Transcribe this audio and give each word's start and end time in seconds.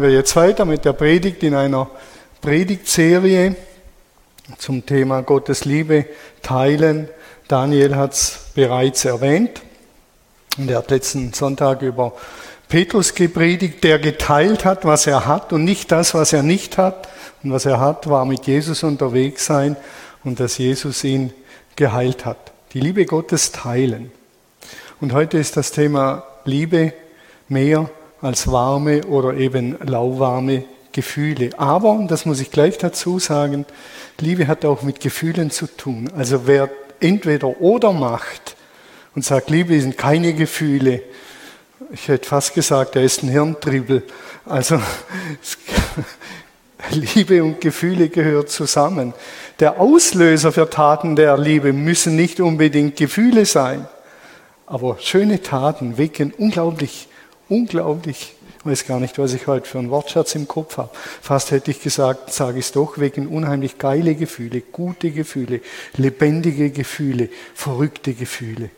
machen 0.00 0.12
wir 0.12 0.16
jetzt 0.16 0.34
weiter 0.34 0.64
mit 0.64 0.86
der 0.86 0.94
Predigt 0.94 1.42
in 1.42 1.54
einer 1.54 1.90
Predigtserie 2.40 3.54
zum 4.56 4.86
Thema 4.86 5.20
Gottes 5.20 5.66
Liebe 5.66 6.06
teilen. 6.40 7.10
Daniel 7.48 7.96
hat 7.96 8.14
es 8.14 8.46
bereits 8.54 9.04
erwähnt 9.04 9.60
und 10.56 10.70
er 10.70 10.78
hat 10.78 10.90
letzten 10.90 11.34
Sonntag 11.34 11.82
über 11.82 12.14
Petrus 12.70 13.14
gepredigt, 13.14 13.84
der 13.84 13.98
geteilt 13.98 14.64
hat, 14.64 14.86
was 14.86 15.06
er 15.06 15.26
hat 15.26 15.52
und 15.52 15.64
nicht 15.64 15.92
das, 15.92 16.14
was 16.14 16.32
er 16.32 16.42
nicht 16.42 16.78
hat. 16.78 17.06
Und 17.42 17.52
was 17.52 17.66
er 17.66 17.78
hat, 17.78 18.08
war 18.08 18.24
mit 18.24 18.46
Jesus 18.46 18.82
unterwegs 18.82 19.44
sein 19.44 19.76
und 20.24 20.40
dass 20.40 20.56
Jesus 20.56 21.04
ihn 21.04 21.30
geheilt 21.76 22.24
hat. 22.24 22.52
Die 22.72 22.80
Liebe 22.80 23.04
Gottes 23.04 23.52
teilen. 23.52 24.10
Und 24.98 25.12
heute 25.12 25.36
ist 25.36 25.58
das 25.58 25.72
Thema 25.72 26.22
Liebe 26.46 26.94
mehr 27.50 27.90
als 28.20 28.50
warme 28.50 29.04
oder 29.04 29.34
eben 29.34 29.76
lauwarme 29.84 30.64
Gefühle. 30.92 31.50
Aber, 31.56 31.90
und 31.90 32.10
das 32.10 32.26
muss 32.26 32.40
ich 32.40 32.50
gleich 32.50 32.78
dazu 32.78 33.18
sagen, 33.18 33.66
Liebe 34.18 34.46
hat 34.46 34.64
auch 34.64 34.82
mit 34.82 35.00
Gefühlen 35.00 35.50
zu 35.50 35.66
tun. 35.66 36.10
Also 36.16 36.46
wer 36.46 36.68
entweder 37.00 37.60
oder 37.60 37.92
macht 37.92 38.56
und 39.14 39.24
sagt, 39.24 39.50
Liebe 39.50 39.80
sind 39.80 39.96
keine 39.96 40.34
Gefühle, 40.34 41.02
ich 41.92 42.06
hätte 42.08 42.28
fast 42.28 42.54
gesagt, 42.54 42.94
er 42.94 43.02
ist 43.02 43.22
ein 43.22 43.30
Hirntriebel. 43.30 44.02
Also 44.44 44.80
Liebe 46.90 47.42
und 47.42 47.60
Gefühle 47.60 48.08
gehören 48.08 48.46
zusammen. 48.46 49.12
Der 49.58 49.80
Auslöser 49.80 50.52
für 50.52 50.68
Taten 50.68 51.16
der 51.16 51.36
Liebe 51.36 51.72
müssen 51.72 52.16
nicht 52.16 52.40
unbedingt 52.40 52.96
Gefühle 52.96 53.44
sein, 53.44 53.86
aber 54.66 54.96
schöne 55.00 55.42
Taten 55.42 55.98
wecken 55.98 56.32
unglaublich 56.36 57.08
unglaublich, 57.50 58.34
ich 58.58 58.66
weiß 58.66 58.86
gar 58.86 59.00
nicht, 59.00 59.18
was 59.18 59.34
ich 59.34 59.46
heute 59.46 59.68
für 59.68 59.78
einen 59.78 59.90
Wortschatz 59.90 60.34
im 60.34 60.48
Kopf 60.48 60.78
habe. 60.78 60.90
Fast 61.20 61.50
hätte 61.50 61.70
ich 61.70 61.82
gesagt, 61.82 62.32
sage 62.32 62.58
ich 62.58 62.66
es 62.66 62.72
doch, 62.72 62.98
wegen 62.98 63.26
unheimlich 63.26 63.78
geile 63.78 64.14
Gefühle, 64.14 64.60
gute 64.60 65.10
Gefühle, 65.10 65.60
lebendige 65.96 66.70
Gefühle, 66.70 67.28
verrückte 67.54 68.14
Gefühle. 68.14 68.70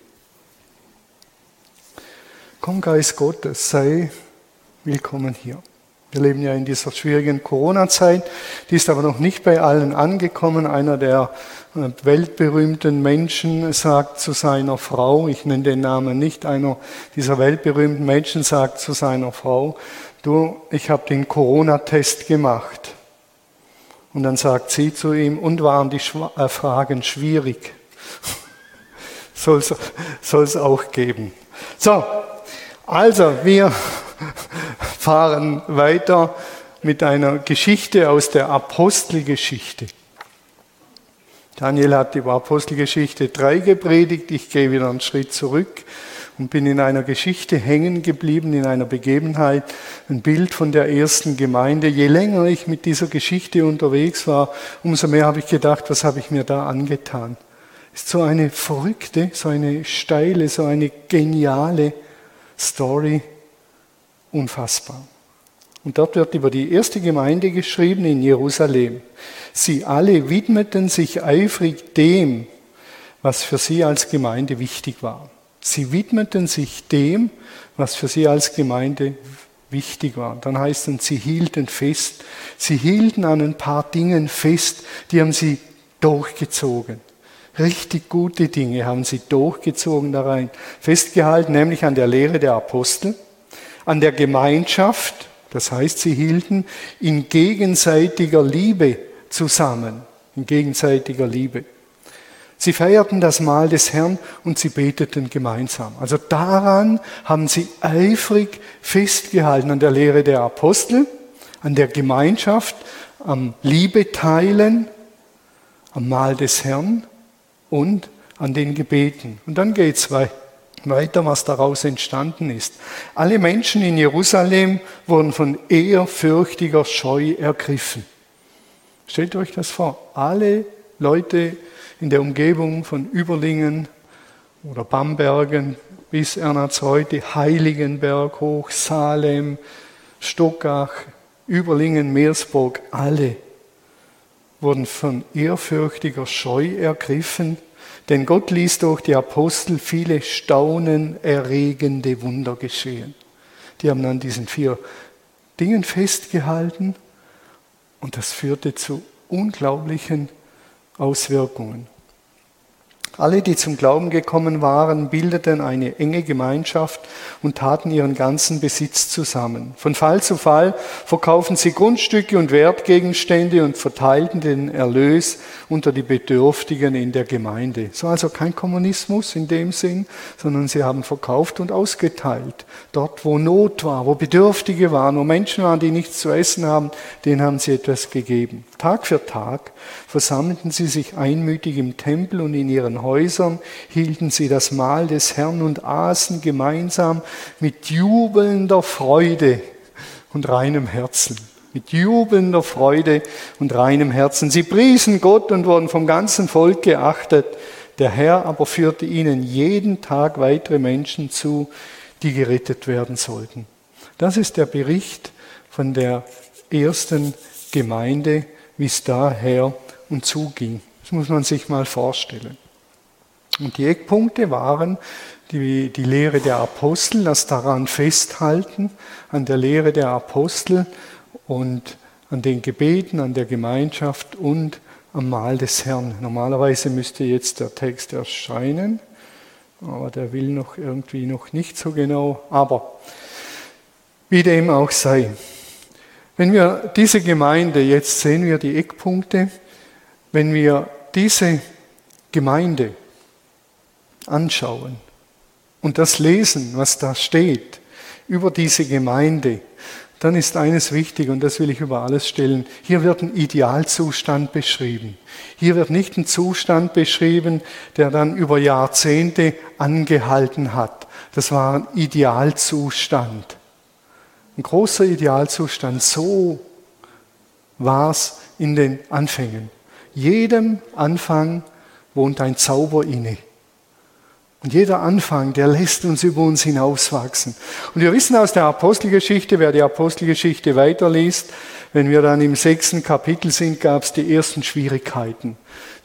Komm, 2.60 2.80
Geist 2.80 3.16
Gottes, 3.16 3.70
sei 3.70 4.10
willkommen 4.84 5.34
hier. 5.34 5.62
Wir 6.12 6.20
leben 6.20 6.42
ja 6.42 6.52
in 6.52 6.66
dieser 6.66 6.92
schwierigen 6.92 7.42
Corona-Zeit. 7.42 8.22
Die 8.68 8.76
ist 8.76 8.90
aber 8.90 9.00
noch 9.00 9.18
nicht 9.18 9.44
bei 9.44 9.62
allen 9.62 9.94
angekommen. 9.94 10.66
Einer 10.66 10.98
der 10.98 11.30
äh, 11.74 11.88
weltberühmten 12.02 13.00
Menschen 13.00 13.72
sagt 13.72 14.20
zu 14.20 14.32
seiner 14.32 14.76
Frau, 14.76 15.26
ich 15.28 15.46
nenne 15.46 15.62
den 15.62 15.80
Namen 15.80 16.18
nicht, 16.18 16.44
einer 16.44 16.76
dieser 17.16 17.38
weltberühmten 17.38 18.04
Menschen 18.04 18.42
sagt 18.42 18.78
zu 18.78 18.92
seiner 18.92 19.32
Frau, 19.32 19.78
du, 20.20 20.56
ich 20.70 20.90
habe 20.90 21.02
den 21.08 21.28
Corona-Test 21.28 22.26
gemacht. 22.26 22.92
Und 24.12 24.22
dann 24.22 24.36
sagt 24.36 24.70
sie 24.70 24.92
zu 24.92 25.14
ihm, 25.14 25.38
und 25.38 25.62
waren 25.62 25.88
die 25.88 25.96
äh, 26.36 26.48
Fragen 26.48 27.02
schwierig? 27.02 27.72
soll 29.34 30.42
es 30.42 30.56
auch 30.56 30.92
geben. 30.92 31.32
So, 31.78 32.04
also 32.86 33.32
wir 33.44 33.72
fahren 34.98 35.62
weiter 35.66 36.34
mit 36.82 37.02
einer 37.02 37.38
Geschichte 37.38 38.10
aus 38.10 38.30
der 38.30 38.48
Apostelgeschichte. 38.48 39.86
Daniel 41.56 41.94
hat 41.94 42.14
über 42.14 42.32
Apostelgeschichte 42.32 43.28
3 43.28 43.58
gepredigt. 43.58 44.30
Ich 44.30 44.50
gehe 44.50 44.72
wieder 44.72 44.88
einen 44.88 45.00
Schritt 45.00 45.32
zurück 45.32 45.84
und 46.38 46.50
bin 46.50 46.66
in 46.66 46.80
einer 46.80 47.02
Geschichte 47.02 47.56
hängen 47.56 48.02
geblieben, 48.02 48.52
in 48.52 48.66
einer 48.66 48.84
Begebenheit, 48.84 49.64
ein 50.08 50.22
Bild 50.22 50.54
von 50.54 50.72
der 50.72 50.88
ersten 50.88 51.36
Gemeinde. 51.36 51.88
Je 51.88 52.08
länger 52.08 52.46
ich 52.46 52.66
mit 52.66 52.84
dieser 52.84 53.06
Geschichte 53.06 53.64
unterwegs 53.66 54.26
war, 54.26 54.48
umso 54.82 55.08
mehr 55.08 55.26
habe 55.26 55.40
ich 55.40 55.46
gedacht, 55.46 55.84
was 55.88 56.04
habe 56.04 56.18
ich 56.18 56.30
mir 56.30 56.44
da 56.44 56.66
angetan. 56.66 57.36
Ist 57.94 58.08
so 58.08 58.22
eine 58.22 58.48
verrückte, 58.48 59.30
so 59.34 59.50
eine 59.50 59.84
steile, 59.84 60.48
so 60.48 60.64
eine 60.64 60.90
geniale 61.08 61.92
Story, 62.58 63.20
unfassbar. 64.32 65.06
Und 65.84 65.98
dort 65.98 66.16
wird 66.16 66.34
über 66.34 66.50
die 66.50 66.72
erste 66.72 67.00
Gemeinde 67.00 67.50
geschrieben 67.50 68.04
in 68.04 68.22
Jerusalem. 68.22 69.02
Sie 69.52 69.84
alle 69.84 70.28
widmeten 70.30 70.88
sich 70.88 71.22
eifrig 71.22 71.94
dem, 71.94 72.46
was 73.20 73.42
für 73.42 73.58
sie 73.58 73.84
als 73.84 74.08
Gemeinde 74.08 74.58
wichtig 74.58 75.02
war. 75.02 75.30
Sie 75.60 75.92
widmeten 75.92 76.46
sich 76.46 76.88
dem, 76.88 77.30
was 77.76 77.94
für 77.94 78.08
sie 78.08 78.26
als 78.26 78.54
Gemeinde 78.54 79.14
wichtig 79.70 80.16
war. 80.16 80.36
Dann 80.40 80.58
heißt 80.58 80.88
es, 80.88 81.06
sie 81.06 81.16
hielten 81.16 81.66
fest. 81.66 82.24
Sie 82.56 82.76
hielten 82.76 83.24
an 83.24 83.40
ein 83.40 83.54
paar 83.54 83.84
Dingen 83.90 84.28
fest, 84.28 84.84
die 85.10 85.20
haben 85.20 85.32
sie 85.32 85.58
durchgezogen. 86.00 87.00
Richtig 87.58 88.08
gute 88.08 88.48
Dinge 88.48 88.86
haben 88.86 89.04
sie 89.04 89.20
durchgezogen 89.28 90.12
da 90.12 90.22
rein. 90.22 90.50
Festgehalten, 90.80 91.52
nämlich 91.52 91.84
an 91.84 91.94
der 91.94 92.06
Lehre 92.06 92.38
der 92.38 92.54
Apostel, 92.54 93.14
an 93.84 94.00
der 94.00 94.12
Gemeinschaft, 94.12 95.28
das 95.50 95.70
heißt, 95.70 95.98
sie 95.98 96.14
hielten 96.14 96.64
in 97.00 97.28
gegenseitiger 97.28 98.42
Liebe 98.42 98.98
zusammen, 99.28 100.02
in 100.34 100.46
gegenseitiger 100.46 101.26
Liebe. 101.26 101.64
Sie 102.56 102.72
feierten 102.72 103.20
das 103.20 103.40
Mahl 103.40 103.68
des 103.68 103.92
Herrn 103.92 104.18
und 104.44 104.58
sie 104.58 104.68
beteten 104.68 105.28
gemeinsam. 105.28 105.94
Also 106.00 106.16
daran 106.16 107.00
haben 107.24 107.48
sie 107.48 107.68
eifrig 107.80 108.60
festgehalten, 108.80 109.70
an 109.72 109.80
der 109.80 109.90
Lehre 109.90 110.22
der 110.22 110.40
Apostel, 110.40 111.06
an 111.60 111.74
der 111.74 111.88
Gemeinschaft, 111.88 112.76
am 113.18 113.54
Liebeteilen, 113.62 114.86
am 115.92 116.08
Mahl 116.08 116.36
des 116.36 116.64
Herrn 116.64 117.04
und 117.68 118.08
an 118.38 118.54
den 118.54 118.74
Gebeten. 118.74 119.40
Und 119.44 119.58
dann 119.58 119.74
geht 119.74 119.96
es 119.96 120.10
weiter 120.10 120.41
weiter, 120.90 121.24
was 121.24 121.44
daraus 121.44 121.84
entstanden 121.84 122.50
ist. 122.50 122.74
Alle 123.14 123.38
Menschen 123.38 123.82
in 123.82 123.98
Jerusalem 123.98 124.80
wurden 125.06 125.32
von 125.32 125.58
ehrfürchtiger 125.68 126.84
Scheu 126.84 127.32
ergriffen. 127.32 128.04
Stellt 129.06 129.36
euch 129.36 129.52
das 129.52 129.70
vor. 129.70 129.98
Alle 130.14 130.64
Leute 130.98 131.56
in 132.00 132.10
der 132.10 132.20
Umgebung 132.20 132.84
von 132.84 133.08
Überlingen 133.10 133.88
oder 134.64 134.84
Bambergen 134.84 135.76
bis 136.10 136.36
Ernatshäute, 136.36 137.34
Heiligenberg 137.34 138.40
hoch, 138.40 138.70
Salem, 138.70 139.58
Stockach, 140.20 140.92
Überlingen, 141.46 142.12
Meersburg, 142.12 142.80
alle 142.90 143.36
wurden 144.60 144.86
von 144.86 145.24
ehrfürchtiger 145.34 146.24
Scheu 146.26 146.76
ergriffen 146.76 147.58
denn 148.12 148.26
Gott 148.26 148.50
ließ 148.50 148.80
durch 148.80 149.00
die 149.00 149.14
Apostel 149.14 149.78
viele 149.78 150.20
staunenerregende 150.20 152.20
Wunder 152.20 152.56
geschehen. 152.56 153.14
Die 153.80 153.88
haben 153.88 154.04
an 154.04 154.20
diesen 154.20 154.46
vier 154.46 154.78
Dingen 155.58 155.82
festgehalten 155.82 156.94
und 158.02 158.18
das 158.18 158.30
führte 158.30 158.74
zu 158.74 159.00
unglaublichen 159.30 160.28
Auswirkungen. 160.98 161.86
Alle, 163.18 163.42
die 163.42 163.56
zum 163.56 163.76
Glauben 163.76 164.08
gekommen 164.08 164.62
waren, 164.62 165.10
bildeten 165.10 165.60
eine 165.60 165.98
enge 165.98 166.22
Gemeinschaft 166.22 167.00
und 167.42 167.58
taten 167.58 167.90
ihren 167.90 168.14
ganzen 168.14 168.58
Besitz 168.58 169.10
zusammen. 169.10 169.74
Von 169.76 169.94
Fall 169.94 170.22
zu 170.22 170.38
Fall 170.38 170.74
verkauften 171.04 171.56
sie 171.56 171.72
Grundstücke 171.72 172.38
und 172.38 172.50
Wertgegenstände 172.50 173.64
und 173.64 173.76
verteilten 173.76 174.40
den 174.40 174.72
Erlös 174.72 175.40
unter 175.68 175.92
die 175.92 176.02
Bedürftigen 176.02 176.94
in 176.94 177.12
der 177.12 177.24
Gemeinde. 177.24 177.90
So 177.92 178.08
also 178.08 178.30
kein 178.30 178.56
Kommunismus 178.56 179.36
in 179.36 179.46
dem 179.46 179.72
Sinn, 179.72 180.06
sondern 180.38 180.68
sie 180.68 180.82
haben 180.82 181.02
verkauft 181.02 181.60
und 181.60 181.70
ausgeteilt. 181.70 182.64
Dort, 182.92 183.26
wo 183.26 183.36
Not 183.36 183.84
war, 183.84 184.06
wo 184.06 184.14
Bedürftige 184.14 184.90
waren, 184.90 185.16
wo 185.16 185.24
Menschen 185.24 185.64
waren, 185.64 185.80
die 185.80 185.90
nichts 185.90 186.18
zu 186.18 186.30
essen 186.30 186.64
haben, 186.64 186.90
denen 187.26 187.42
haben 187.42 187.58
sie 187.58 187.74
etwas 187.74 188.08
gegeben. 188.08 188.64
Tag 188.78 189.06
für 189.06 189.24
Tag 189.26 189.72
versammelten 190.08 190.70
sie 190.70 190.86
sich 190.86 191.16
einmütig 191.16 191.76
im 191.76 191.98
Tempel 191.98 192.40
und 192.40 192.54
in 192.54 192.70
ihren 192.70 193.01
Häusern 193.02 193.58
hielten 193.88 194.30
sie 194.30 194.48
das 194.48 194.72
Mahl 194.72 195.06
des 195.06 195.36
Herrn 195.36 195.62
und 195.62 195.84
aßen 195.84 196.40
gemeinsam 196.40 197.22
mit 197.60 197.90
jubelnder 197.90 198.82
Freude 198.82 199.60
und 200.32 200.48
reinem 200.48 200.86
Herzen. 200.86 201.36
Mit 201.74 201.90
jubelnder 201.90 202.62
Freude 202.62 203.22
und 203.58 203.74
reinem 203.74 204.10
Herzen. 204.10 204.50
Sie 204.50 204.62
priesen 204.62 205.20
Gott 205.20 205.50
und 205.52 205.64
wurden 205.64 205.88
vom 205.88 206.06
ganzen 206.06 206.48
Volk 206.48 206.82
geachtet. 206.82 207.46
Der 207.98 208.10
Herr 208.10 208.44
aber 208.44 208.66
führte 208.66 209.06
ihnen 209.06 209.42
jeden 209.42 210.00
Tag 210.02 210.38
weitere 210.38 210.78
Menschen 210.78 211.30
zu, 211.30 211.70
die 212.22 212.32
gerettet 212.32 212.86
werden 212.88 213.16
sollten. 213.16 213.66
Das 214.18 214.36
ist 214.36 214.56
der 214.56 214.66
Bericht 214.66 215.32
von 215.70 215.94
der 215.94 216.24
ersten 216.70 217.34
Gemeinde, 217.70 218.44
wie 218.76 218.86
es 218.86 219.02
daher 219.02 219.72
und 220.08 220.24
zuging. 220.24 220.80
Das 221.02 221.12
muss 221.12 221.28
man 221.28 221.44
sich 221.44 221.68
mal 221.68 221.84
vorstellen. 221.84 222.56
Und 223.58 223.76
die 223.76 223.86
Eckpunkte 223.86 224.50
waren 224.50 224.98
die, 225.50 225.90
die 225.90 226.04
Lehre 226.04 226.40
der 226.40 226.56
Apostel, 226.56 227.24
das 227.24 227.46
daran 227.46 227.86
festhalten, 227.86 228.90
an 229.30 229.44
der 229.44 229.58
Lehre 229.58 229.92
der 229.92 230.08
Apostel 230.08 230.86
und 231.46 231.96
an 232.30 232.42
den 232.42 232.62
Gebeten, 232.62 233.20
an 233.20 233.34
der 233.34 233.44
Gemeinschaft 233.44 234.36
und 234.36 234.80
am 235.12 235.28
Mahl 235.28 235.58
des 235.58 235.84
Herrn. 235.84 236.14
Normalerweise 236.20 236.88
müsste 236.88 237.24
jetzt 237.24 237.60
der 237.60 237.74
Text 237.74 238.14
erscheinen, 238.14 239.00
aber 239.82 240.10
der 240.10 240.32
will 240.32 240.48
noch 240.48 240.78
irgendwie 240.78 241.26
noch 241.26 241.52
nicht 241.52 241.76
so 241.76 241.92
genau. 241.92 242.42
Aber 242.48 243.00
wie 244.30 244.42
dem 244.42 244.70
auch 244.70 244.90
sei. 244.90 245.30
Wenn 246.38 246.54
wir 246.54 246.90
diese 246.96 247.20
Gemeinde, 247.20 247.82
jetzt 247.82 248.20
sehen 248.20 248.44
wir 248.44 248.56
die 248.56 248.78
Eckpunkte, 248.78 249.50
wenn 250.32 250.54
wir 250.54 250.88
diese 251.14 251.60
Gemeinde 252.30 252.94
anschauen 254.26 254.96
und 255.80 255.98
das 255.98 256.18
lesen, 256.18 256.72
was 256.74 256.98
da 256.98 257.14
steht 257.14 257.80
über 258.28 258.50
diese 258.50 258.84
Gemeinde, 258.84 259.60
dann 260.22 260.36
ist 260.36 260.56
eines 260.56 260.92
wichtig 260.92 261.30
und 261.30 261.40
das 261.40 261.58
will 261.58 261.68
ich 261.68 261.80
über 261.80 262.02
alles 262.02 262.28
stellen. 262.28 262.64
Hier 262.82 263.02
wird 263.02 263.22
ein 263.22 263.34
Idealzustand 263.34 264.52
beschrieben. 264.52 265.18
Hier 265.56 265.74
wird 265.74 265.90
nicht 265.90 266.16
ein 266.16 266.26
Zustand 266.26 266.92
beschrieben, 266.92 267.60
der 267.96 268.10
dann 268.10 268.36
über 268.36 268.58
Jahrzehnte 268.58 269.54
angehalten 269.78 270.74
hat. 270.74 271.08
Das 271.34 271.50
war 271.50 271.74
ein 271.74 271.88
Idealzustand. 271.96 273.56
Ein 274.56 274.62
großer 274.62 275.04
Idealzustand. 275.04 276.00
So 276.00 276.60
war 277.78 278.10
es 278.10 278.38
in 278.60 278.76
den 278.76 279.00
Anfängen. 279.10 279.70
Jedem 280.14 280.80
Anfang 280.94 281.64
wohnt 282.14 282.40
ein 282.40 282.56
Zauber 282.56 283.02
inne. 283.02 283.38
Und 284.62 284.72
jeder 284.72 285.00
Anfang, 285.00 285.52
der 285.52 285.66
lässt 285.66 286.04
uns 286.04 286.22
über 286.22 286.42
uns 286.42 286.62
hinauswachsen. 286.62 287.56
Und 287.94 288.00
wir 288.00 288.12
wissen 288.12 288.36
aus 288.36 288.52
der 288.52 288.64
Apostelgeschichte, 288.64 289.58
wer 289.58 289.72
die 289.72 289.82
Apostelgeschichte 289.82 290.76
weiterliest, 290.76 291.50
wenn 291.92 292.08
wir 292.08 292.22
dann 292.22 292.40
im 292.40 292.54
sechsten 292.54 293.02
Kapitel 293.02 293.50
sind, 293.50 293.80
gab 293.80 294.04
es 294.04 294.12
die 294.12 294.32
ersten 294.34 294.62
Schwierigkeiten. 294.62 295.56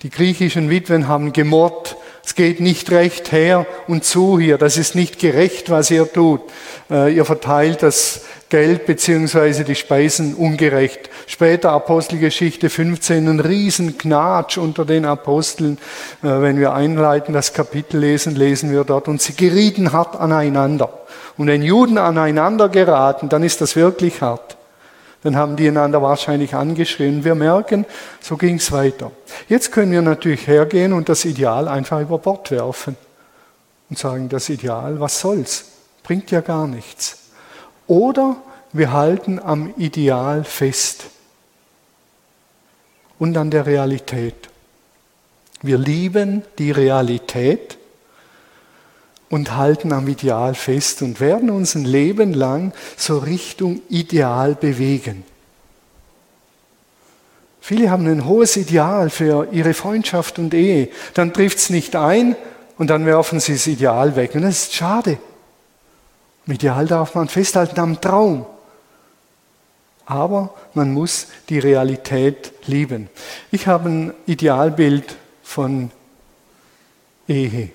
Die 0.01 0.09
griechischen 0.09 0.69
Witwen 0.69 1.07
haben 1.07 1.33
gemorrt. 1.33 1.97
Es 2.25 2.35
geht 2.35 2.59
nicht 2.59 2.91
recht 2.91 3.31
her 3.31 3.65
und 3.87 4.03
zu 4.03 4.39
hier. 4.39 4.57
Das 4.57 4.77
ist 4.77 4.95
nicht 4.95 5.19
gerecht, 5.19 5.69
was 5.69 5.89
ihr 5.91 6.11
tut. 6.11 6.41
Äh, 6.89 7.15
ihr 7.15 7.25
verteilt 7.25 7.83
das 7.83 8.21
Geld 8.49 8.85
beziehungsweise 8.85 9.65
die 9.65 9.75
Speisen 9.75 10.33
ungerecht. 10.33 11.09
Später 11.25 11.71
Apostelgeschichte 11.71 12.69
15, 12.69 13.27
ein 13.27 13.39
Riesenknatsch 13.41 14.57
unter 14.57 14.85
den 14.85 15.05
Aposteln. 15.05 15.77
Äh, 16.23 16.41
wenn 16.41 16.57
wir 16.57 16.73
einleiten 16.73 17.33
das 17.33 17.53
Kapitel 17.53 17.99
lesen, 17.99 18.35
lesen 18.35 18.71
wir 18.71 18.85
dort, 18.85 19.09
und 19.09 19.21
sie 19.21 19.35
gerieten 19.35 19.91
hart 19.91 20.15
aneinander. 20.15 20.89
Und 21.37 21.47
wenn 21.47 21.61
Juden 21.61 21.97
aneinander 21.97 22.69
geraten, 22.69 23.27
dann 23.27 23.43
ist 23.43 23.59
das 23.59 23.75
wirklich 23.75 24.21
hart. 24.21 24.55
Dann 25.23 25.35
haben 25.35 25.57
die 25.57 25.67
einander 25.67 26.01
wahrscheinlich 26.01 26.55
angeschrien. 26.55 27.25
Wir 27.25 27.35
merken, 27.35 27.85
so 28.21 28.37
ging 28.37 28.55
es 28.55 28.71
weiter. 28.71 29.11
Jetzt 29.49 29.73
können 29.73 29.91
wir 29.91 30.01
natürlich 30.01 30.47
hergehen 30.47 30.93
und 30.93 31.09
das 31.09 31.25
Ideal 31.25 31.67
einfach 31.67 31.99
über 31.99 32.17
Bord 32.17 32.49
werfen 32.51 32.95
und 33.89 33.99
sagen, 33.99 34.29
das 34.29 34.47
Ideal, 34.47 35.01
was 35.01 35.19
soll's? 35.19 35.65
Bringt 36.03 36.31
ja 36.31 36.39
gar 36.39 36.65
nichts. 36.67 37.26
Oder 37.87 38.37
wir 38.73 38.91
halten 38.91 39.39
am 39.39 39.73
Ideal 39.77 40.43
fest 40.43 41.05
und 43.17 43.37
an 43.37 43.49
der 43.49 43.65
Realität. 43.65 44.35
Wir 45.61 45.77
lieben 45.77 46.43
die 46.59 46.71
Realität 46.71 47.77
und 49.29 49.55
halten 49.55 49.91
am 49.91 50.07
Ideal 50.07 50.53
fest 50.53 51.01
und 51.01 51.19
werden 51.19 51.49
uns 51.49 51.75
ein 51.75 51.85
Leben 51.85 52.33
lang 52.33 52.73
so 52.95 53.17
Richtung 53.17 53.81
Ideal 53.89 54.55
bewegen. 54.55 55.23
Viele 57.59 57.89
haben 57.89 58.07
ein 58.07 58.25
hohes 58.25 58.55
Ideal 58.55 59.09
für 59.09 59.49
ihre 59.51 59.73
Freundschaft 59.73 60.39
und 60.39 60.53
Ehe. 60.53 60.89
Dann 61.13 61.33
trifft 61.33 61.57
es 61.57 61.69
nicht 61.69 61.95
ein 61.97 62.37
und 62.77 62.89
dann 62.89 63.05
werfen 63.05 63.41
sie 63.41 63.53
das 63.53 63.67
Ideal 63.67 64.15
weg. 64.15 64.35
Und 64.35 64.43
das 64.43 64.63
ist 64.63 64.73
schade. 64.73 65.17
Im 66.47 66.53
Ideal 66.53 66.87
darf 66.87 67.13
man 67.13 67.27
festhalten 67.27 67.79
am 67.79 67.99
Traum. 68.01 68.45
Aber 70.05 70.55
man 70.73 70.93
muss 70.93 71.27
die 71.49 71.59
Realität 71.59 72.53
lieben. 72.65 73.09
Ich 73.51 73.67
habe 73.67 73.89
ein 73.89 74.13
Idealbild 74.25 75.17
von 75.43 75.91
Ehe. 77.27 77.71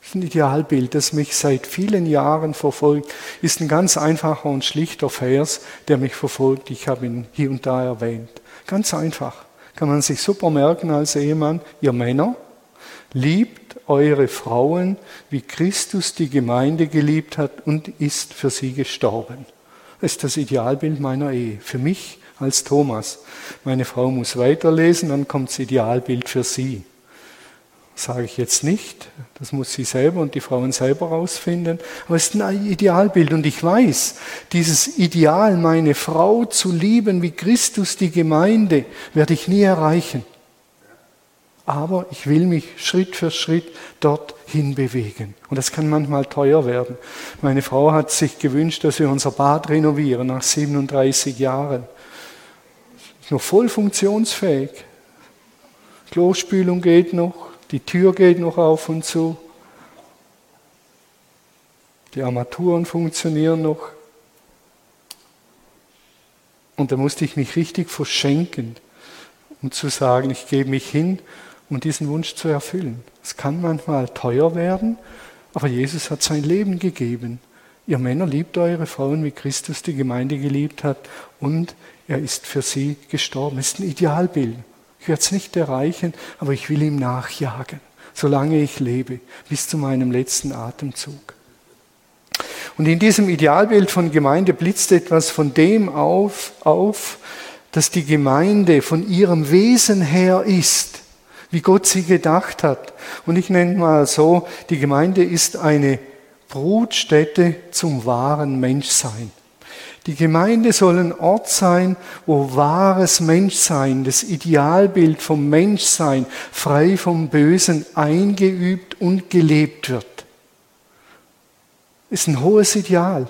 Das 0.00 0.08
ist 0.08 0.14
ein 0.16 0.22
Idealbild, 0.22 0.94
das 0.94 1.12
mich 1.12 1.36
seit 1.36 1.66
vielen 1.66 2.06
Jahren 2.06 2.54
verfolgt. 2.54 3.12
Ist 3.42 3.60
ein 3.60 3.68
ganz 3.68 3.96
einfacher 3.96 4.48
und 4.48 4.64
schlichter 4.64 5.10
Vers, 5.10 5.62
der 5.86 5.98
mich 5.98 6.14
verfolgt. 6.14 6.70
Ich 6.70 6.88
habe 6.88 7.06
ihn 7.06 7.26
hier 7.32 7.50
und 7.50 7.66
da 7.66 7.84
erwähnt. 7.84 8.30
Ganz 8.66 8.94
einfach. 8.94 9.44
Kann 9.76 9.88
man 9.88 10.02
sich 10.02 10.20
super 10.20 10.50
merken 10.50 10.90
als 10.90 11.14
Ehemann. 11.16 11.60
Ihr 11.80 11.92
Männer, 11.92 12.34
liebt 13.12 13.65
eure 13.86 14.28
Frauen, 14.28 14.96
wie 15.30 15.40
Christus 15.40 16.14
die 16.14 16.28
Gemeinde 16.28 16.86
geliebt 16.86 17.38
hat 17.38 17.66
und 17.66 17.88
ist 17.98 18.34
für 18.34 18.50
sie 18.50 18.72
gestorben. 18.72 19.46
Das 20.00 20.12
ist 20.12 20.24
das 20.24 20.36
Idealbild 20.36 21.00
meiner 21.00 21.32
Ehe. 21.32 21.58
Für 21.60 21.78
mich 21.78 22.18
als 22.38 22.64
Thomas. 22.64 23.20
Meine 23.64 23.84
Frau 23.84 24.10
muss 24.10 24.36
weiterlesen, 24.36 25.08
dann 25.08 25.26
kommt 25.26 25.48
das 25.48 25.58
Idealbild 25.58 26.28
für 26.28 26.44
sie. 26.44 26.82
Sage 27.94 28.24
ich 28.24 28.36
jetzt 28.36 28.62
nicht, 28.62 29.08
das 29.38 29.52
muss 29.52 29.72
sie 29.72 29.84
selber 29.84 30.20
und 30.20 30.34
die 30.34 30.42
Frauen 30.42 30.70
selber 30.70 31.06
rausfinden, 31.08 31.78
aber 32.06 32.16
es 32.16 32.26
ist 32.26 32.38
ein 32.38 32.66
Idealbild 32.66 33.32
und 33.32 33.46
ich 33.46 33.64
weiß, 33.64 34.16
dieses 34.52 34.98
Ideal, 34.98 35.56
meine 35.56 35.94
Frau 35.94 36.44
zu 36.44 36.72
lieben 36.72 37.22
wie 37.22 37.30
Christus 37.30 37.96
die 37.96 38.10
Gemeinde, 38.10 38.84
werde 39.14 39.32
ich 39.32 39.48
nie 39.48 39.62
erreichen 39.62 40.26
aber 41.66 42.06
ich 42.12 42.28
will 42.28 42.46
mich 42.46 42.64
Schritt 42.76 43.16
für 43.16 43.32
Schritt 43.32 43.66
dorthin 43.98 44.76
bewegen. 44.76 45.34
Und 45.50 45.56
das 45.56 45.72
kann 45.72 45.90
manchmal 45.90 46.24
teuer 46.24 46.64
werden. 46.64 46.96
Meine 47.42 47.60
Frau 47.60 47.90
hat 47.90 48.12
sich 48.12 48.38
gewünscht, 48.38 48.84
dass 48.84 49.00
wir 49.00 49.10
unser 49.10 49.32
Bad 49.32 49.68
renovieren 49.68 50.28
nach 50.28 50.42
37 50.42 51.40
Jahren. 51.40 51.82
Ist 53.20 53.32
noch 53.32 53.42
voll 53.42 53.68
funktionsfähig. 53.68 54.70
Klospülung 56.12 56.80
geht 56.80 57.12
noch, 57.12 57.48
die 57.72 57.80
Tür 57.80 58.14
geht 58.14 58.38
noch 58.38 58.58
auf 58.58 58.88
und 58.88 59.04
zu. 59.04 59.36
Die 62.14 62.22
Armaturen 62.22 62.86
funktionieren 62.86 63.62
noch. 63.62 63.88
Und 66.76 66.92
da 66.92 66.96
musste 66.96 67.24
ich 67.24 67.36
mich 67.36 67.56
richtig 67.56 67.90
verschenken, 67.90 68.76
um 69.62 69.72
zu 69.72 69.88
sagen, 69.88 70.30
ich 70.30 70.46
gebe 70.46 70.70
mich 70.70 70.88
hin 70.88 71.18
um 71.68 71.80
diesen 71.80 72.08
Wunsch 72.08 72.34
zu 72.34 72.48
erfüllen. 72.48 73.02
Es 73.22 73.36
kann 73.36 73.60
manchmal 73.60 74.08
teuer 74.08 74.54
werden, 74.54 74.98
aber 75.54 75.68
Jesus 75.68 76.10
hat 76.10 76.22
sein 76.22 76.42
Leben 76.42 76.78
gegeben. 76.78 77.40
Ihr 77.86 77.98
Männer 77.98 78.26
liebt 78.26 78.58
eure 78.58 78.86
Frauen, 78.86 79.24
wie 79.24 79.30
Christus 79.30 79.82
die 79.82 79.94
Gemeinde 79.94 80.38
geliebt 80.38 80.84
hat 80.84 80.98
und 81.40 81.74
er 82.08 82.18
ist 82.18 82.46
für 82.46 82.62
sie 82.62 82.96
gestorben. 83.10 83.56
Das 83.56 83.68
ist 83.68 83.80
ein 83.80 83.88
Idealbild. 83.88 84.56
Ich 85.00 85.08
werde 85.08 85.22
es 85.22 85.32
nicht 85.32 85.56
erreichen, 85.56 86.14
aber 86.38 86.52
ich 86.52 86.68
will 86.68 86.82
ihm 86.82 86.96
nachjagen, 86.96 87.80
solange 88.12 88.60
ich 88.60 88.80
lebe, 88.80 89.20
bis 89.48 89.68
zu 89.68 89.78
meinem 89.78 90.10
letzten 90.10 90.52
Atemzug. 90.52 91.34
Und 92.76 92.86
in 92.86 92.98
diesem 92.98 93.28
Idealbild 93.28 93.90
von 93.90 94.10
Gemeinde 94.10 94.52
blitzt 94.52 94.92
etwas 94.92 95.30
von 95.30 95.54
dem 95.54 95.88
auf, 95.88 96.52
auf 96.60 97.18
dass 97.72 97.90
die 97.90 98.04
Gemeinde 98.04 98.80
von 98.80 99.06
ihrem 99.08 99.50
Wesen 99.50 100.00
her 100.00 100.44
ist 100.46 101.02
wie 101.50 101.60
Gott 101.60 101.86
sie 101.86 102.02
gedacht 102.02 102.62
hat. 102.62 102.92
Und 103.24 103.36
ich 103.36 103.50
nenne 103.50 103.78
mal 103.78 104.06
so, 104.06 104.46
die 104.70 104.78
Gemeinde 104.78 105.24
ist 105.24 105.56
eine 105.56 105.98
Brutstätte 106.48 107.56
zum 107.70 108.04
wahren 108.04 108.60
Menschsein. 108.60 109.30
Die 110.06 110.14
Gemeinde 110.14 110.72
soll 110.72 110.98
ein 110.98 111.12
Ort 111.18 111.48
sein, 111.48 111.96
wo 112.26 112.54
wahres 112.54 113.20
Menschsein, 113.20 114.04
das 114.04 114.22
Idealbild 114.22 115.20
vom 115.20 115.48
Menschsein, 115.48 116.26
frei 116.52 116.96
vom 116.96 117.28
Bösen, 117.28 117.84
eingeübt 117.94 119.00
und 119.00 119.30
gelebt 119.30 119.90
wird. 119.90 120.24
Ist 122.08 122.28
ein 122.28 122.40
hohes 122.40 122.76
Ideal. 122.76 123.26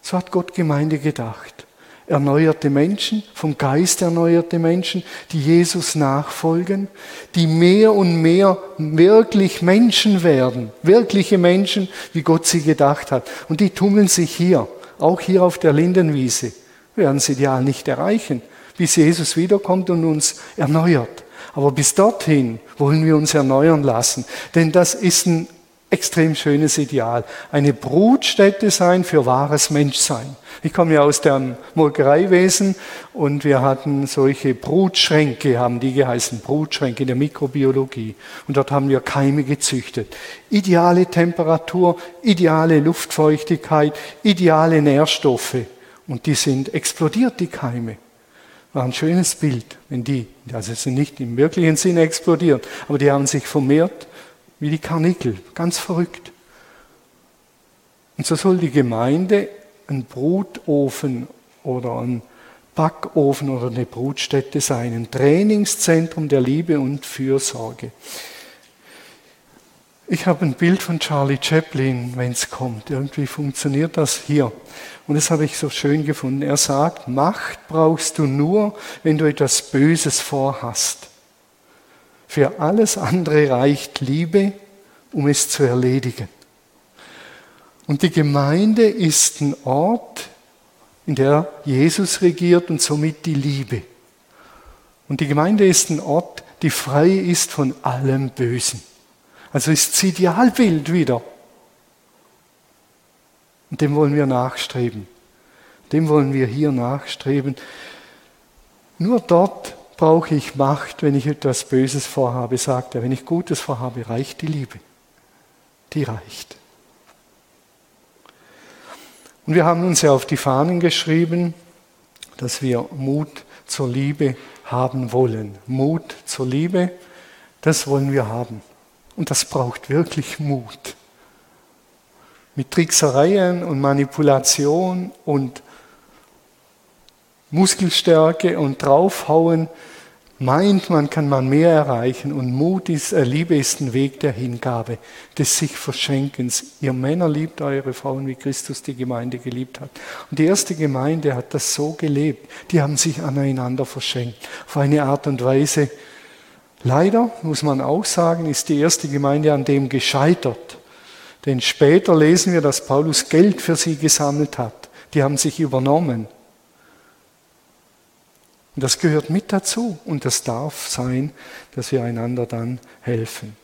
So 0.00 0.16
hat 0.16 0.30
Gott 0.30 0.54
Gemeinde 0.54 0.98
gedacht 0.98 1.66
erneuerte 2.12 2.68
Menschen, 2.68 3.22
vom 3.34 3.56
Geist 3.56 4.02
erneuerte 4.02 4.58
Menschen, 4.58 5.02
die 5.32 5.40
Jesus 5.40 5.94
nachfolgen, 5.94 6.88
die 7.34 7.46
mehr 7.46 7.92
und 7.92 8.20
mehr 8.20 8.58
wirklich 8.76 9.62
Menschen 9.62 10.22
werden, 10.22 10.70
wirkliche 10.82 11.38
Menschen, 11.38 11.88
wie 12.12 12.22
Gott 12.22 12.46
sie 12.46 12.60
gedacht 12.60 13.10
hat. 13.10 13.30
Und 13.48 13.60
die 13.60 13.70
tummeln 13.70 14.08
sich 14.08 14.30
hier, 14.34 14.68
auch 14.98 15.20
hier 15.20 15.42
auf 15.42 15.58
der 15.58 15.72
Lindenwiese. 15.72 16.52
Werden 16.94 17.16
das 17.16 17.30
Ideal 17.30 17.64
nicht 17.64 17.88
erreichen, 17.88 18.42
bis 18.76 18.96
Jesus 18.96 19.36
wiederkommt 19.36 19.88
und 19.88 20.04
uns 20.04 20.36
erneuert. 20.58 21.24
Aber 21.54 21.72
bis 21.72 21.94
dorthin 21.94 22.60
wollen 22.76 23.04
wir 23.06 23.16
uns 23.16 23.32
erneuern 23.32 23.82
lassen, 23.82 24.26
denn 24.54 24.70
das 24.70 24.94
ist 24.94 25.26
ein 25.26 25.48
extrem 25.92 26.34
schönes 26.34 26.78
Ideal. 26.78 27.24
Eine 27.52 27.74
Brutstätte 27.74 28.70
sein 28.70 29.04
für 29.04 29.26
wahres 29.26 29.70
Menschsein. 29.70 30.36
Ich 30.62 30.72
komme 30.72 30.94
ja 30.94 31.02
aus 31.02 31.20
dem 31.20 31.56
Molkereiwesen 31.74 32.74
und 33.12 33.44
wir 33.44 33.60
hatten 33.60 34.06
solche 34.06 34.54
Brutschränke, 34.54 35.58
haben 35.58 35.80
die 35.80 35.92
geheißen, 35.92 36.40
Brutschränke 36.40 37.02
in 37.02 37.08
der 37.08 37.16
Mikrobiologie. 37.16 38.14
Und 38.48 38.56
dort 38.56 38.70
haben 38.70 38.88
wir 38.88 39.00
Keime 39.00 39.44
gezüchtet. 39.44 40.16
Ideale 40.50 41.06
Temperatur, 41.06 41.96
ideale 42.22 42.80
Luftfeuchtigkeit, 42.80 43.92
ideale 44.22 44.80
Nährstoffe. 44.80 45.56
Und 46.06 46.26
die 46.26 46.34
sind 46.34 46.72
explodiert, 46.74 47.38
die 47.40 47.48
Keime. 47.48 47.96
War 48.72 48.84
ein 48.84 48.94
schönes 48.94 49.34
Bild, 49.34 49.76
wenn 49.90 50.04
die, 50.04 50.26
also 50.52 50.72
sind 50.72 50.94
nicht 50.94 51.20
im 51.20 51.36
wirklichen 51.36 51.76
Sinne 51.76 52.00
explodiert, 52.00 52.66
aber 52.88 52.96
die 52.96 53.10
haben 53.10 53.26
sich 53.26 53.46
vermehrt 53.46 54.06
wie 54.62 54.70
die 54.70 54.78
Karnickel, 54.78 55.36
ganz 55.54 55.76
verrückt. 55.76 56.30
Und 58.16 58.24
so 58.24 58.36
soll 58.36 58.58
die 58.58 58.70
Gemeinde 58.70 59.48
ein 59.88 60.04
Brutofen 60.04 61.26
oder 61.64 61.98
ein 61.98 62.22
Backofen 62.76 63.50
oder 63.50 63.66
eine 63.66 63.84
Brutstätte 63.84 64.60
sein, 64.60 64.94
ein 64.94 65.10
Trainingszentrum 65.10 66.28
der 66.28 66.40
Liebe 66.40 66.78
und 66.78 67.04
Fürsorge. 67.04 67.90
Ich 70.06 70.26
habe 70.26 70.44
ein 70.44 70.54
Bild 70.54 70.80
von 70.80 71.00
Charlie 71.00 71.38
Chaplin, 71.42 72.12
wenn 72.14 72.30
es 72.30 72.48
kommt. 72.48 72.88
Irgendwie 72.88 73.26
funktioniert 73.26 73.96
das 73.96 74.16
hier. 74.16 74.52
Und 75.08 75.16
das 75.16 75.32
habe 75.32 75.44
ich 75.44 75.58
so 75.58 75.70
schön 75.70 76.06
gefunden. 76.06 76.42
Er 76.42 76.56
sagt, 76.56 77.08
Macht 77.08 77.58
brauchst 77.66 78.16
du 78.16 78.26
nur, 78.26 78.78
wenn 79.02 79.18
du 79.18 79.24
etwas 79.24 79.72
Böses 79.72 80.20
vorhast. 80.20 81.08
Für 82.32 82.58
alles 82.60 82.96
andere 82.96 83.50
reicht 83.50 84.00
Liebe, 84.00 84.54
um 85.12 85.28
es 85.28 85.50
zu 85.50 85.64
erledigen. 85.64 86.30
Und 87.86 88.00
die 88.00 88.08
Gemeinde 88.08 88.88
ist 88.88 89.42
ein 89.42 89.54
Ort, 89.64 90.30
in 91.06 91.14
der 91.14 91.52
Jesus 91.66 92.22
regiert 92.22 92.70
und 92.70 92.80
somit 92.80 93.26
die 93.26 93.34
Liebe. 93.34 93.82
Und 95.10 95.20
die 95.20 95.26
Gemeinde 95.26 95.66
ist 95.66 95.90
ein 95.90 96.00
Ort, 96.00 96.42
die 96.62 96.70
frei 96.70 97.10
ist 97.10 97.50
von 97.50 97.74
allem 97.82 98.30
Bösen. 98.30 98.82
Also 99.52 99.70
ist 99.70 99.92
das 99.92 100.02
Idealbild 100.02 100.90
wieder. 100.90 101.20
Und 103.70 103.82
dem 103.82 103.94
wollen 103.94 104.14
wir 104.14 104.24
nachstreben. 104.24 105.06
Dem 105.92 106.08
wollen 106.08 106.32
wir 106.32 106.46
hier 106.46 106.72
nachstreben. 106.72 107.56
Nur 108.96 109.20
dort 109.20 109.71
brauche 110.02 110.34
ich 110.34 110.56
Macht, 110.56 111.04
wenn 111.04 111.14
ich 111.14 111.28
etwas 111.28 111.62
Böses 111.62 112.08
vorhabe, 112.08 112.58
sagt 112.58 112.96
er. 112.96 113.04
Wenn 113.04 113.12
ich 113.12 113.24
Gutes 113.24 113.60
vorhabe, 113.60 114.08
reicht 114.08 114.40
die 114.40 114.48
Liebe. 114.48 114.80
Die 115.92 116.02
reicht. 116.02 116.56
Und 119.46 119.54
wir 119.54 119.64
haben 119.64 119.86
uns 119.86 120.02
ja 120.02 120.10
auf 120.10 120.26
die 120.26 120.36
Fahnen 120.36 120.80
geschrieben, 120.80 121.54
dass 122.36 122.62
wir 122.62 122.84
Mut 122.96 123.44
zur 123.68 123.86
Liebe 123.86 124.36
haben 124.64 125.12
wollen. 125.12 125.56
Mut 125.68 126.16
zur 126.24 126.48
Liebe, 126.48 126.90
das 127.60 127.86
wollen 127.86 128.12
wir 128.12 128.26
haben. 128.26 128.60
Und 129.14 129.30
das 129.30 129.44
braucht 129.44 129.88
wirklich 129.88 130.40
Mut. 130.40 130.96
Mit 132.56 132.72
Tricksereien 132.72 133.62
und 133.62 133.80
Manipulation 133.80 135.12
und 135.24 135.62
Muskelstärke 137.52 138.58
und 138.58 138.82
draufhauen, 138.82 139.68
meint 140.42 140.90
man, 140.90 141.08
kann 141.08 141.28
man 141.28 141.48
mehr 141.48 141.70
erreichen. 141.70 142.32
Und 142.32 142.52
Mut 142.52 142.88
ist, 142.88 143.12
äh, 143.12 143.24
Liebe 143.24 143.56
ist 143.56 143.80
ein 143.80 143.92
Weg 143.92 144.20
der 144.20 144.32
Hingabe, 144.32 144.98
des 145.38 145.56
sich 145.58 145.76
Verschenkens. 145.76 146.64
Ihr 146.80 146.92
Männer 146.92 147.28
liebt 147.28 147.60
eure 147.60 147.92
Frauen, 147.92 148.26
wie 148.26 148.34
Christus 148.34 148.82
die 148.82 148.94
Gemeinde 148.94 149.38
geliebt 149.38 149.80
hat. 149.80 149.90
Und 150.30 150.38
die 150.38 150.44
erste 150.44 150.74
Gemeinde 150.74 151.34
hat 151.34 151.54
das 151.54 151.74
so 151.74 151.92
gelebt. 151.92 152.50
Die 152.70 152.82
haben 152.82 152.96
sich 152.96 153.22
aneinander 153.22 153.86
verschenkt. 153.86 154.36
Auf 154.66 154.76
eine 154.76 155.04
Art 155.04 155.26
und 155.26 155.42
Weise. 155.42 155.90
Leider, 156.84 157.30
muss 157.42 157.62
man 157.62 157.80
auch 157.80 158.04
sagen, 158.04 158.46
ist 158.46 158.68
die 158.68 158.80
erste 158.80 159.08
Gemeinde 159.08 159.52
an 159.52 159.64
dem 159.64 159.88
gescheitert. 159.88 160.78
Denn 161.46 161.60
später 161.60 162.16
lesen 162.16 162.52
wir, 162.52 162.60
dass 162.60 162.86
Paulus 162.86 163.28
Geld 163.28 163.60
für 163.60 163.76
sie 163.76 163.96
gesammelt 163.96 164.58
hat. 164.58 164.88
Die 165.14 165.22
haben 165.22 165.36
sich 165.36 165.60
übernommen. 165.60 166.26
Und 168.74 168.82
das 168.82 168.98
gehört 168.98 169.28
mit 169.28 169.52
dazu 169.52 169.98
und 170.04 170.24
das 170.24 170.42
darf 170.44 170.88
sein, 170.88 171.32
dass 171.74 171.92
wir 171.92 172.02
einander 172.02 172.46
dann 172.46 172.78
helfen. 173.02 173.56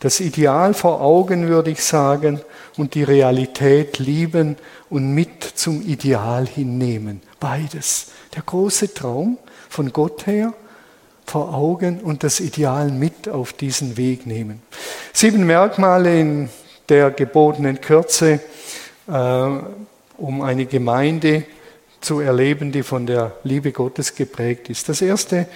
Das 0.00 0.20
Ideal 0.20 0.74
vor 0.74 1.00
Augen 1.00 1.48
würde 1.48 1.70
ich 1.70 1.82
sagen 1.82 2.40
und 2.76 2.94
die 2.94 3.02
Realität 3.02 3.98
lieben 3.98 4.56
und 4.90 5.12
mit 5.12 5.42
zum 5.42 5.82
Ideal 5.82 6.46
hinnehmen. 6.46 7.20
Beides. 7.40 8.12
Der 8.36 8.42
große 8.42 8.94
Traum 8.94 9.38
von 9.68 9.92
Gott 9.92 10.28
her 10.28 10.54
vor 11.26 11.52
Augen 11.52 12.00
und 12.00 12.22
das 12.22 12.38
Ideal 12.38 12.90
mit 12.90 13.28
auf 13.28 13.52
diesen 13.52 13.96
Weg 13.96 14.24
nehmen. 14.24 14.62
Sieben 15.12 15.44
Merkmale 15.44 16.20
in 16.20 16.48
der 16.88 17.10
gebotenen 17.10 17.80
Kürze, 17.80 18.40
äh, 19.08 19.48
um 20.16 20.42
eine 20.42 20.66
Gemeinde 20.66 21.44
zu 22.00 22.20
erleben, 22.20 22.72
die 22.72 22.82
von 22.82 23.06
der 23.06 23.36
Liebe 23.44 23.72
Gottes 23.72 24.14
geprägt 24.14 24.70
ist. 24.70 24.88
Das 24.88 25.02
Erste, 25.02 25.46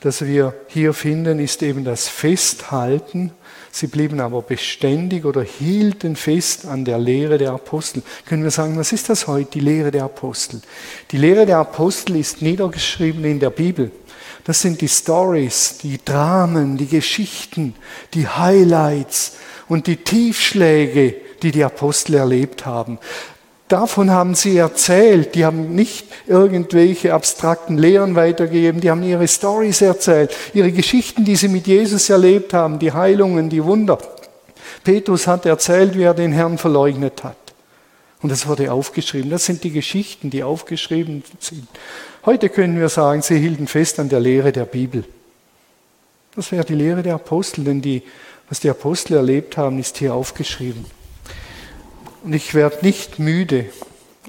das 0.00 0.24
wir 0.24 0.54
hier 0.68 0.92
finden, 0.92 1.38
ist 1.38 1.62
eben 1.62 1.84
das 1.84 2.08
Festhalten. 2.08 3.32
Sie 3.70 3.86
blieben 3.86 4.20
aber 4.20 4.42
beständig 4.42 5.24
oder 5.24 5.42
hielten 5.42 6.14
fest 6.14 6.66
an 6.66 6.84
der 6.84 6.98
Lehre 6.98 7.38
der 7.38 7.52
Apostel. 7.52 8.02
Können 8.26 8.44
wir 8.44 8.50
sagen, 8.50 8.76
was 8.78 8.92
ist 8.92 9.08
das 9.08 9.26
heute, 9.26 9.52
die 9.52 9.60
Lehre 9.60 9.90
der 9.90 10.04
Apostel? 10.04 10.60
Die 11.10 11.16
Lehre 11.16 11.46
der 11.46 11.58
Apostel 11.58 12.16
ist 12.16 12.40
niedergeschrieben 12.40 13.24
in 13.24 13.40
der 13.40 13.50
Bibel. 13.50 13.90
Das 14.44 14.60
sind 14.60 14.80
die 14.80 14.88
Stories, 14.88 15.78
die 15.82 15.98
Dramen, 16.04 16.76
die 16.76 16.86
Geschichten, 16.86 17.74
die 18.12 18.28
Highlights 18.28 19.36
und 19.68 19.86
die 19.86 19.96
Tiefschläge, 19.96 21.14
die 21.42 21.50
die 21.50 21.64
Apostel 21.64 22.14
erlebt 22.14 22.66
haben. 22.66 22.98
Davon 23.68 24.10
haben 24.10 24.34
sie 24.34 24.56
erzählt. 24.56 25.34
Die 25.34 25.44
haben 25.44 25.74
nicht 25.74 26.06
irgendwelche 26.26 27.14
abstrakten 27.14 27.78
Lehren 27.78 28.14
weitergegeben. 28.14 28.80
Die 28.80 28.90
haben 28.90 29.02
ihre 29.02 29.26
Stories 29.26 29.80
erzählt, 29.80 30.34
ihre 30.52 30.70
Geschichten, 30.70 31.24
die 31.24 31.36
sie 31.36 31.48
mit 31.48 31.66
Jesus 31.66 32.10
erlebt 32.10 32.52
haben, 32.52 32.78
die 32.78 32.92
Heilungen, 32.92 33.48
die 33.48 33.64
Wunder. 33.64 33.98
Petrus 34.82 35.26
hat 35.26 35.46
erzählt, 35.46 35.96
wie 35.96 36.02
er 36.02 36.14
den 36.14 36.32
Herrn 36.32 36.58
verleugnet 36.58 37.24
hat. 37.24 37.36
Und 38.20 38.30
das 38.30 38.46
wurde 38.46 38.70
aufgeschrieben. 38.70 39.30
Das 39.30 39.46
sind 39.46 39.64
die 39.64 39.70
Geschichten, 39.70 40.30
die 40.30 40.42
aufgeschrieben 40.42 41.24
sind. 41.40 41.66
Heute 42.26 42.48
können 42.48 42.78
wir 42.78 42.88
sagen, 42.88 43.22
sie 43.22 43.38
hielten 43.38 43.66
fest 43.66 43.98
an 43.98 44.08
der 44.08 44.20
Lehre 44.20 44.52
der 44.52 44.64
Bibel. 44.64 45.04
Das 46.34 46.50
wäre 46.52 46.64
die 46.64 46.74
Lehre 46.74 47.02
der 47.02 47.14
Apostel, 47.14 47.64
denn 47.64 47.80
die, 47.80 48.02
was 48.48 48.60
die 48.60 48.70
Apostel 48.70 49.14
erlebt 49.14 49.56
haben, 49.56 49.78
ist 49.78 49.98
hier 49.98 50.14
aufgeschrieben. 50.14 50.86
Und 52.24 52.32
ich 52.32 52.54
werde 52.54 52.78
nicht 52.80 53.18
müde, 53.18 53.66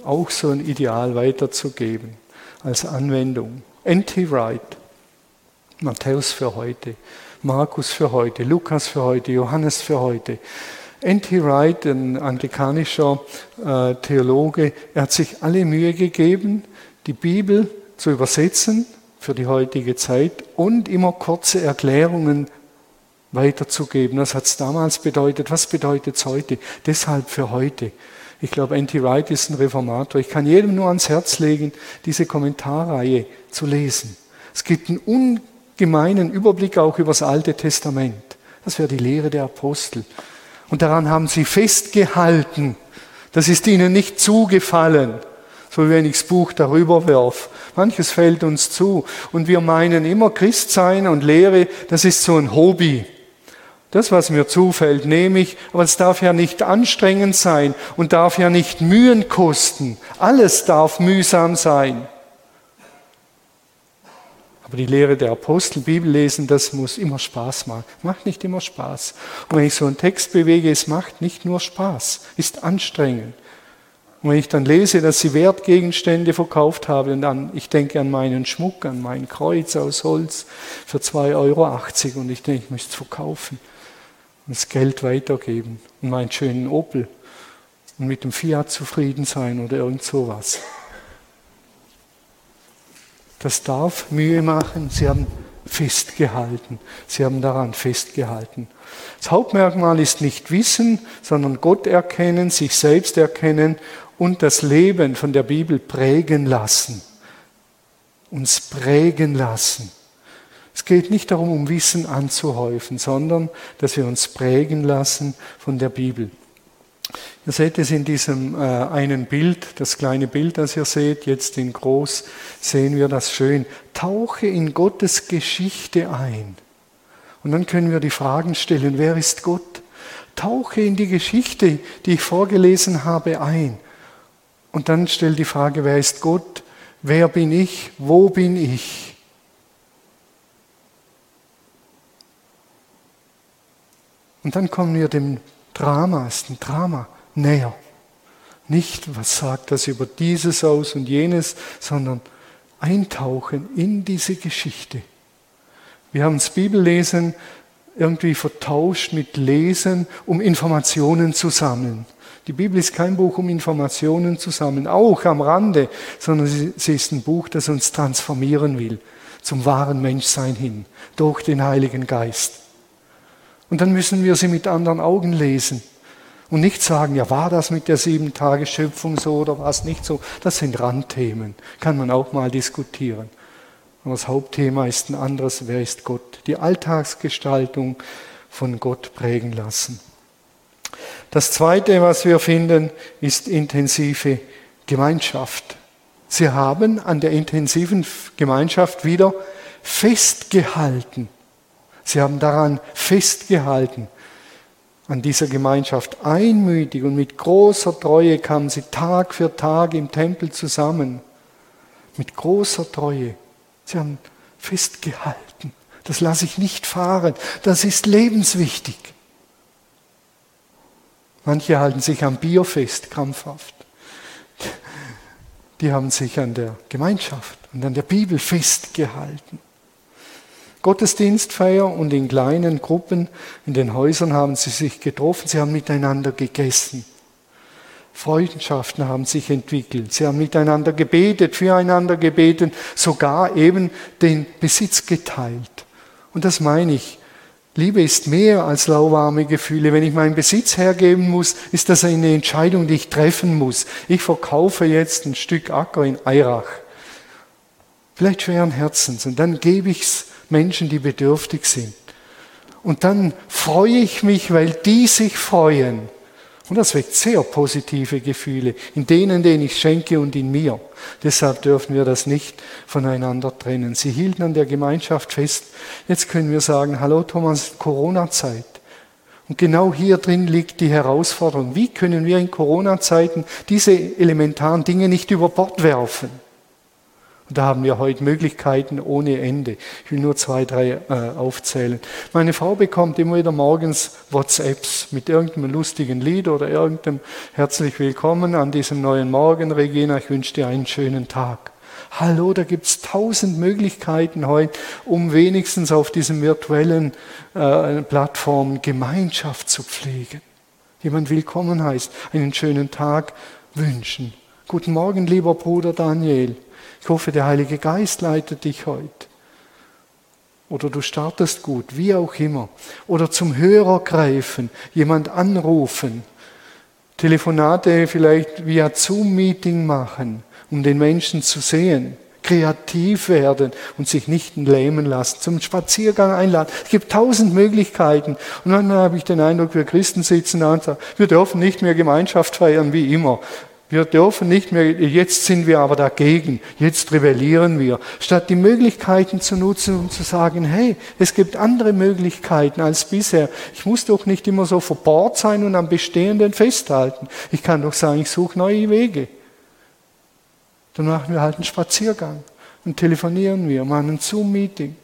auch 0.03 0.29
so 0.29 0.49
ein 0.49 0.59
Ideal 0.59 1.15
weiterzugeben 1.15 2.17
als 2.61 2.85
Anwendung. 2.85 3.63
N.T. 3.85 4.29
Wright, 4.31 4.59
Matthäus 5.79 6.33
für 6.33 6.57
heute, 6.57 6.95
Markus 7.41 7.93
für 7.93 8.11
heute, 8.11 8.43
Lukas 8.43 8.89
für 8.89 9.01
heute, 9.01 9.31
Johannes 9.31 9.81
für 9.81 10.01
heute. 10.01 10.39
N.T. 10.99 11.41
Wright, 11.41 11.85
ein 11.85 12.17
anglikanischer 12.17 13.21
äh, 13.65 13.95
Theologe, 13.95 14.73
er 14.93 15.03
hat 15.03 15.13
sich 15.13 15.41
alle 15.41 15.63
Mühe 15.63 15.93
gegeben, 15.93 16.65
die 17.07 17.13
Bibel 17.13 17.69
zu 17.95 18.11
übersetzen 18.11 18.85
für 19.21 19.33
die 19.33 19.45
heutige 19.45 19.95
Zeit 19.95 20.43
und 20.57 20.89
immer 20.89 21.13
kurze 21.13 21.61
Erklärungen 21.61 22.47
weiterzugeben. 23.35 24.17
Das 24.17 24.33
hat 24.33 24.45
es 24.45 24.57
damals 24.57 24.99
bedeutet. 24.99 25.51
Was 25.51 25.67
bedeutet 25.67 26.15
es 26.15 26.25
heute? 26.25 26.57
Deshalb 26.85 27.29
für 27.29 27.51
heute. 27.51 27.91
Ich 28.41 28.51
glaube, 28.51 28.75
N.T. 28.75 29.01
Wright 29.01 29.31
ist 29.31 29.49
ein 29.49 29.55
Reformator. 29.55 30.19
Ich 30.19 30.29
kann 30.29 30.45
jedem 30.45 30.75
nur 30.75 30.87
ans 30.87 31.09
Herz 31.09 31.39
legen, 31.39 31.71
diese 32.05 32.25
Kommentarreihe 32.25 33.25
zu 33.49 33.65
lesen. 33.65 34.15
Es 34.53 34.63
gibt 34.63 34.89
einen 34.89 34.99
ungemeinen 34.99 36.31
Überblick 36.31 36.77
auch 36.77 36.99
über 36.99 37.11
das 37.11 37.21
Alte 37.21 37.55
Testament. 37.55 38.15
Das 38.63 38.79
wäre 38.79 38.87
die 38.87 38.97
Lehre 38.97 39.29
der 39.29 39.43
Apostel. 39.43 40.03
Und 40.69 40.81
daran 40.81 41.09
haben 41.09 41.27
sie 41.27 41.45
festgehalten. 41.45 42.75
Das 43.31 43.47
ist 43.47 43.67
ihnen 43.67 43.93
nicht 43.93 44.19
zugefallen, 44.19 45.15
so 45.69 45.85
wie 45.85 45.89
wenn 45.89 46.05
ich 46.05 46.13
das 46.13 46.23
Buch 46.23 46.53
darüber 46.53 47.07
werf. 47.07 47.49
Manches 47.75 48.11
fällt 48.11 48.43
uns 48.43 48.71
zu. 48.71 49.05
Und 49.31 49.47
wir 49.47 49.61
meinen 49.61 50.05
immer, 50.05 50.29
Christsein 50.29 51.07
und 51.07 51.23
Lehre, 51.23 51.67
das 51.89 52.05
ist 52.05 52.23
so 52.23 52.37
ein 52.37 52.55
Hobby. 52.55 53.05
Das, 53.91 54.11
was 54.11 54.29
mir 54.29 54.47
zufällt, 54.47 55.05
nehme 55.05 55.39
ich, 55.39 55.57
aber 55.71 55.83
es 55.83 55.97
darf 55.97 56.21
ja 56.21 56.33
nicht 56.33 56.61
anstrengend 56.61 57.35
sein 57.35 57.73
und 57.95 58.13
darf 58.13 58.37
ja 58.37 58.49
nicht 58.49 58.81
Mühen 58.81 59.29
kosten. 59.29 59.97
Alles 60.19 60.65
darf 60.65 60.99
mühsam 60.99 61.55
sein. 61.55 62.07
Aber 64.63 64.77
die 64.77 64.87
Lehre 64.87 65.15
der 65.15 65.31
Apostel, 65.31 65.81
Bibel 65.81 66.09
lesen, 66.09 66.47
das 66.47 66.73
muss 66.73 66.97
immer 66.97 67.19
Spaß 67.19 67.67
machen. 67.67 67.85
Macht 68.01 68.25
nicht 68.25 68.43
immer 68.43 68.59
Spaß. 68.59 69.13
Und 69.49 69.57
wenn 69.57 69.65
ich 69.65 69.75
so 69.75 69.85
einen 69.85 69.97
Text 69.97 70.33
bewege, 70.33 70.71
es 70.71 70.87
macht 70.87 71.21
nicht 71.21 71.45
nur 71.45 71.59
Spaß, 71.59 72.21
ist 72.35 72.63
anstrengend. 72.63 73.35
Und 74.23 74.31
wenn 74.31 74.39
ich 74.39 74.49
dann 74.49 74.65
lese, 74.65 75.01
dass 75.01 75.19
sie 75.19 75.35
Wertgegenstände 75.35 76.33
verkauft 76.33 76.87
haben, 76.87 77.11
und 77.11 77.21
dann, 77.21 77.51
ich 77.53 77.69
denke 77.69 77.99
an 77.99 78.09
meinen 78.09 78.47
Schmuck, 78.47 78.83
an 78.85 79.03
mein 79.03 79.29
Kreuz 79.29 79.75
aus 79.75 80.03
Holz 80.03 80.47
für 80.87 80.97
2,80 80.97 81.35
Euro 81.35 82.19
und 82.21 82.31
ich 82.31 82.41
denke, 82.41 82.63
ich 82.65 82.71
müsste 82.71 82.89
es 82.89 82.95
verkaufen 82.95 83.59
und 84.47 84.55
das 84.55 84.69
Geld 84.69 85.03
weitergeben 85.03 85.79
und 86.01 86.09
meinen 86.09 86.31
schönen 86.31 86.67
Opel 86.67 87.07
und 87.97 88.07
mit 88.07 88.23
dem 88.23 88.31
Fiat 88.31 88.69
zufrieden 88.69 89.25
sein 89.25 89.63
oder 89.63 89.77
irgend 89.77 90.03
sowas. 90.03 90.59
Das 93.39 93.63
darf 93.63 94.11
Mühe 94.11 94.41
machen. 94.41 94.89
Sie 94.89 95.07
haben 95.07 95.27
festgehalten. 95.65 96.79
Sie 97.07 97.25
haben 97.25 97.41
daran 97.41 97.73
festgehalten. 97.73 98.67
Das 99.19 99.31
Hauptmerkmal 99.31 99.99
ist 99.99 100.21
nicht 100.21 100.51
Wissen, 100.51 100.99
sondern 101.21 101.61
Gott 101.61 101.87
erkennen, 101.87 102.49
sich 102.49 102.75
selbst 102.75 103.17
erkennen 103.17 103.77
und 104.17 104.41
das 104.43 104.61
Leben 104.61 105.15
von 105.15 105.33
der 105.33 105.43
Bibel 105.43 105.79
prägen 105.79 106.45
lassen. 106.45 107.01
Uns 108.31 108.61
prägen 108.61 109.35
lassen. 109.35 109.91
Es 110.75 110.83
geht 110.83 111.09
nicht 111.09 111.31
darum, 111.31 111.51
um 111.51 111.69
Wissen 111.69 112.05
anzuhäufen, 112.05 112.97
sondern 112.97 113.49
dass 113.77 113.95
wir 113.95 114.05
uns 114.05 114.27
prägen 114.27 114.83
lassen 114.83 115.33
von 115.57 115.79
der 115.79 115.87
Bibel. 115.87 116.29
Ihr 117.45 117.53
seht 117.53 117.77
es 117.77 117.91
in 117.91 118.03
diesem 118.03 118.55
äh, 118.55 118.57
einen 118.57 119.25
Bild, 119.25 119.79
das 119.79 119.97
kleine 119.97 120.27
Bild, 120.27 120.57
das 120.57 120.75
ihr 120.75 120.83
seht, 120.83 121.27
jetzt 121.27 121.57
in 121.57 121.71
groß, 121.71 122.25
sehen 122.59 122.97
wir 122.97 123.07
das 123.07 123.31
schön. 123.31 123.65
Tauche 123.93 124.47
in 124.47 124.73
Gottes 124.73 125.29
Geschichte 125.29 126.09
ein. 126.09 126.57
Und 127.41 127.51
dann 127.51 127.67
können 127.67 127.89
wir 127.89 128.01
die 128.01 128.09
Fragen 128.09 128.53
stellen, 128.53 128.97
wer 128.97 129.15
ist 129.15 129.43
Gott? 129.43 129.81
Tauche 130.35 130.81
in 130.81 130.97
die 130.97 131.07
Geschichte, 131.07 131.79
die 132.05 132.15
ich 132.15 132.21
vorgelesen 132.21 133.05
habe, 133.05 133.39
ein. 133.39 133.77
Und 134.73 134.89
dann 134.89 135.07
stell 135.07 135.35
die 135.35 135.45
Frage, 135.45 135.85
wer 135.85 135.97
ist 135.97 136.19
Gott? 136.19 136.63
Wer 137.01 137.29
bin 137.29 137.53
ich? 137.53 137.91
Wo 137.97 138.29
bin 138.29 138.57
ich? 138.57 139.14
Und 144.45 144.55
dann 144.55 144.69
kommen 144.69 144.93
wir 144.93 145.07
dem 145.07 145.39
Drama, 145.73 146.27
ist 146.27 146.51
ein 146.51 146.59
Drama, 146.59 147.07
näher. 147.33 147.73
Nicht, 148.67 149.17
was 149.17 149.39
sagt 149.39 149.71
das 149.71 149.87
über 149.87 150.05
dieses 150.05 150.63
aus 150.63 150.93
und 150.93 151.09
jenes, 151.09 151.55
sondern 151.79 152.21
eintauchen 152.79 153.69
in 153.75 154.05
diese 154.05 154.35
Geschichte. 154.35 155.01
Wir 156.11 156.25
haben 156.25 156.35
das 156.35 156.51
Bibellesen 156.51 157.33
irgendwie 157.97 158.35
vertauscht 158.35 159.13
mit 159.13 159.35
Lesen, 159.35 160.05
um 160.27 160.39
Informationen 160.41 161.33
zu 161.33 161.49
sammeln. 161.49 162.05
Die 162.45 162.53
Bibel 162.53 162.77
ist 162.77 162.93
kein 162.93 163.17
Buch, 163.17 163.39
um 163.39 163.49
Informationen 163.49 164.37
zu 164.37 164.51
sammeln, 164.51 164.85
auch 164.85 165.25
am 165.25 165.41
Rande, 165.41 165.89
sondern 166.19 166.45
sie 166.77 166.93
ist 166.93 167.11
ein 167.11 167.23
Buch, 167.23 167.49
das 167.49 167.67
uns 167.67 167.91
transformieren 167.91 168.77
will 168.77 168.99
zum 169.41 169.65
wahren 169.65 170.03
Menschsein 170.03 170.53
hin, 170.53 170.85
durch 171.15 171.41
den 171.41 171.63
Heiligen 171.63 172.05
Geist. 172.05 172.64
Und 173.69 173.81
dann 173.81 173.91
müssen 173.93 174.23
wir 174.23 174.35
sie 174.35 174.47
mit 174.47 174.67
anderen 174.67 174.99
Augen 174.99 175.33
lesen 175.33 175.81
und 176.49 176.61
nicht 176.61 176.83
sagen, 176.83 177.15
ja, 177.15 177.29
war 177.29 177.49
das 177.49 177.71
mit 177.71 177.87
der 177.87 177.97
sieben 177.97 178.33
Tage 178.33 178.65
Schöpfung 178.65 179.19
so 179.19 179.37
oder 179.37 179.57
war 179.57 179.69
es 179.69 179.83
nicht 179.83 180.05
so? 180.05 180.21
Das 180.41 180.57
sind 180.57 180.79
Randthemen, 180.79 181.55
kann 181.79 181.97
man 181.97 182.11
auch 182.11 182.33
mal 182.33 182.51
diskutieren. 182.51 183.29
Aber 184.03 184.13
das 184.13 184.27
Hauptthema 184.27 184.85
ist 184.85 185.09
ein 185.09 185.15
anderes, 185.15 185.67
wer 185.67 185.81
ist 185.81 186.03
Gott? 186.03 186.39
Die 186.45 186.57
Alltagsgestaltung 186.57 187.95
von 188.49 188.79
Gott 188.79 189.15
prägen 189.15 189.51
lassen. 189.51 189.99
Das 191.31 191.51
Zweite, 191.51 192.01
was 192.01 192.23
wir 192.23 192.39
finden, 192.39 192.91
ist 193.19 193.47
intensive 193.47 194.39
Gemeinschaft. 194.85 195.75
Sie 196.27 196.49
haben 196.49 196.99
an 196.99 197.19
der 197.19 197.31
intensiven 197.31 198.05
Gemeinschaft 198.37 199.03
wieder 199.03 199.33
festgehalten. 199.81 201.27
Sie 202.05 202.21
haben 202.21 202.39
daran 202.39 202.79
festgehalten, 202.93 204.07
an 205.07 205.21
dieser 205.21 205.47
Gemeinschaft. 205.47 206.23
Einmütig 206.23 207.03
und 207.03 207.15
mit 207.15 207.37
großer 207.37 207.99
Treue 207.99 208.39
kamen 208.39 208.69
sie 208.69 208.83
Tag 208.83 209.33
für 209.33 209.55
Tag 209.55 209.93
im 209.93 210.11
Tempel 210.11 210.51
zusammen. 210.51 211.21
Mit 212.17 212.35
großer 212.35 212.91
Treue. 212.91 213.35
Sie 213.85 213.97
haben 213.97 214.17
festgehalten. 214.57 215.73
Das 216.05 216.21
lasse 216.21 216.45
ich 216.45 216.57
nicht 216.57 216.85
fahren. 216.85 217.33
Das 217.63 217.83
ist 217.83 218.05
lebenswichtig. 218.05 218.97
Manche 221.43 221.79
halten 221.79 221.99
sich 221.99 222.23
am 222.23 222.37
Bier 222.37 222.63
fest, 222.63 223.11
krampfhaft. 223.11 223.73
Die 225.81 225.91
haben 225.91 226.09
sich 226.09 226.39
an 226.39 226.53
der 226.53 226.75
Gemeinschaft 226.89 227.59
und 227.73 227.83
an 227.83 227.93
der 227.93 228.01
Bibel 228.03 228.39
festgehalten. 228.39 229.59
Gottesdienstfeier 230.85 231.91
und 231.91 232.13
in 232.13 232.27
kleinen 232.27 232.79
Gruppen 232.79 233.27
in 233.65 233.73
den 233.73 233.95
Häusern 233.95 234.33
haben 234.33 234.55
sie 234.55 234.69
sich 234.69 234.99
getroffen, 234.99 235.47
sie 235.47 235.59
haben 235.59 235.71
miteinander 235.71 236.31
gegessen. 236.31 237.03
Freundschaften 238.13 239.07
haben 239.07 239.25
sich 239.25 239.49
entwickelt, 239.49 240.13
sie 240.13 240.27
haben 240.27 240.37
miteinander 240.37 240.93
gebetet, 240.93 241.55
füreinander 241.55 242.17
gebetet, 242.17 242.71
sogar 242.93 243.55
eben 243.55 243.89
den 244.21 244.45
Besitz 244.59 245.07
geteilt. 245.07 245.87
Und 246.35 246.45
das 246.45 246.59
meine 246.59 246.93
ich. 246.93 247.17
Liebe 247.73 248.03
ist 248.03 248.27
mehr 248.27 248.65
als 248.65 248.85
lauwarme 248.85 249.45
Gefühle. 249.45 249.91
Wenn 249.91 250.03
ich 250.03 250.13
meinen 250.13 250.35
Besitz 250.35 250.77
hergeben 250.77 251.31
muss, 251.31 251.55
ist 251.71 251.89
das 251.89 252.03
eine 252.03 252.31
Entscheidung, 252.31 252.85
die 252.85 252.93
ich 252.93 253.09
treffen 253.09 253.57
muss. 253.57 253.87
Ich 254.07 254.21
verkaufe 254.21 254.85
jetzt 254.85 255.25
ein 255.25 255.33
Stück 255.33 255.71
Acker 255.71 256.03
in 256.03 256.19
Eirach. 256.27 256.69
Vielleicht 258.13 258.43
schweren 258.43 258.69
Herzens 258.69 259.25
und 259.25 259.39
dann 259.39 259.59
gebe 259.59 259.89
ich 259.89 260.03
es 260.03 260.25
Menschen, 260.51 260.89
die 260.89 260.99
bedürftig 260.99 261.65
sind. 261.65 261.93
Und 262.83 263.03
dann 263.03 263.33
freue 263.47 263.97
ich 263.97 264.21
mich, 264.23 264.51
weil 264.51 264.69
die 264.85 265.07
sich 265.07 265.37
freuen. 265.37 266.07
Und 266.69 266.77
das 266.77 266.95
weckt 266.95 267.13
sehr 267.13 267.43
positive 267.43 268.21
Gefühle 268.21 268.73
in 268.95 269.05
denen, 269.05 269.43
denen 269.43 269.63
ich 269.63 269.77
schenke 269.77 270.19
und 270.19 270.35
in 270.35 270.51
mir. 270.51 270.79
Deshalb 271.23 271.61
dürfen 271.61 271.95
wir 271.95 272.05
das 272.05 272.25
nicht 272.25 272.61
voneinander 272.87 273.55
trennen. 273.57 273.93
Sie 273.93 274.09
hielten 274.09 274.41
an 274.41 274.55
der 274.55 274.65
Gemeinschaft 274.65 275.33
fest. 275.33 275.65
Jetzt 276.07 276.27
können 276.29 276.51
wir 276.51 276.61
sagen, 276.61 276.99
hallo 276.99 277.21
Thomas, 277.21 277.73
Corona-Zeit. 277.77 278.65
Und 279.47 279.59
genau 279.59 279.93
hier 279.93 280.17
drin 280.17 280.47
liegt 280.47 280.81
die 280.81 280.89
Herausforderung. 280.89 281.75
Wie 281.75 281.89
können 281.89 282.25
wir 282.25 282.39
in 282.39 282.49
Corona-Zeiten 282.49 283.45
diese 283.69 283.91
elementaren 283.91 284.83
Dinge 284.83 285.07
nicht 285.07 285.29
über 285.29 285.49
Bord 285.49 285.83
werfen? 285.83 286.31
Und 287.47 287.59
da 287.59 287.65
haben 287.65 287.83
wir 287.83 287.99
heute 287.99 288.23
Möglichkeiten 288.23 288.99
ohne 288.99 289.39
Ende. 289.39 289.77
Ich 290.03 290.11
will 290.11 290.19
nur 290.19 290.35
zwei, 290.35 290.65
drei 290.65 290.99
äh, 291.09 291.37
aufzählen. 291.37 291.99
Meine 292.33 292.53
Frau 292.53 292.73
bekommt 292.73 293.19
immer 293.19 293.35
wieder 293.35 293.51
morgens 293.51 294.15
WhatsApps 294.31 295.11
mit 295.11 295.29
irgendeinem 295.29 295.71
lustigen 295.71 296.21
Lied 296.21 296.47
oder 296.47 296.67
irgendeinem 296.67 297.19
herzlich 297.53 297.99
willkommen 297.99 298.55
an 298.55 298.71
diesem 298.71 298.99
neuen 299.01 299.29
Morgen, 299.29 299.71
Regina. 299.71 300.17
Ich 300.17 300.29
wünsche 300.31 300.55
dir 300.55 300.67
einen 300.67 300.87
schönen 300.87 301.27
Tag. 301.27 301.71
Hallo, 302.09 302.53
da 302.53 302.63
gibt 302.63 302.85
es 302.85 303.01
tausend 303.01 303.59
Möglichkeiten 303.59 304.47
heute, 304.47 304.79
um 305.05 305.31
wenigstens 305.31 305.91
auf 305.91 306.09
diesen 306.09 306.41
virtuellen 306.41 307.11
äh, 307.53 308.01
Plattformen 308.01 308.81
Gemeinschaft 308.81 309.69
zu 309.69 309.83
pflegen. 309.83 310.41
Jemand 311.03 311.29
willkommen 311.29 311.83
heißt, 311.83 312.11
einen 312.33 312.53
schönen 312.53 312.89
Tag 312.89 313.33
wünschen. 313.75 314.33
Guten 314.67 314.93
Morgen, 314.93 315.27
lieber 315.27 315.53
Bruder 315.53 315.93
Daniel. 315.93 316.55
Ich 317.05 317.09
hoffe, 317.09 317.31
der 317.31 317.45
Heilige 317.45 317.77
Geist 317.77 318.21
leitet 318.21 318.63
dich 318.63 318.87
heute. 318.87 319.27
Oder 320.69 320.89
du 320.89 321.01
startest 321.01 321.61
gut, 321.61 321.95
wie 321.95 322.15
auch 322.15 322.33
immer. 322.39 322.67
Oder 323.05 323.29
zum 323.29 323.55
Hörer 323.55 323.99
greifen, 323.99 324.71
jemand 324.95 325.29
anrufen. 325.29 326.23
Telefonate 327.15 328.07
vielleicht 328.07 328.65
via 328.65 328.89
Zoom-Meeting 328.91 329.85
machen, 329.85 330.41
um 330.71 330.81
den 330.81 330.97
Menschen 330.97 331.43
zu 331.43 331.59
sehen. 331.59 332.17
Kreativ 332.41 333.29
werden 333.29 333.71
und 333.99 334.07
sich 334.07 334.27
nicht 334.27 334.57
lähmen 334.57 335.05
lassen. 335.05 335.37
Zum 335.41 335.61
Spaziergang 335.61 336.31
einladen. 336.31 336.73
Es 336.85 336.89
gibt 336.89 337.11
tausend 337.11 337.53
Möglichkeiten. 337.53 338.35
Und 338.63 338.71
dann 338.71 338.91
habe 338.91 339.17
ich 339.17 339.25
den 339.25 339.41
Eindruck, 339.41 339.75
wir 339.75 339.83
Christen 339.83 340.23
sitzen 340.23 340.61
da 340.61 340.73
und 340.73 340.81
sagen, 340.81 340.97
wir 341.17 341.27
dürfen 341.27 341.59
nicht 341.59 341.83
mehr 341.83 341.93
Gemeinschaft 341.93 342.55
feiern 342.55 342.93
wie 342.93 343.13
immer. 343.13 343.41
Wir 343.87 344.03
dürfen 344.05 344.47
nicht 344.49 344.71
mehr, 344.71 344.91
jetzt 344.91 345.45
sind 345.45 345.67
wir 345.67 345.79
aber 345.79 345.95
dagegen, 345.95 346.59
jetzt 346.79 347.11
rebellieren 347.11 347.77
wir. 347.77 347.99
Statt 348.19 348.49
die 348.49 348.55
Möglichkeiten 348.55 349.41
zu 349.41 349.55
nutzen 349.55 349.99
und 349.99 350.11
zu 350.11 350.23
sagen, 350.23 350.65
hey, 350.65 350.95
es 351.19 351.35
gibt 351.35 351.55
andere 351.55 351.93
Möglichkeiten 351.93 352.81
als 352.81 353.05
bisher. 353.05 353.47
Ich 353.75 353.85
muss 353.85 354.05
doch 354.05 354.25
nicht 354.25 354.47
immer 354.47 354.65
so 354.65 354.79
verbohrt 354.79 355.37
sein 355.37 355.63
und 355.63 355.75
am 355.75 355.87
Bestehenden 355.87 356.51
festhalten. 356.53 357.27
Ich 357.51 357.61
kann 357.61 357.83
doch 357.83 357.93
sagen, 357.93 358.21
ich 358.21 358.29
suche 358.29 358.57
neue 358.57 358.89
Wege. 358.89 359.27
Dann 360.95 361.05
machen 361.05 361.31
wir 361.33 361.41
halt 361.41 361.55
einen 361.55 361.63
Spaziergang. 361.63 362.43
und 362.85 362.97
telefonieren 362.97 363.67
wir, 363.67 363.83
machen 363.85 364.09
ein 364.09 364.19
Zoom-Meeting. 364.19 364.95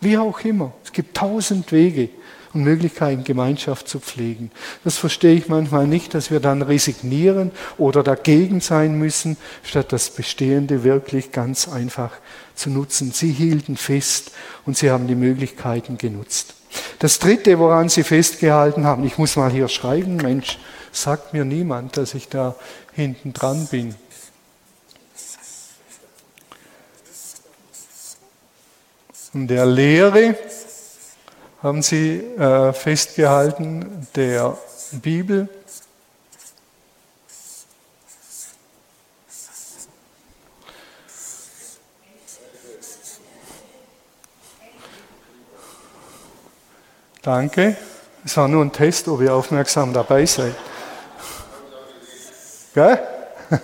Wie 0.00 0.16
auch 0.16 0.40
immer. 0.40 0.72
Es 0.84 0.92
gibt 0.92 1.16
tausend 1.16 1.70
Wege 1.72 2.08
und 2.54 2.62
Möglichkeiten, 2.62 3.24
Gemeinschaft 3.24 3.88
zu 3.88 4.00
pflegen. 4.00 4.50
Das 4.84 4.96
verstehe 4.96 5.34
ich 5.34 5.48
manchmal 5.48 5.86
nicht, 5.86 6.14
dass 6.14 6.30
wir 6.30 6.40
dann 6.40 6.62
resignieren 6.62 7.50
oder 7.76 8.02
dagegen 8.02 8.60
sein 8.60 8.96
müssen, 8.96 9.36
statt 9.62 9.92
das 9.92 10.10
Bestehende 10.10 10.84
wirklich 10.84 11.32
ganz 11.32 11.68
einfach 11.68 12.12
zu 12.54 12.70
nutzen. 12.70 13.12
Sie 13.12 13.32
hielten 13.32 13.76
fest 13.76 14.30
und 14.64 14.76
sie 14.76 14.90
haben 14.90 15.08
die 15.08 15.16
Möglichkeiten 15.16 15.98
genutzt. 15.98 16.54
Das 16.98 17.18
Dritte, 17.18 17.58
woran 17.58 17.88
sie 17.88 18.04
festgehalten 18.04 18.84
haben, 18.84 19.04
ich 19.04 19.18
muss 19.18 19.36
mal 19.36 19.50
hier 19.50 19.68
schreiben, 19.68 20.16
Mensch, 20.16 20.58
sagt 20.92 21.32
mir 21.32 21.44
niemand, 21.44 21.96
dass 21.96 22.14
ich 22.14 22.28
da 22.28 22.54
hinten 22.92 23.32
dran 23.32 23.66
bin. 23.70 23.94
In 29.32 29.48
der 29.48 29.66
Lehre 29.66 30.36
haben 31.64 31.80
sie 31.80 32.18
äh, 32.18 32.74
festgehalten, 32.74 34.06
der 34.14 34.58
Bibel. 34.92 35.48
Danke. 47.22 47.78
Es 48.26 48.36
war 48.36 48.46
nur 48.46 48.62
ein 48.62 48.70
Test, 48.70 49.08
ob 49.08 49.22
ihr 49.22 49.32
aufmerksam 49.32 49.94
dabei 49.94 50.26
seid. 50.26 50.54
Gell? 52.74 53.00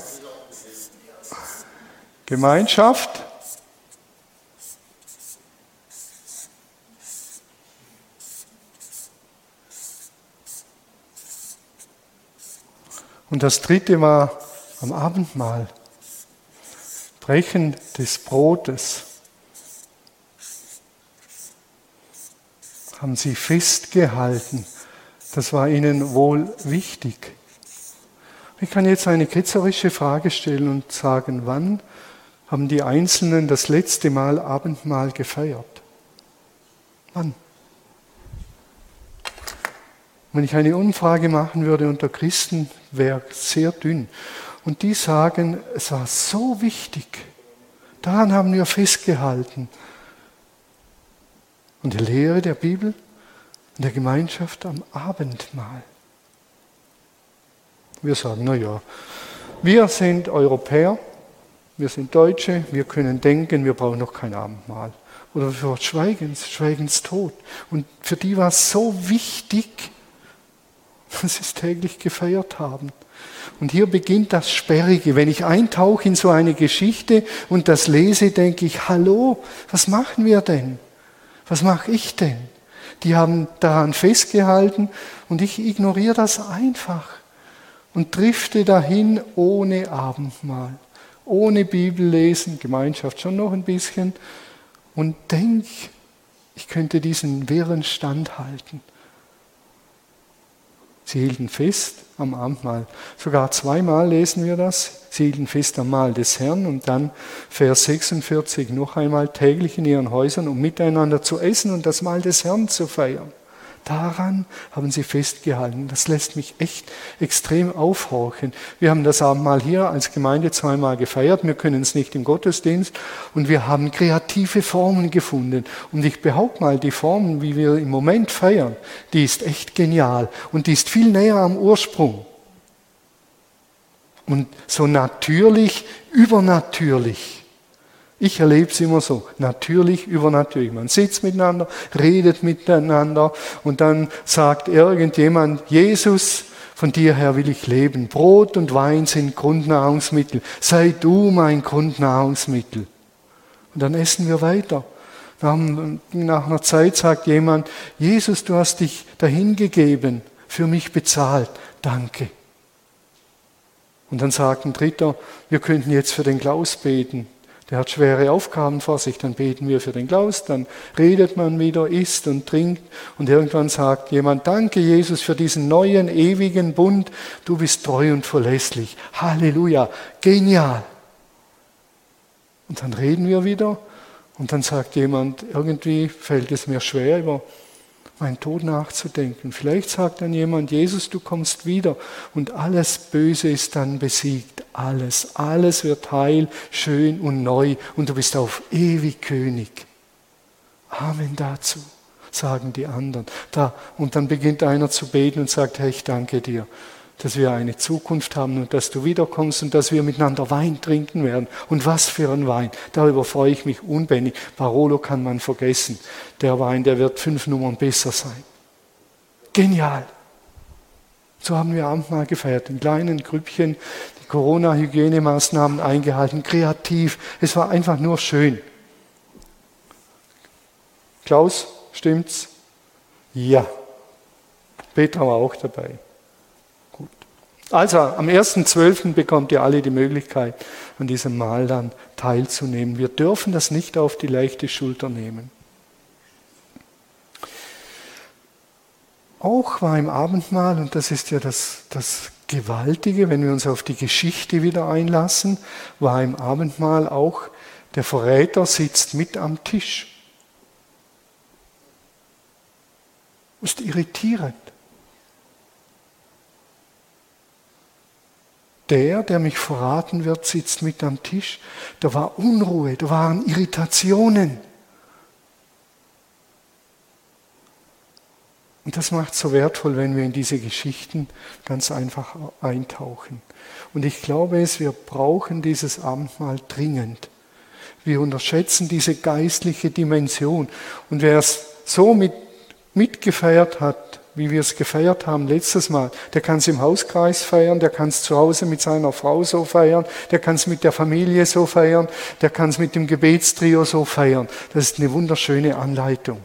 Gemeinschaft. 2.25 3.30
Und 13.31 13.43
das 13.45 13.61
dritte 13.63 14.01
war 14.01 14.39
am 14.81 14.93
Abendmahl. 14.93 15.69
Brechen 17.21 17.77
des 17.97 18.19
Brotes. 18.19 19.05
Haben 23.01 23.17
sie 23.17 23.35
festgehalten. 23.35 24.67
Das 25.35 25.53
war 25.53 25.69
ihnen 25.69 26.13
wohl 26.13 26.53
wichtig. 26.65 27.33
Ich 28.61 28.71
kann 28.71 28.85
jetzt 28.85 29.07
eine 29.07 29.27
ketzerische 29.27 29.91
Frage 29.91 30.31
stellen 30.31 30.69
und 30.69 30.93
sagen, 30.93 31.47
wann 31.47 31.81
haben 32.49 32.69
die 32.69 32.83
Einzelnen 32.83 33.47
das 33.49 33.69
letzte 33.69 34.11
Mal 34.11 34.39
Abendmahl 34.39 35.13
gefeiert? 35.13 35.83
Wann? 37.15 37.35
Wenn 40.33 40.45
ich 40.45 40.55
eine 40.55 40.77
Umfrage 40.77 41.29
machen 41.29 41.65
würde 41.67 41.89
unter 41.89 42.09
Christen, 42.09 42.71
wäre 42.93 43.23
sehr 43.31 43.73
dünn. 43.73 44.09
Und 44.65 44.83
die 44.83 44.95
sagen, 44.95 45.59
es 45.75 45.91
war 45.91 46.07
so 46.07 46.61
wichtig. 46.61 47.07
Daran 48.03 48.33
haben 48.33 48.53
wir 48.53 48.67
festgehalten. 48.67 49.69
Und 51.83 51.95
die 51.95 51.99
Lehre 51.99 52.43
der 52.43 52.55
Bibel 52.55 52.95
und 53.77 53.85
der 53.85 53.91
Gemeinschaft 53.91 54.67
am 54.67 54.83
Abendmahl. 54.93 55.83
Wir 58.03 58.15
sagen, 58.15 58.45
naja, 58.45 58.81
wir 59.63 59.89
sind 59.89 60.29
Europäer, 60.29 60.99
wir 61.77 61.89
sind 61.89 62.15
Deutsche, 62.15 62.65
wir 62.71 62.85
können 62.85 63.21
denken, 63.21 63.65
wir 63.65 63.75
brauchen 63.75 63.99
noch 63.99 64.13
kein 64.13 64.35
Abendmahl. 64.35 64.93
Oder 65.35 65.51
für 65.51 65.77
Schweigens, 65.77 66.49
Schweigenstod. 66.49 67.33
Und 67.71 67.87
für 68.01 68.17
die 68.17 68.37
war 68.37 68.49
es 68.49 68.71
so 68.71 68.95
wichtig, 69.09 69.91
dass 71.23 71.37
sie 71.37 71.55
täglich 71.55 71.99
gefeiert 71.99 72.59
haben. 72.59 72.91
Und 73.61 73.73
hier 73.73 73.87
beginnt 73.87 74.33
das 74.33 74.51
Sperrige. 74.51 75.17
Wenn 75.17 75.29
ich 75.29 75.45
eintauche 75.45 76.09
in 76.09 76.15
so 76.15 76.31
eine 76.31 76.55
Geschichte 76.55 77.25
und 77.49 77.69
das 77.69 77.89
lese, 77.89 78.31
denke 78.31 78.65
ich, 78.65 78.89
hallo, 78.89 79.43
was 79.71 79.89
machen 79.89 80.25
wir 80.25 80.41
denn? 80.41 80.79
Was 81.49 81.63
mache 81.63 81.91
ich 81.91 82.17
denn? 82.17 82.39
Die 83.03 83.17
haben 83.17 83.49
daran 83.61 83.93
festgehalten 83.93 84.89
und 85.29 85.43
ich 85.43 85.59
ignoriere 85.59 86.15
das 86.15 86.49
einfach 86.49 87.09
und 87.95 88.15
drifte 88.17 88.65
dahin 88.65 89.21
ohne 89.37 89.91
Abendmahl, 89.91 90.75
ohne 91.25 91.65
Bibellesen, 91.65 92.59
Gemeinschaft 92.59 93.21
schon 93.21 93.37
noch 93.37 93.53
ein 93.53 93.63
bisschen 93.63 94.13
und 94.95 95.17
denke, 95.31 95.69
ich 96.55 96.69
könnte 96.69 97.01
diesen 97.01 97.49
wirren 97.49 97.83
Stand 97.83 98.39
halten. 98.39 98.83
Sie 101.11 101.19
hielten 101.19 101.49
fest 101.49 101.97
am 102.19 102.35
Abendmahl. 102.35 102.87
Sogar 103.17 103.51
zweimal 103.51 104.09
lesen 104.09 104.45
wir 104.45 104.57
das. 104.57 105.01
Sie 105.11 105.25
hielten 105.25 105.49
fest 105.49 105.77
am 105.81 105.91
Mahl 105.91 106.15
des 106.15 106.39
Herrn 106.39 106.67
und 106.67 106.87
dann 106.87 107.11
Vers 107.49 107.83
46 107.83 108.71
noch 108.71 108.97
einmal 108.97 109.27
täglich 109.27 109.77
in 109.77 109.87
ihren 109.87 110.13
Häusern, 110.13 110.47
um 110.47 110.61
miteinander 110.61 111.21
zu 111.21 111.41
essen 111.41 111.73
und 111.73 111.85
das 111.85 112.03
Mahl 112.03 112.23
des 112.23 112.45
Herrn 112.45 112.69
zu 112.69 112.87
feiern. 112.87 113.33
Daran 113.85 114.45
haben 114.73 114.91
sie 114.91 115.03
festgehalten. 115.03 115.89
Das 115.89 116.07
lässt 116.07 116.37
mich 116.37 116.55
echt 116.59 116.91
extrem 117.19 117.75
aufhorchen. 117.75 118.53
Wir 118.79 118.91
haben 118.91 119.05
das 119.05 119.23
Abendmahl 119.23 119.61
hier 119.61 119.89
als 119.89 120.13
Gemeinde 120.13 120.51
zweimal 120.51 120.97
gefeiert. 120.97 121.45
Wir 121.45 121.55
können 121.55 121.83
es 121.83 121.95
nicht 121.95 122.15
im 122.15 122.23
Gottesdienst. 122.23 122.95
Und 123.35 123.49
wir 123.49 123.67
haben 123.67 123.91
kreative 123.91 124.63
Formen 124.63 125.11
gefunden. 125.11 125.65
Und 125.93 126.05
ich 126.05 126.21
behaupte 126.21 126.63
mal, 126.63 126.79
die 126.79 126.91
Formen, 126.91 127.43
wie 127.43 127.57
wir 127.57 127.77
im 127.79 127.91
Moment 127.91 128.31
feiern, 128.31 128.77
die 129.13 129.25
ist 129.25 129.43
echt 129.43 129.75
genial. 129.75 130.29
Und 130.53 130.67
die 130.67 130.75
ist 130.75 130.89
viel 130.89 131.11
näher 131.11 131.37
am 131.37 131.57
Ursprung. 131.57 132.27
Und 134.27 134.47
so 134.67 134.87
natürlich, 134.87 135.85
übernatürlich. 136.13 137.40
Ich 138.23 138.39
erlebe 138.39 138.71
es 138.71 138.79
immer 138.81 139.01
so, 139.01 139.27
natürlich, 139.39 140.07
übernatürlich. 140.07 140.73
Man 140.73 140.89
sitzt 140.89 141.23
miteinander, 141.23 141.67
redet 141.99 142.43
miteinander 142.43 143.33
und 143.65 143.81
dann 143.81 144.09
sagt 144.27 144.69
irgendjemand, 144.69 145.63
Jesus, 145.71 146.45
von 146.75 146.93
dir 146.93 147.15
her 147.15 147.35
will 147.35 147.49
ich 147.49 147.67
leben. 147.67 148.09
Brot 148.09 148.59
und 148.59 148.75
Wein 148.75 149.07
sind 149.07 149.35
Grundnahrungsmittel. 149.35 150.43
Sei 150.61 150.95
du 151.01 151.31
mein 151.31 151.63
Grundnahrungsmittel. 151.63 152.87
Und 153.75 153.83
dann 153.83 153.95
essen 153.95 154.29
wir 154.29 154.43
weiter. 154.43 154.85
Nach 155.41 156.47
einer 156.47 156.61
Zeit 156.61 156.97
sagt 156.97 157.27
jemand, 157.27 157.71
Jesus, 157.99 158.45
du 158.45 158.55
hast 158.55 158.81
dich 158.81 159.07
dahingegeben, 159.17 160.21
für 160.47 160.67
mich 160.67 160.93
bezahlt. 160.93 161.49
Danke. 161.81 162.29
Und 164.11 164.21
dann 164.21 164.31
sagt 164.31 164.67
ein 164.67 164.75
Dritter, 164.75 165.15
wir 165.49 165.61
könnten 165.61 165.91
jetzt 165.91 166.13
für 166.13 166.23
den 166.23 166.39
Klaus 166.39 166.77
beten 166.77 167.27
der 167.71 167.79
hat 167.79 167.91
schwere 167.91 168.31
Aufgaben 168.33 168.81
vor 168.81 168.99
sich, 168.99 169.19
dann 169.19 169.35
beten 169.35 169.69
wir 169.69 169.81
für 169.81 169.93
den 169.93 170.09
Klaus, 170.09 170.45
dann 170.45 170.67
redet 170.99 171.37
man 171.37 171.59
wieder, 171.59 171.87
isst 171.87 172.27
und 172.27 172.47
trinkt 172.47 172.83
und 173.19 173.29
irgendwann 173.29 173.69
sagt 173.69 174.11
jemand, 174.11 174.47
danke 174.47 174.81
Jesus 174.81 175.23
für 175.23 175.37
diesen 175.37 175.69
neuen, 175.69 176.09
ewigen 176.09 176.75
Bund, 176.75 177.13
du 177.45 177.59
bist 177.59 177.85
treu 177.85 178.13
und 178.13 178.27
verlässlich. 178.27 178.97
Halleluja, 179.13 179.89
genial. 180.21 180.83
Und 182.69 182.83
dann 182.83 182.93
reden 182.93 183.29
wir 183.29 183.45
wieder 183.45 183.79
und 184.39 184.53
dann 184.53 184.63
sagt 184.63 184.97
jemand, 184.97 185.45
irgendwie 185.53 186.09
fällt 186.09 186.51
es 186.51 186.67
mir 186.67 186.81
schwer, 186.81 187.21
über 187.21 187.41
meinen 188.21 188.41
Tod 188.41 188.63
nachzudenken. 188.63 189.53
Vielleicht 189.53 189.91
sagt 189.91 190.21
dann 190.21 190.33
jemand, 190.33 190.71
Jesus, 190.71 191.11
du 191.11 191.21
kommst 191.21 191.67
wieder 191.67 191.97
und 192.35 192.53
alles 192.53 192.99
Böse 192.99 193.49
ist 193.49 193.77
dann 193.77 193.99
besiegt. 193.99 194.65
Alles, 194.73 195.37
alles 195.37 195.85
wird 195.85 196.13
heil, 196.13 196.49
schön 196.71 197.21
und 197.21 197.43
neu 197.43 197.77
und 197.97 198.09
du 198.09 198.15
bist 198.15 198.37
auf 198.37 198.63
ewig 198.71 199.21
König. 199.21 199.87
Amen 200.89 201.35
dazu, 201.37 201.81
sagen 202.31 202.73
die 202.73 202.87
anderen. 202.87 203.27
Da, 203.51 203.75
und 203.97 204.17
dann 204.17 204.29
beginnt 204.29 204.63
einer 204.63 204.91
zu 204.91 205.07
beten 205.09 205.41
und 205.41 205.51
sagt, 205.51 205.79
Herr, 205.79 205.89
ich 205.89 206.05
danke 206.05 206.41
dir 206.41 206.67
dass 207.23 207.37
wir 207.37 207.51
eine 207.53 207.77
Zukunft 207.77 208.37
haben 208.37 208.57
und 208.57 208.73
dass 208.75 208.91
du 208.91 209.05
wiederkommst 209.05 209.63
und 209.63 209.75
dass 209.75 209.93
wir 209.93 210.03
miteinander 210.03 210.51
Wein 210.51 210.81
trinken 210.81 211.25
werden. 211.25 211.49
Und 211.69 211.87
was 211.87 212.09
für 212.09 212.31
ein 212.31 212.47
Wein. 212.49 212.71
Darüber 212.93 213.25
freue 213.25 213.53
ich 213.53 213.65
mich 213.65 213.83
unbändig. 213.83 214.35
Barolo 214.57 214.99
kann 214.99 215.23
man 215.23 215.41
vergessen. 215.41 215.99
Der 216.41 216.59
Wein, 216.59 216.85
der 216.85 216.99
wird 216.99 217.19
fünf 217.19 217.47
Nummern 217.47 217.77
besser 217.77 218.13
sein. 218.13 218.43
Genial. 219.53 220.07
So 221.43 221.57
haben 221.57 221.75
wir 221.75 221.87
Abendmahl 221.87 222.27
gefeiert, 222.27 222.69
in 222.69 222.81
kleinen 222.81 223.23
Grüppchen, 223.23 223.77
die 224.21 224.27
Corona-Hygienemaßnahmen 224.27 225.81
eingehalten, 225.81 226.43
kreativ. 226.43 227.19
Es 227.41 227.57
war 227.57 227.71
einfach 227.71 227.99
nur 227.99 228.19
schön. 228.19 228.61
Klaus, 231.25 231.69
stimmt's? 231.93 232.49
Ja. 233.33 233.67
Petra 234.95 235.21
war 235.21 235.37
auch 235.37 235.57
dabei. 235.57 235.99
Also 237.71 237.99
am 237.99 238.29
1.12. 238.29 239.13
bekommt 239.13 239.53
ihr 239.53 239.63
alle 239.63 239.81
die 239.81 239.91
Möglichkeit, 239.91 240.55
an 240.99 241.07
diesem 241.07 241.39
Mahl 241.39 241.67
dann 241.67 241.93
teilzunehmen. 242.17 242.99
Wir 242.99 243.09
dürfen 243.09 243.53
das 243.53 243.71
nicht 243.71 243.97
auf 243.97 244.19
die 244.19 244.27
leichte 244.27 244.69
Schulter 244.69 245.09
nehmen. 245.09 245.51
Auch 249.39 249.81
war 249.81 249.99
im 249.99 250.11
Abendmahl, 250.11 250.77
und 250.79 250.95
das 250.95 251.11
ist 251.11 251.31
ja 251.31 251.39
das, 251.39 251.85
das 251.91 252.33
Gewaltige, 252.47 253.31
wenn 253.31 253.43
wir 253.43 253.53
uns 253.53 253.67
auf 253.67 253.83
die 253.83 253.95
Geschichte 253.95 254.63
wieder 254.63 254.89
einlassen, 254.89 255.57
war 256.01 256.23
im 256.23 256.35
Abendmahl 256.35 257.09
auch, 257.09 257.43
der 257.95 258.05
Verräter 258.05 258.67
sitzt 258.67 259.15
mit 259.15 259.37
am 259.37 259.63
Tisch. 259.65 260.11
ist 263.63 263.81
irritierend. 263.81 264.55
Der, 268.91 269.23
der 269.23 269.39
mich 269.39 269.57
verraten 269.57 270.25
wird, 270.25 270.45
sitzt 270.45 270.83
mit 270.83 271.03
am 271.05 271.23
Tisch. 271.23 271.61
Da 272.01 272.13
war 272.13 272.39
Unruhe, 272.39 272.97
da 272.97 273.09
waren 273.09 273.47
Irritationen. 273.47 274.59
Und 278.85 278.97
das 278.97 279.13
macht 279.13 279.35
es 279.35 279.39
so 279.39 279.53
wertvoll, 279.53 279.97
wenn 279.97 280.17
wir 280.17 280.25
in 280.25 280.33
diese 280.33 280.59
Geschichten 280.59 281.29
ganz 281.65 281.91
einfach 281.93 282.35
eintauchen. 282.61 283.43
Und 283.95 284.05
ich 284.05 284.23
glaube 284.23 284.61
es, 284.61 284.81
wir 284.81 284.93
brauchen 284.93 285.63
dieses 285.63 286.03
Abendmahl 286.03 286.57
dringend. 286.67 287.29
Wir 288.05 288.21
unterschätzen 288.21 288.89
diese 288.89 289.15
geistliche 289.15 289.91
Dimension. 289.91 290.69
Und 291.11 291.23
wer 291.23 291.39
es 291.39 291.67
so 291.85 292.15
mit, 292.15 292.33
mitgefeiert 292.95 293.81
hat, 293.81 294.20
wie 294.41 294.51
wir 294.51 294.61
es 294.61 294.75
gefeiert 294.75 295.27
haben 295.27 295.47
letztes 295.47 295.91
Mal, 295.91 296.11
der 296.33 296.41
kann 296.41 296.57
es 296.57 296.67
im 296.67 296.81
Hauskreis 296.81 297.43
feiern, 297.43 297.79
der 297.79 297.91
kann 297.91 298.09
es 298.09 298.23
zu 298.23 298.37
Hause 298.37 298.65
mit 298.65 298.81
seiner 298.81 299.13
Frau 299.13 299.45
so 299.45 299.67
feiern, 299.67 300.07
der 300.31 300.39
kann 300.39 300.55
es 300.55 300.67
mit 300.67 300.83
der 300.83 300.93
Familie 300.93 301.45
so 301.45 301.67
feiern, 301.67 302.09
der 302.41 302.49
kann 302.49 302.71
es 302.71 302.79
mit 302.79 302.95
dem 302.95 303.07
Gebetstrio 303.07 303.85
so 303.85 304.07
feiern. 304.07 304.49
Das 304.73 304.85
ist 304.85 304.99
eine 304.99 305.13
wunderschöne 305.13 305.77
Anleitung. 305.77 306.41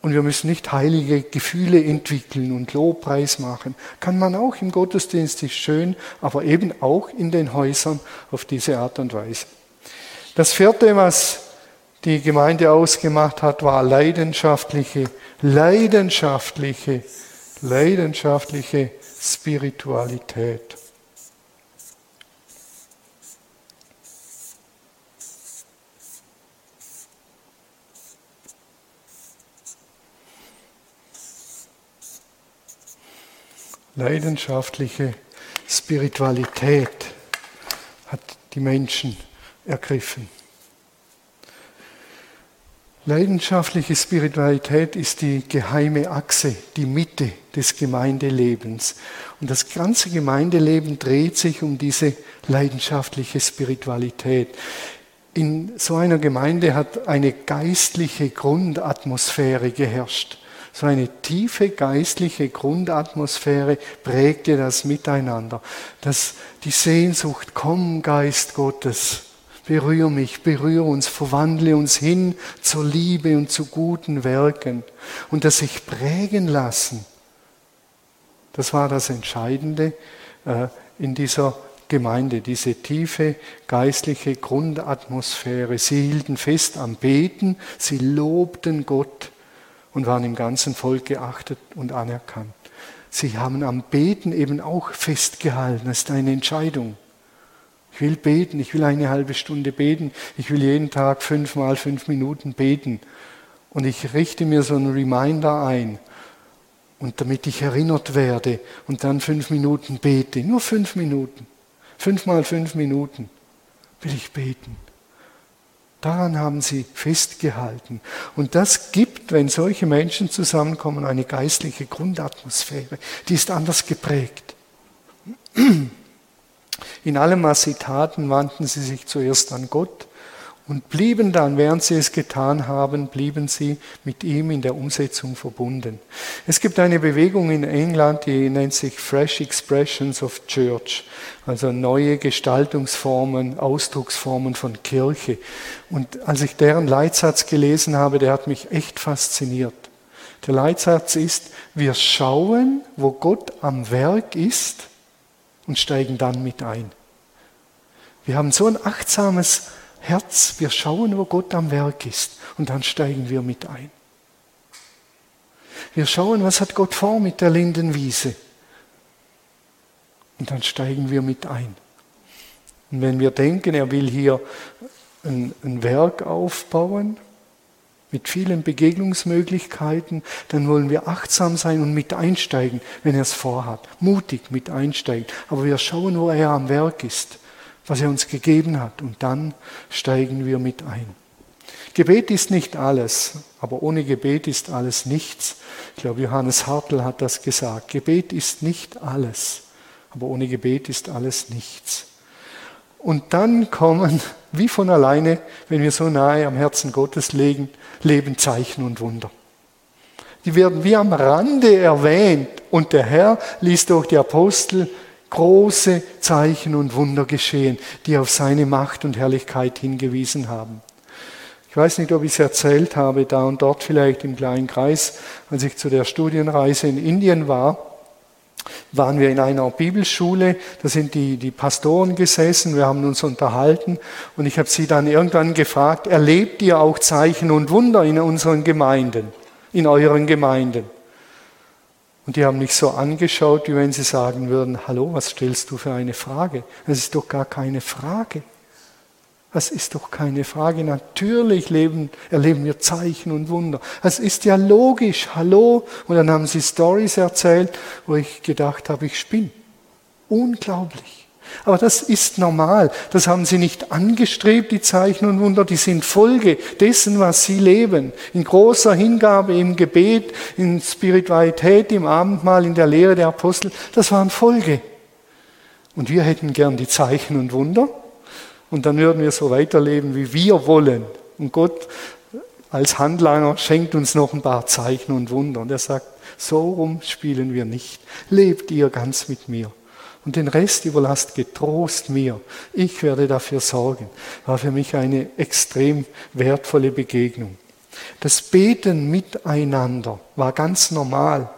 Und 0.00 0.14
wir 0.14 0.22
müssen 0.22 0.48
nicht 0.48 0.72
heilige 0.72 1.22
Gefühle 1.22 1.84
entwickeln 1.84 2.52
und 2.52 2.72
Lobpreis 2.72 3.38
machen. 3.38 3.74
Kann 4.00 4.18
man 4.18 4.34
auch 4.34 4.56
im 4.62 4.72
Gottesdienst, 4.72 5.42
ist 5.42 5.52
schön, 5.52 5.96
aber 6.22 6.44
eben 6.44 6.72
auch 6.80 7.10
in 7.10 7.30
den 7.30 7.52
Häusern 7.52 8.00
auf 8.30 8.46
diese 8.46 8.78
Art 8.78 8.98
und 8.98 9.12
Weise. 9.12 9.44
Das 10.36 10.52
vierte, 10.52 10.96
was 10.96 11.47
die 12.04 12.20
Gemeinde 12.20 12.70
ausgemacht 12.70 13.42
hat, 13.42 13.62
war 13.62 13.82
leidenschaftliche, 13.82 15.10
leidenschaftliche, 15.42 17.02
leidenschaftliche 17.62 18.90
Spiritualität. 19.20 20.78
leidenschaftliche 33.98 35.14
Spiritualität 35.68 37.06
hat 38.06 38.20
die 38.54 38.60
Menschen 38.60 39.16
ergriffen. 39.66 40.37
Leidenschaftliche 43.08 43.96
Spiritualität 43.96 44.94
ist 44.94 45.22
die 45.22 45.42
geheime 45.48 46.10
Achse, 46.10 46.54
die 46.76 46.84
Mitte 46.84 47.30
des 47.56 47.74
Gemeindelebens. 47.74 48.96
Und 49.40 49.48
das 49.48 49.72
ganze 49.72 50.10
Gemeindeleben 50.10 50.98
dreht 50.98 51.38
sich 51.38 51.62
um 51.62 51.78
diese 51.78 52.12
leidenschaftliche 52.48 53.40
Spiritualität. 53.40 54.48
In 55.32 55.72
so 55.78 55.96
einer 55.96 56.18
Gemeinde 56.18 56.74
hat 56.74 57.08
eine 57.08 57.32
geistliche 57.32 58.28
Grundatmosphäre 58.28 59.70
geherrscht. 59.70 60.36
So 60.74 60.84
eine 60.84 61.08
tiefe 61.22 61.70
geistliche 61.70 62.50
Grundatmosphäre 62.50 63.78
prägte 64.04 64.58
das 64.58 64.84
Miteinander. 64.84 65.62
Das, 66.02 66.34
die 66.62 66.70
Sehnsucht, 66.70 67.54
komm 67.54 68.02
Geist 68.02 68.52
Gottes, 68.52 69.27
berühre 69.68 70.10
mich, 70.10 70.42
berühre 70.42 70.82
uns, 70.82 71.06
verwandle 71.06 71.76
uns 71.76 71.96
hin 71.96 72.34
zur 72.62 72.84
Liebe 72.84 73.36
und 73.36 73.50
zu 73.50 73.66
guten 73.66 74.24
Werken. 74.24 74.82
Und 75.30 75.44
das 75.44 75.58
sich 75.58 75.84
prägen 75.84 76.48
lassen, 76.48 77.04
das 78.54 78.72
war 78.72 78.88
das 78.88 79.10
Entscheidende 79.10 79.92
äh, 80.46 80.68
in 80.98 81.14
dieser 81.14 81.56
Gemeinde, 81.88 82.40
diese 82.40 82.74
tiefe 82.74 83.36
geistliche 83.66 84.36
Grundatmosphäre. 84.36 85.76
Sie 85.76 86.00
hielten 86.00 86.38
fest 86.38 86.78
am 86.78 86.96
Beten, 86.96 87.56
sie 87.76 87.98
lobten 87.98 88.86
Gott 88.86 89.30
und 89.92 90.06
waren 90.06 90.24
im 90.24 90.34
ganzen 90.34 90.74
Volk 90.74 91.04
geachtet 91.04 91.58
und 91.74 91.92
anerkannt. 91.92 92.54
Sie 93.10 93.36
haben 93.36 93.62
am 93.62 93.82
Beten 93.82 94.32
eben 94.32 94.60
auch 94.60 94.92
festgehalten. 94.92 95.86
Das 95.86 95.98
ist 95.98 96.10
eine 96.10 96.32
Entscheidung. 96.32 96.96
Ich 97.98 98.02
will 98.02 98.14
beten, 98.14 98.60
ich 98.60 98.74
will 98.74 98.84
eine 98.84 99.08
halbe 99.08 99.34
Stunde 99.34 99.72
beten, 99.72 100.12
ich 100.36 100.52
will 100.52 100.62
jeden 100.62 100.88
Tag 100.88 101.20
fünfmal 101.20 101.74
fünf 101.74 102.06
Minuten 102.06 102.52
beten. 102.52 103.00
Und 103.70 103.86
ich 103.86 104.14
richte 104.14 104.46
mir 104.46 104.62
so 104.62 104.76
einen 104.76 104.92
Reminder 104.92 105.64
ein. 105.66 105.98
Und 107.00 107.20
damit 107.20 107.48
ich 107.48 107.60
erinnert 107.60 108.14
werde 108.14 108.60
und 108.86 109.02
dann 109.02 109.20
fünf 109.20 109.50
Minuten 109.50 109.98
bete, 109.98 110.44
nur 110.44 110.60
fünf 110.60 110.94
Minuten, 110.94 111.44
fünfmal 111.98 112.44
fünf 112.44 112.76
Minuten 112.76 113.28
will 114.00 114.14
ich 114.14 114.30
beten. 114.30 114.76
Daran 116.00 116.38
haben 116.38 116.60
sie 116.60 116.84
festgehalten. 116.94 118.00
Und 118.36 118.54
das 118.54 118.92
gibt, 118.92 119.32
wenn 119.32 119.48
solche 119.48 119.86
Menschen 119.86 120.30
zusammenkommen, 120.30 121.04
eine 121.04 121.24
geistliche 121.24 121.86
Grundatmosphäre. 121.86 122.96
Die 123.28 123.34
ist 123.34 123.50
anders 123.50 123.86
geprägt. 123.86 124.54
In 127.04 127.16
allem, 127.16 127.42
was 127.42 127.62
sie 127.62 127.74
taten, 127.74 128.30
wandten 128.30 128.66
sie 128.66 128.82
sich 128.82 129.06
zuerst 129.06 129.52
an 129.52 129.68
Gott 129.70 130.08
und 130.68 130.90
blieben 130.90 131.32
dann, 131.32 131.56
während 131.56 131.82
sie 131.82 131.94
es 131.94 132.12
getan 132.12 132.68
haben, 132.68 133.08
blieben 133.08 133.48
sie 133.48 133.78
mit 134.04 134.22
ihm 134.22 134.50
in 134.50 134.60
der 134.60 134.74
Umsetzung 134.74 135.34
verbunden. 135.34 135.98
Es 136.46 136.60
gibt 136.60 136.78
eine 136.78 137.00
Bewegung 137.00 137.50
in 137.50 137.64
England, 137.64 138.26
die 138.26 138.50
nennt 138.50 138.74
sich 138.74 138.98
Fresh 139.00 139.40
Expressions 139.40 140.22
of 140.22 140.46
Church, 140.46 141.04
also 141.46 141.72
neue 141.72 142.18
Gestaltungsformen, 142.18 143.58
Ausdrucksformen 143.58 144.54
von 144.54 144.82
Kirche. 144.82 145.38
Und 145.88 146.28
als 146.28 146.42
ich 146.42 146.54
deren 146.56 146.86
Leitsatz 146.86 147.46
gelesen 147.46 147.96
habe, 147.96 148.18
der 148.18 148.32
hat 148.32 148.46
mich 148.46 148.70
echt 148.70 149.00
fasziniert. 149.00 149.72
Der 150.46 150.54
Leitsatz 150.54 151.16
ist, 151.16 151.46
wir 151.74 151.94
schauen, 151.94 152.82
wo 152.96 153.12
Gott 153.12 153.54
am 153.62 153.90
Werk 153.90 154.36
ist 154.36 154.87
und 155.68 155.78
steigen 155.78 156.18
dann 156.18 156.42
mit 156.42 156.62
ein. 156.62 156.90
Wir 158.24 158.36
haben 158.36 158.50
so 158.50 158.66
ein 158.66 158.84
achtsames 158.84 159.68
Herz, 160.00 160.56
wir 160.58 160.70
schauen, 160.70 161.16
wo 161.16 161.24
Gott 161.24 161.54
am 161.54 161.70
Werk 161.70 162.06
ist 162.06 162.32
und 162.56 162.70
dann 162.70 162.82
steigen 162.82 163.28
wir 163.28 163.42
mit 163.42 163.66
ein. 163.66 163.90
Wir 165.94 166.06
schauen, 166.06 166.42
was 166.42 166.60
hat 166.60 166.74
Gott 166.74 166.94
vor 166.94 167.20
mit 167.20 167.40
der 167.40 167.50
Lindenwiese 167.50 168.34
und 170.38 170.50
dann 170.50 170.62
steigen 170.62 171.10
wir 171.10 171.22
mit 171.22 171.46
ein. 171.46 171.76
Und 172.90 173.02
wenn 173.02 173.20
wir 173.20 173.30
denken, 173.30 173.74
er 173.74 173.90
will 173.90 174.08
hier 174.08 174.40
ein, 175.24 175.54
ein 175.62 175.82
Werk 175.82 176.22
aufbauen 176.22 177.18
mit 178.10 178.28
vielen 178.28 178.62
Begegnungsmöglichkeiten, 178.62 180.22
dann 180.48 180.68
wollen 180.68 180.90
wir 180.90 181.08
achtsam 181.08 181.56
sein 181.56 181.82
und 181.82 181.92
mit 181.92 182.12
einsteigen, 182.12 182.80
wenn 183.02 183.14
er 183.14 183.22
es 183.22 183.32
vorhat. 183.32 183.88
Mutig 184.00 184.50
mit 184.50 184.70
einsteigen. 184.70 185.26
Aber 185.48 185.64
wir 185.64 185.78
schauen, 185.78 186.18
wo 186.18 186.30
er 186.30 186.50
am 186.50 186.68
Werk 186.68 187.04
ist 187.04 187.38
was 187.88 188.00
er 188.00 188.08
uns 188.08 188.28
gegeben 188.28 188.80
hat. 188.80 189.02
Und 189.02 189.22
dann 189.22 189.54
steigen 189.90 190.46
wir 190.46 190.58
mit 190.58 190.82
ein. 190.82 191.06
Gebet 191.94 192.30
ist 192.30 192.50
nicht 192.50 192.76
alles, 192.76 193.32
aber 193.60 193.82
ohne 193.82 194.04
Gebet 194.04 194.46
ist 194.46 194.70
alles 194.70 195.06
nichts. 195.06 195.56
Ich 195.96 196.02
glaube, 196.02 196.22
Johannes 196.22 196.66
Hartl 196.66 197.02
hat 197.02 197.22
das 197.22 197.42
gesagt. 197.42 197.88
Gebet 197.88 198.32
ist 198.32 198.62
nicht 198.62 199.02
alles, 199.02 199.62
aber 200.10 200.26
ohne 200.26 200.46
Gebet 200.46 200.88
ist 200.88 201.08
alles 201.08 201.48
nichts. 201.48 202.06
Und 203.08 203.32
dann 203.32 203.70
kommen, 203.70 204.20
wie 204.52 204.68
von 204.68 204.90
alleine, 204.90 205.38
wenn 205.70 205.80
wir 205.80 205.92
so 205.92 206.10
nahe 206.10 206.46
am 206.46 206.56
Herzen 206.56 206.92
Gottes 206.92 207.32
legen, 207.32 207.70
leben 208.02 208.36
Zeichen 208.36 208.84
und 208.84 209.00
Wunder. 209.00 209.30
Die 210.44 210.54
werden 210.54 210.84
wie 210.84 210.94
am 210.94 211.14
Rande 211.14 211.74
erwähnt. 211.74 212.50
Und 212.70 212.92
der 212.92 213.04
Herr 213.04 213.38
ließ 213.62 213.86
durch 213.86 214.08
die 214.08 214.18
Apostel 214.18 214.90
große 215.30 216.02
Zeichen 216.20 216.74
und 216.74 216.94
Wunder 216.94 217.24
geschehen, 217.24 217.78
die 218.04 218.18
auf 218.18 218.28
seine 218.28 218.66
Macht 218.66 219.06
und 219.06 219.16
Herrlichkeit 219.16 219.78
hingewiesen 219.78 220.50
haben. 220.50 220.82
Ich 221.70 221.78
weiß 221.78 221.96
nicht, 221.96 222.12
ob 222.12 222.24
ich 222.24 222.32
es 222.32 222.38
erzählt 222.38 222.94
habe, 222.94 223.24
da 223.24 223.44
und 223.44 223.62
dort 223.62 223.82
vielleicht 223.82 224.22
im 224.22 224.36
kleinen 224.36 224.66
Kreis, 224.66 225.14
als 225.48 225.62
ich 225.62 225.78
zu 225.78 225.88
der 225.88 226.04
Studienreise 226.04 226.88
in 226.88 227.02
Indien 227.02 227.48
war. 227.48 227.87
Waren 228.92 229.18
wir 229.18 229.30
in 229.30 229.40
einer 229.40 229.70
Bibelschule, 229.70 230.56
da 230.82 230.88
sind 230.88 231.14
die, 231.14 231.36
die 231.36 231.50
Pastoren 231.50 232.14
gesessen, 232.14 232.76
wir 232.76 232.86
haben 232.86 233.04
uns 233.04 233.22
unterhalten 233.22 233.98
und 234.36 234.46
ich 234.46 234.58
habe 234.58 234.68
sie 234.68 234.86
dann 234.86 235.06
irgendwann 235.06 235.54
gefragt, 235.54 236.06
erlebt 236.06 236.62
ihr 236.62 236.78
auch 236.78 236.98
Zeichen 236.98 237.50
und 237.50 237.70
Wunder 237.70 238.04
in 238.04 238.18
unseren 238.18 238.64
Gemeinden, 238.64 239.28
in 239.72 239.86
euren 239.86 240.26
Gemeinden? 240.26 240.84
Und 242.26 242.36
die 242.36 242.44
haben 242.44 242.58
mich 242.58 242.74
so 242.74 242.90
angeschaut, 242.90 243.68
wie 243.68 243.74
wenn 243.74 243.92
sie 243.92 244.02
sagen 244.02 244.50
würden, 244.50 244.86
hallo, 244.86 245.14
was 245.14 245.30
stellst 245.30 245.70
du 245.70 245.78
für 245.78 245.92
eine 245.92 246.12
Frage? 246.12 246.62
Das 246.86 246.98
ist 246.98 247.14
doch 247.14 247.26
gar 247.26 247.46
keine 247.46 247.80
Frage. 247.80 248.42
Das 249.52 249.70
ist 249.70 249.94
doch 249.94 250.10
keine 250.10 250.44
Frage. 250.44 250.84
Natürlich 250.84 251.70
leben, 251.70 252.10
erleben 252.30 252.64
wir 252.64 252.78
Zeichen 252.78 253.32
und 253.32 253.48
Wunder. 253.48 253.80
Das 254.02 254.18
ist 254.18 254.44
ja 254.44 254.56
logisch. 254.56 255.28
Hallo. 255.34 255.86
Und 256.06 256.16
dann 256.16 256.30
haben 256.30 256.46
sie 256.46 256.60
Stories 256.60 257.16
erzählt, 257.16 257.78
wo 258.06 258.16
ich 258.16 258.42
gedacht 258.42 258.90
habe, 258.90 259.06
ich 259.06 259.18
spinne. 259.18 259.50
Unglaublich. 260.28 261.26
Aber 261.64 261.78
das 261.78 262.02
ist 262.02 262.36
normal. 262.36 262.90
Das 263.10 263.26
haben 263.26 263.46
sie 263.46 263.56
nicht 263.56 263.90
angestrebt, 263.90 264.70
die 264.70 264.82
Zeichen 264.82 265.26
und 265.26 265.40
Wunder. 265.40 265.64
Die 265.64 265.76
sind 265.76 266.04
Folge 266.04 266.58
dessen, 266.78 267.18
was 267.18 267.44
sie 267.44 267.58
leben. 267.58 268.12
In 268.34 268.44
großer 268.44 268.94
Hingabe, 268.94 269.56
im 269.58 269.76
Gebet, 269.76 270.34
in 270.58 270.78
Spiritualität, 270.82 271.90
im 271.90 272.06
Abendmahl, 272.06 272.66
in 272.66 272.74
der 272.74 272.86
Lehre 272.86 273.14
der 273.14 273.28
Apostel. 273.28 273.72
Das 273.94 274.12
waren 274.12 274.28
Folge. 274.28 274.82
Und 275.96 276.10
wir 276.10 276.22
hätten 276.22 276.52
gern 276.52 276.76
die 276.76 276.86
Zeichen 276.86 277.38
und 277.38 277.52
Wunder. 277.52 277.88
Und 278.70 278.86
dann 278.86 278.98
würden 278.98 279.22
wir 279.22 279.30
so 279.30 279.50
weiterleben, 279.50 280.14
wie 280.14 280.32
wir 280.32 280.66
wollen. 280.66 281.04
Und 281.38 281.52
Gott 281.52 281.88
als 282.70 282.98
Handlanger 282.98 283.56
schenkt 283.56 283.94
uns 283.94 284.14
noch 284.14 284.32
ein 284.32 284.42
paar 284.42 284.66
Zeichen 284.66 285.12
und 285.12 285.30
Wunder. 285.30 285.60
Und 285.60 285.70
er 285.70 285.78
sagt, 285.78 286.06
so 286.36 286.72
rum 286.72 287.00
spielen 287.02 287.54
wir 287.54 287.64
nicht. 287.64 288.00
Lebt 288.30 288.70
ihr 288.70 288.90
ganz 288.90 289.28
mit 289.28 289.48
mir. 289.48 289.72
Und 290.24 290.36
den 290.36 290.48
Rest 290.48 290.84
überlasst 290.84 291.34
getrost 291.34 292.10
mir. 292.10 292.40
Ich 292.74 293.02
werde 293.02 293.26
dafür 293.26 293.60
sorgen. 293.60 294.10
War 294.44 294.58
für 294.58 294.70
mich 294.70 294.94
eine 294.94 295.30
extrem 295.38 296.04
wertvolle 296.34 296.90
Begegnung. 296.90 297.56
Das 298.20 298.42
Beten 298.42 299.10
miteinander 299.10 300.20
war 300.36 300.52
ganz 300.52 300.90
normal 300.90 301.48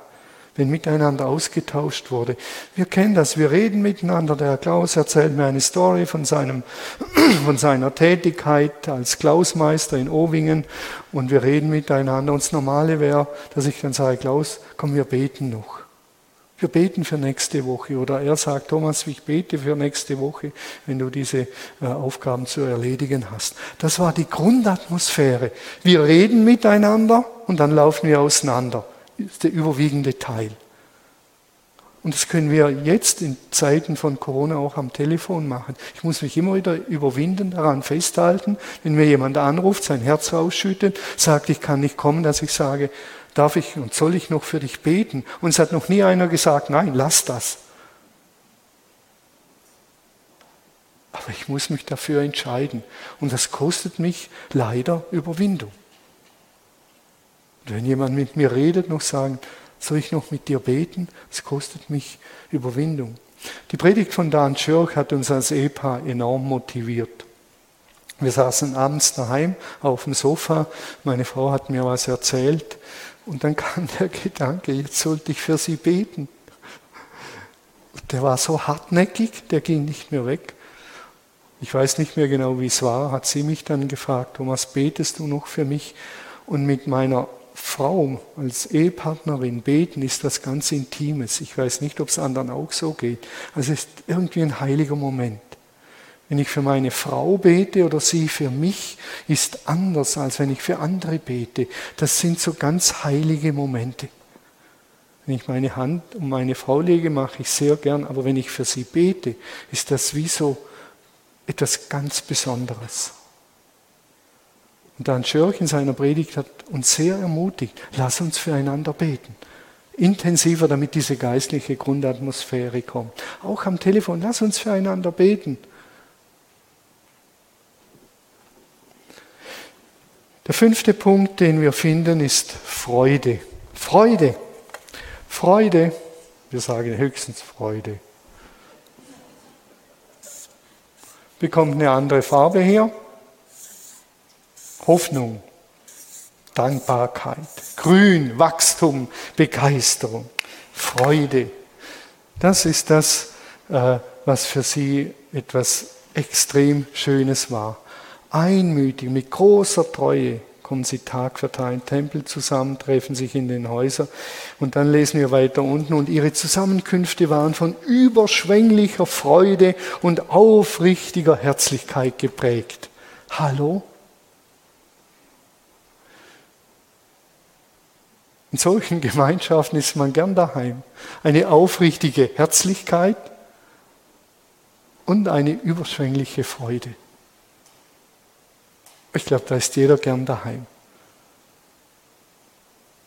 wenn 0.60 0.68
miteinander 0.68 1.26
ausgetauscht 1.26 2.10
wurde. 2.10 2.36
Wir 2.76 2.84
kennen 2.84 3.14
das, 3.14 3.38
wir 3.38 3.50
reden 3.50 3.80
miteinander. 3.80 4.36
Der 4.36 4.58
Klaus 4.58 4.94
erzählt 4.94 5.34
mir 5.34 5.46
eine 5.46 5.62
Story 5.62 6.04
von, 6.04 6.26
seinem, 6.26 6.62
von 7.46 7.56
seiner 7.56 7.94
Tätigkeit 7.94 8.86
als 8.86 9.18
Klausmeister 9.18 9.96
in 9.96 10.10
Owingen 10.10 10.64
und 11.12 11.30
wir 11.30 11.42
reden 11.42 11.70
miteinander. 11.70 12.34
Und 12.34 12.42
das 12.42 12.52
Normale 12.52 13.00
wäre, 13.00 13.26
dass 13.54 13.64
ich 13.64 13.80
dann 13.80 13.94
sage, 13.94 14.18
Klaus, 14.18 14.60
komm, 14.76 14.94
wir 14.94 15.04
beten 15.04 15.48
noch. 15.48 15.80
Wir 16.58 16.68
beten 16.68 17.04
für 17.04 17.16
nächste 17.16 17.64
Woche. 17.64 17.96
Oder 17.96 18.20
er 18.20 18.36
sagt, 18.36 18.68
Thomas, 18.68 19.06
ich 19.06 19.22
bete 19.22 19.56
für 19.56 19.76
nächste 19.76 20.18
Woche, 20.18 20.52
wenn 20.84 20.98
du 20.98 21.08
diese 21.08 21.46
äh, 21.80 21.86
Aufgaben 21.86 22.44
zu 22.44 22.60
erledigen 22.60 23.30
hast. 23.30 23.54
Das 23.78 23.98
war 23.98 24.12
die 24.12 24.28
Grundatmosphäre. 24.28 25.52
Wir 25.82 26.04
reden 26.04 26.44
miteinander 26.44 27.24
und 27.46 27.60
dann 27.60 27.70
laufen 27.70 28.10
wir 28.10 28.20
auseinander 28.20 28.84
ist 29.26 29.44
der 29.44 29.52
überwiegende 29.52 30.18
Teil. 30.18 30.50
Und 32.02 32.14
das 32.14 32.28
können 32.28 32.50
wir 32.50 32.70
jetzt 32.70 33.20
in 33.20 33.36
Zeiten 33.50 33.94
von 33.96 34.18
Corona 34.18 34.56
auch 34.56 34.76
am 34.76 34.92
Telefon 34.92 35.46
machen. 35.46 35.76
Ich 35.94 36.02
muss 36.02 36.22
mich 36.22 36.36
immer 36.36 36.54
wieder 36.54 36.74
überwinden, 36.88 37.50
daran 37.50 37.82
festhalten, 37.82 38.56
wenn 38.82 38.94
mir 38.94 39.04
jemand 39.04 39.36
anruft, 39.36 39.84
sein 39.84 40.00
Herz 40.00 40.32
ausschüttet, 40.32 40.98
sagt, 41.16 41.50
ich 41.50 41.60
kann 41.60 41.80
nicht 41.80 41.98
kommen, 41.98 42.22
dass 42.22 42.40
ich 42.40 42.52
sage, 42.52 42.90
darf 43.34 43.56
ich 43.56 43.76
und 43.76 43.92
soll 43.92 44.14
ich 44.14 44.30
noch 44.30 44.44
für 44.44 44.60
dich 44.60 44.80
beten? 44.80 45.24
Und 45.42 45.50
es 45.50 45.58
hat 45.58 45.72
noch 45.72 45.90
nie 45.90 46.02
einer 46.02 46.26
gesagt, 46.26 46.70
nein, 46.70 46.94
lass 46.94 47.26
das. 47.26 47.58
Aber 51.12 51.28
ich 51.28 51.48
muss 51.48 51.68
mich 51.68 51.84
dafür 51.84 52.22
entscheiden. 52.22 52.82
Und 53.20 53.32
das 53.32 53.50
kostet 53.50 53.98
mich 53.98 54.30
leider 54.52 55.04
Überwindung. 55.10 55.72
Und 57.64 57.74
wenn 57.74 57.84
jemand 57.84 58.14
mit 58.14 58.36
mir 58.36 58.52
redet, 58.52 58.88
noch 58.88 59.00
sagen, 59.00 59.38
soll 59.78 59.98
ich 59.98 60.12
noch 60.12 60.30
mit 60.30 60.48
dir 60.48 60.58
beten? 60.58 61.08
Das 61.30 61.44
kostet 61.44 61.90
mich 61.90 62.18
Überwindung. 62.50 63.16
Die 63.70 63.76
Predigt 63.76 64.12
von 64.12 64.30
Dan 64.30 64.56
Schirch 64.56 64.96
hat 64.96 65.12
uns 65.12 65.30
als 65.30 65.50
Ehepaar 65.50 66.06
enorm 66.06 66.46
motiviert. 66.46 67.24
Wir 68.18 68.32
saßen 68.32 68.76
abends 68.76 69.14
daheim 69.14 69.54
auf 69.80 70.04
dem 70.04 70.12
Sofa, 70.12 70.66
meine 71.04 71.24
Frau 71.24 71.52
hat 71.52 71.70
mir 71.70 71.86
was 71.86 72.06
erzählt 72.06 72.76
und 73.24 73.44
dann 73.44 73.56
kam 73.56 73.88
der 73.98 74.08
Gedanke, 74.24 74.72
jetzt 74.72 74.98
sollte 74.98 75.32
ich 75.32 75.40
für 75.40 75.56
sie 75.56 75.76
beten. 75.76 76.28
Der 78.10 78.22
war 78.22 78.36
so 78.36 78.66
hartnäckig, 78.66 79.48
der 79.48 79.62
ging 79.62 79.86
nicht 79.86 80.12
mehr 80.12 80.26
weg. 80.26 80.54
Ich 81.62 81.72
weiß 81.72 81.98
nicht 81.98 82.16
mehr 82.16 82.28
genau, 82.28 82.60
wie 82.60 82.66
es 82.66 82.82
war, 82.82 83.10
hat 83.10 83.24
sie 83.24 83.42
mich 83.42 83.64
dann 83.64 83.88
gefragt, 83.88 84.36
Thomas, 84.36 84.72
betest 84.72 85.18
du 85.18 85.26
noch 85.26 85.46
für 85.46 85.64
mich? 85.64 85.94
Und 86.46 86.66
mit 86.66 86.86
meiner 86.86 87.28
Frau 87.60 88.20
als 88.36 88.66
Ehepartnerin 88.66 89.62
beten 89.62 90.02
ist 90.02 90.24
was 90.24 90.42
ganz 90.42 90.72
Intimes. 90.72 91.40
Ich 91.40 91.56
weiß 91.56 91.82
nicht, 91.82 92.00
ob 92.00 92.08
es 92.08 92.18
anderen 92.18 92.50
auch 92.50 92.72
so 92.72 92.92
geht. 92.92 93.26
Also 93.54 93.72
es 93.72 93.80
ist 93.80 93.88
irgendwie 94.06 94.42
ein 94.42 94.60
heiliger 94.60 94.96
Moment. 94.96 95.40
Wenn 96.28 96.38
ich 96.38 96.48
für 96.48 96.62
meine 96.62 96.90
Frau 96.90 97.38
bete 97.38 97.84
oder 97.84 98.00
sie 98.00 98.28
für 98.28 98.50
mich, 98.50 98.96
ist 99.28 99.68
anders, 99.68 100.16
als 100.16 100.38
wenn 100.38 100.50
ich 100.50 100.62
für 100.62 100.78
andere 100.78 101.18
bete. 101.18 101.68
Das 101.96 102.18
sind 102.18 102.40
so 102.40 102.54
ganz 102.54 103.04
heilige 103.04 103.52
Momente. 103.52 104.08
Wenn 105.26 105.36
ich 105.36 105.46
meine 105.46 105.76
Hand 105.76 106.14
um 106.14 106.28
meine 106.28 106.54
Frau 106.54 106.80
lege, 106.80 107.10
mache 107.10 107.42
ich 107.42 107.50
sehr 107.50 107.76
gern, 107.76 108.04
aber 108.04 108.24
wenn 108.24 108.36
ich 108.36 108.50
für 108.50 108.64
sie 108.64 108.84
bete, 108.84 109.34
ist 109.70 109.90
das 109.90 110.14
wie 110.14 110.28
so 110.28 110.56
etwas 111.46 111.88
ganz 111.88 112.20
Besonderes. 112.22 113.12
Und 115.00 115.08
Dan 115.08 115.24
Schörch 115.24 115.62
in 115.62 115.66
seiner 115.66 115.94
Predigt 115.94 116.36
hat 116.36 116.44
uns 116.70 116.94
sehr 116.94 117.16
ermutigt, 117.16 117.80
lass 117.96 118.20
uns 118.20 118.36
füreinander 118.36 118.92
beten. 118.92 119.34
Intensiver, 119.94 120.68
damit 120.68 120.94
diese 120.94 121.16
geistliche 121.16 121.74
Grundatmosphäre 121.76 122.82
kommt. 122.82 123.14
Auch 123.42 123.64
am 123.64 123.80
Telefon, 123.80 124.20
lass 124.20 124.42
uns 124.42 124.58
füreinander 124.58 125.10
beten. 125.10 125.56
Der 130.46 130.52
fünfte 130.52 130.92
Punkt, 130.92 131.40
den 131.40 131.62
wir 131.62 131.72
finden, 131.72 132.20
ist 132.20 132.52
Freude. 132.52 133.40
Freude. 133.72 134.34
Freude. 135.26 135.94
Wir 136.50 136.60
sagen 136.60 136.98
höchstens 136.98 137.40
Freude. 137.40 138.00
Bekommt 141.38 141.76
eine 141.76 141.90
andere 141.90 142.20
Farbe 142.20 142.60
hier. 142.60 142.92
Hoffnung, 144.86 145.42
Dankbarkeit, 146.54 147.38
Grün, 147.76 148.38
Wachstum, 148.38 149.08
Begeisterung, 149.36 150.28
Freude. 150.72 151.50
Das 152.38 152.64
ist 152.64 152.90
das, 152.90 153.32
äh, 153.68 153.98
was 154.24 154.46
für 154.46 154.62
sie 154.62 155.14
etwas 155.32 155.86
extrem 156.14 156.86
Schönes 156.92 157.50
war. 157.50 157.78
Einmütig, 158.30 159.10
mit 159.10 159.30
großer 159.30 159.90
Treue 159.90 160.40
kommen 160.62 160.84
sie 160.84 161.00
Tag 161.00 161.40
für 161.40 161.50
Tag 161.50 161.72
im 161.72 161.84
Tempel 161.84 162.24
zusammen, 162.24 162.78
treffen 162.78 163.16
sich 163.16 163.34
in 163.34 163.48
den 163.48 163.68
Häusern. 163.68 164.06
Und 164.60 164.76
dann 164.76 164.92
lesen 164.92 165.18
wir 165.18 165.32
weiter 165.32 165.62
unten, 165.62 165.94
und 165.94 166.08
ihre 166.08 166.32
Zusammenkünfte 166.32 167.28
waren 167.28 167.54
von 167.54 167.74
überschwänglicher 167.86 169.06
Freude 169.06 169.74
und 170.00 170.30
aufrichtiger 170.30 171.36
Herzlichkeit 171.36 172.18
geprägt. 172.18 172.88
Hallo? 173.30 173.82
In 178.52 178.58
solchen 178.58 179.00
Gemeinschaften 179.00 179.76
ist 179.76 179.96
man 179.96 180.12
gern 180.12 180.34
daheim. 180.34 180.82
Eine 181.22 181.48
aufrichtige 181.48 182.30
Herzlichkeit 182.34 183.16
und 185.06 185.28
eine 185.28 185.52
überschwängliche 185.52 186.42
Freude. 186.42 186.94
Ich 189.14 189.24
glaube, 189.24 189.44
da 189.48 189.56
ist 189.56 189.76
jeder 189.76 189.96
gern 189.96 190.26
daheim. 190.26 190.66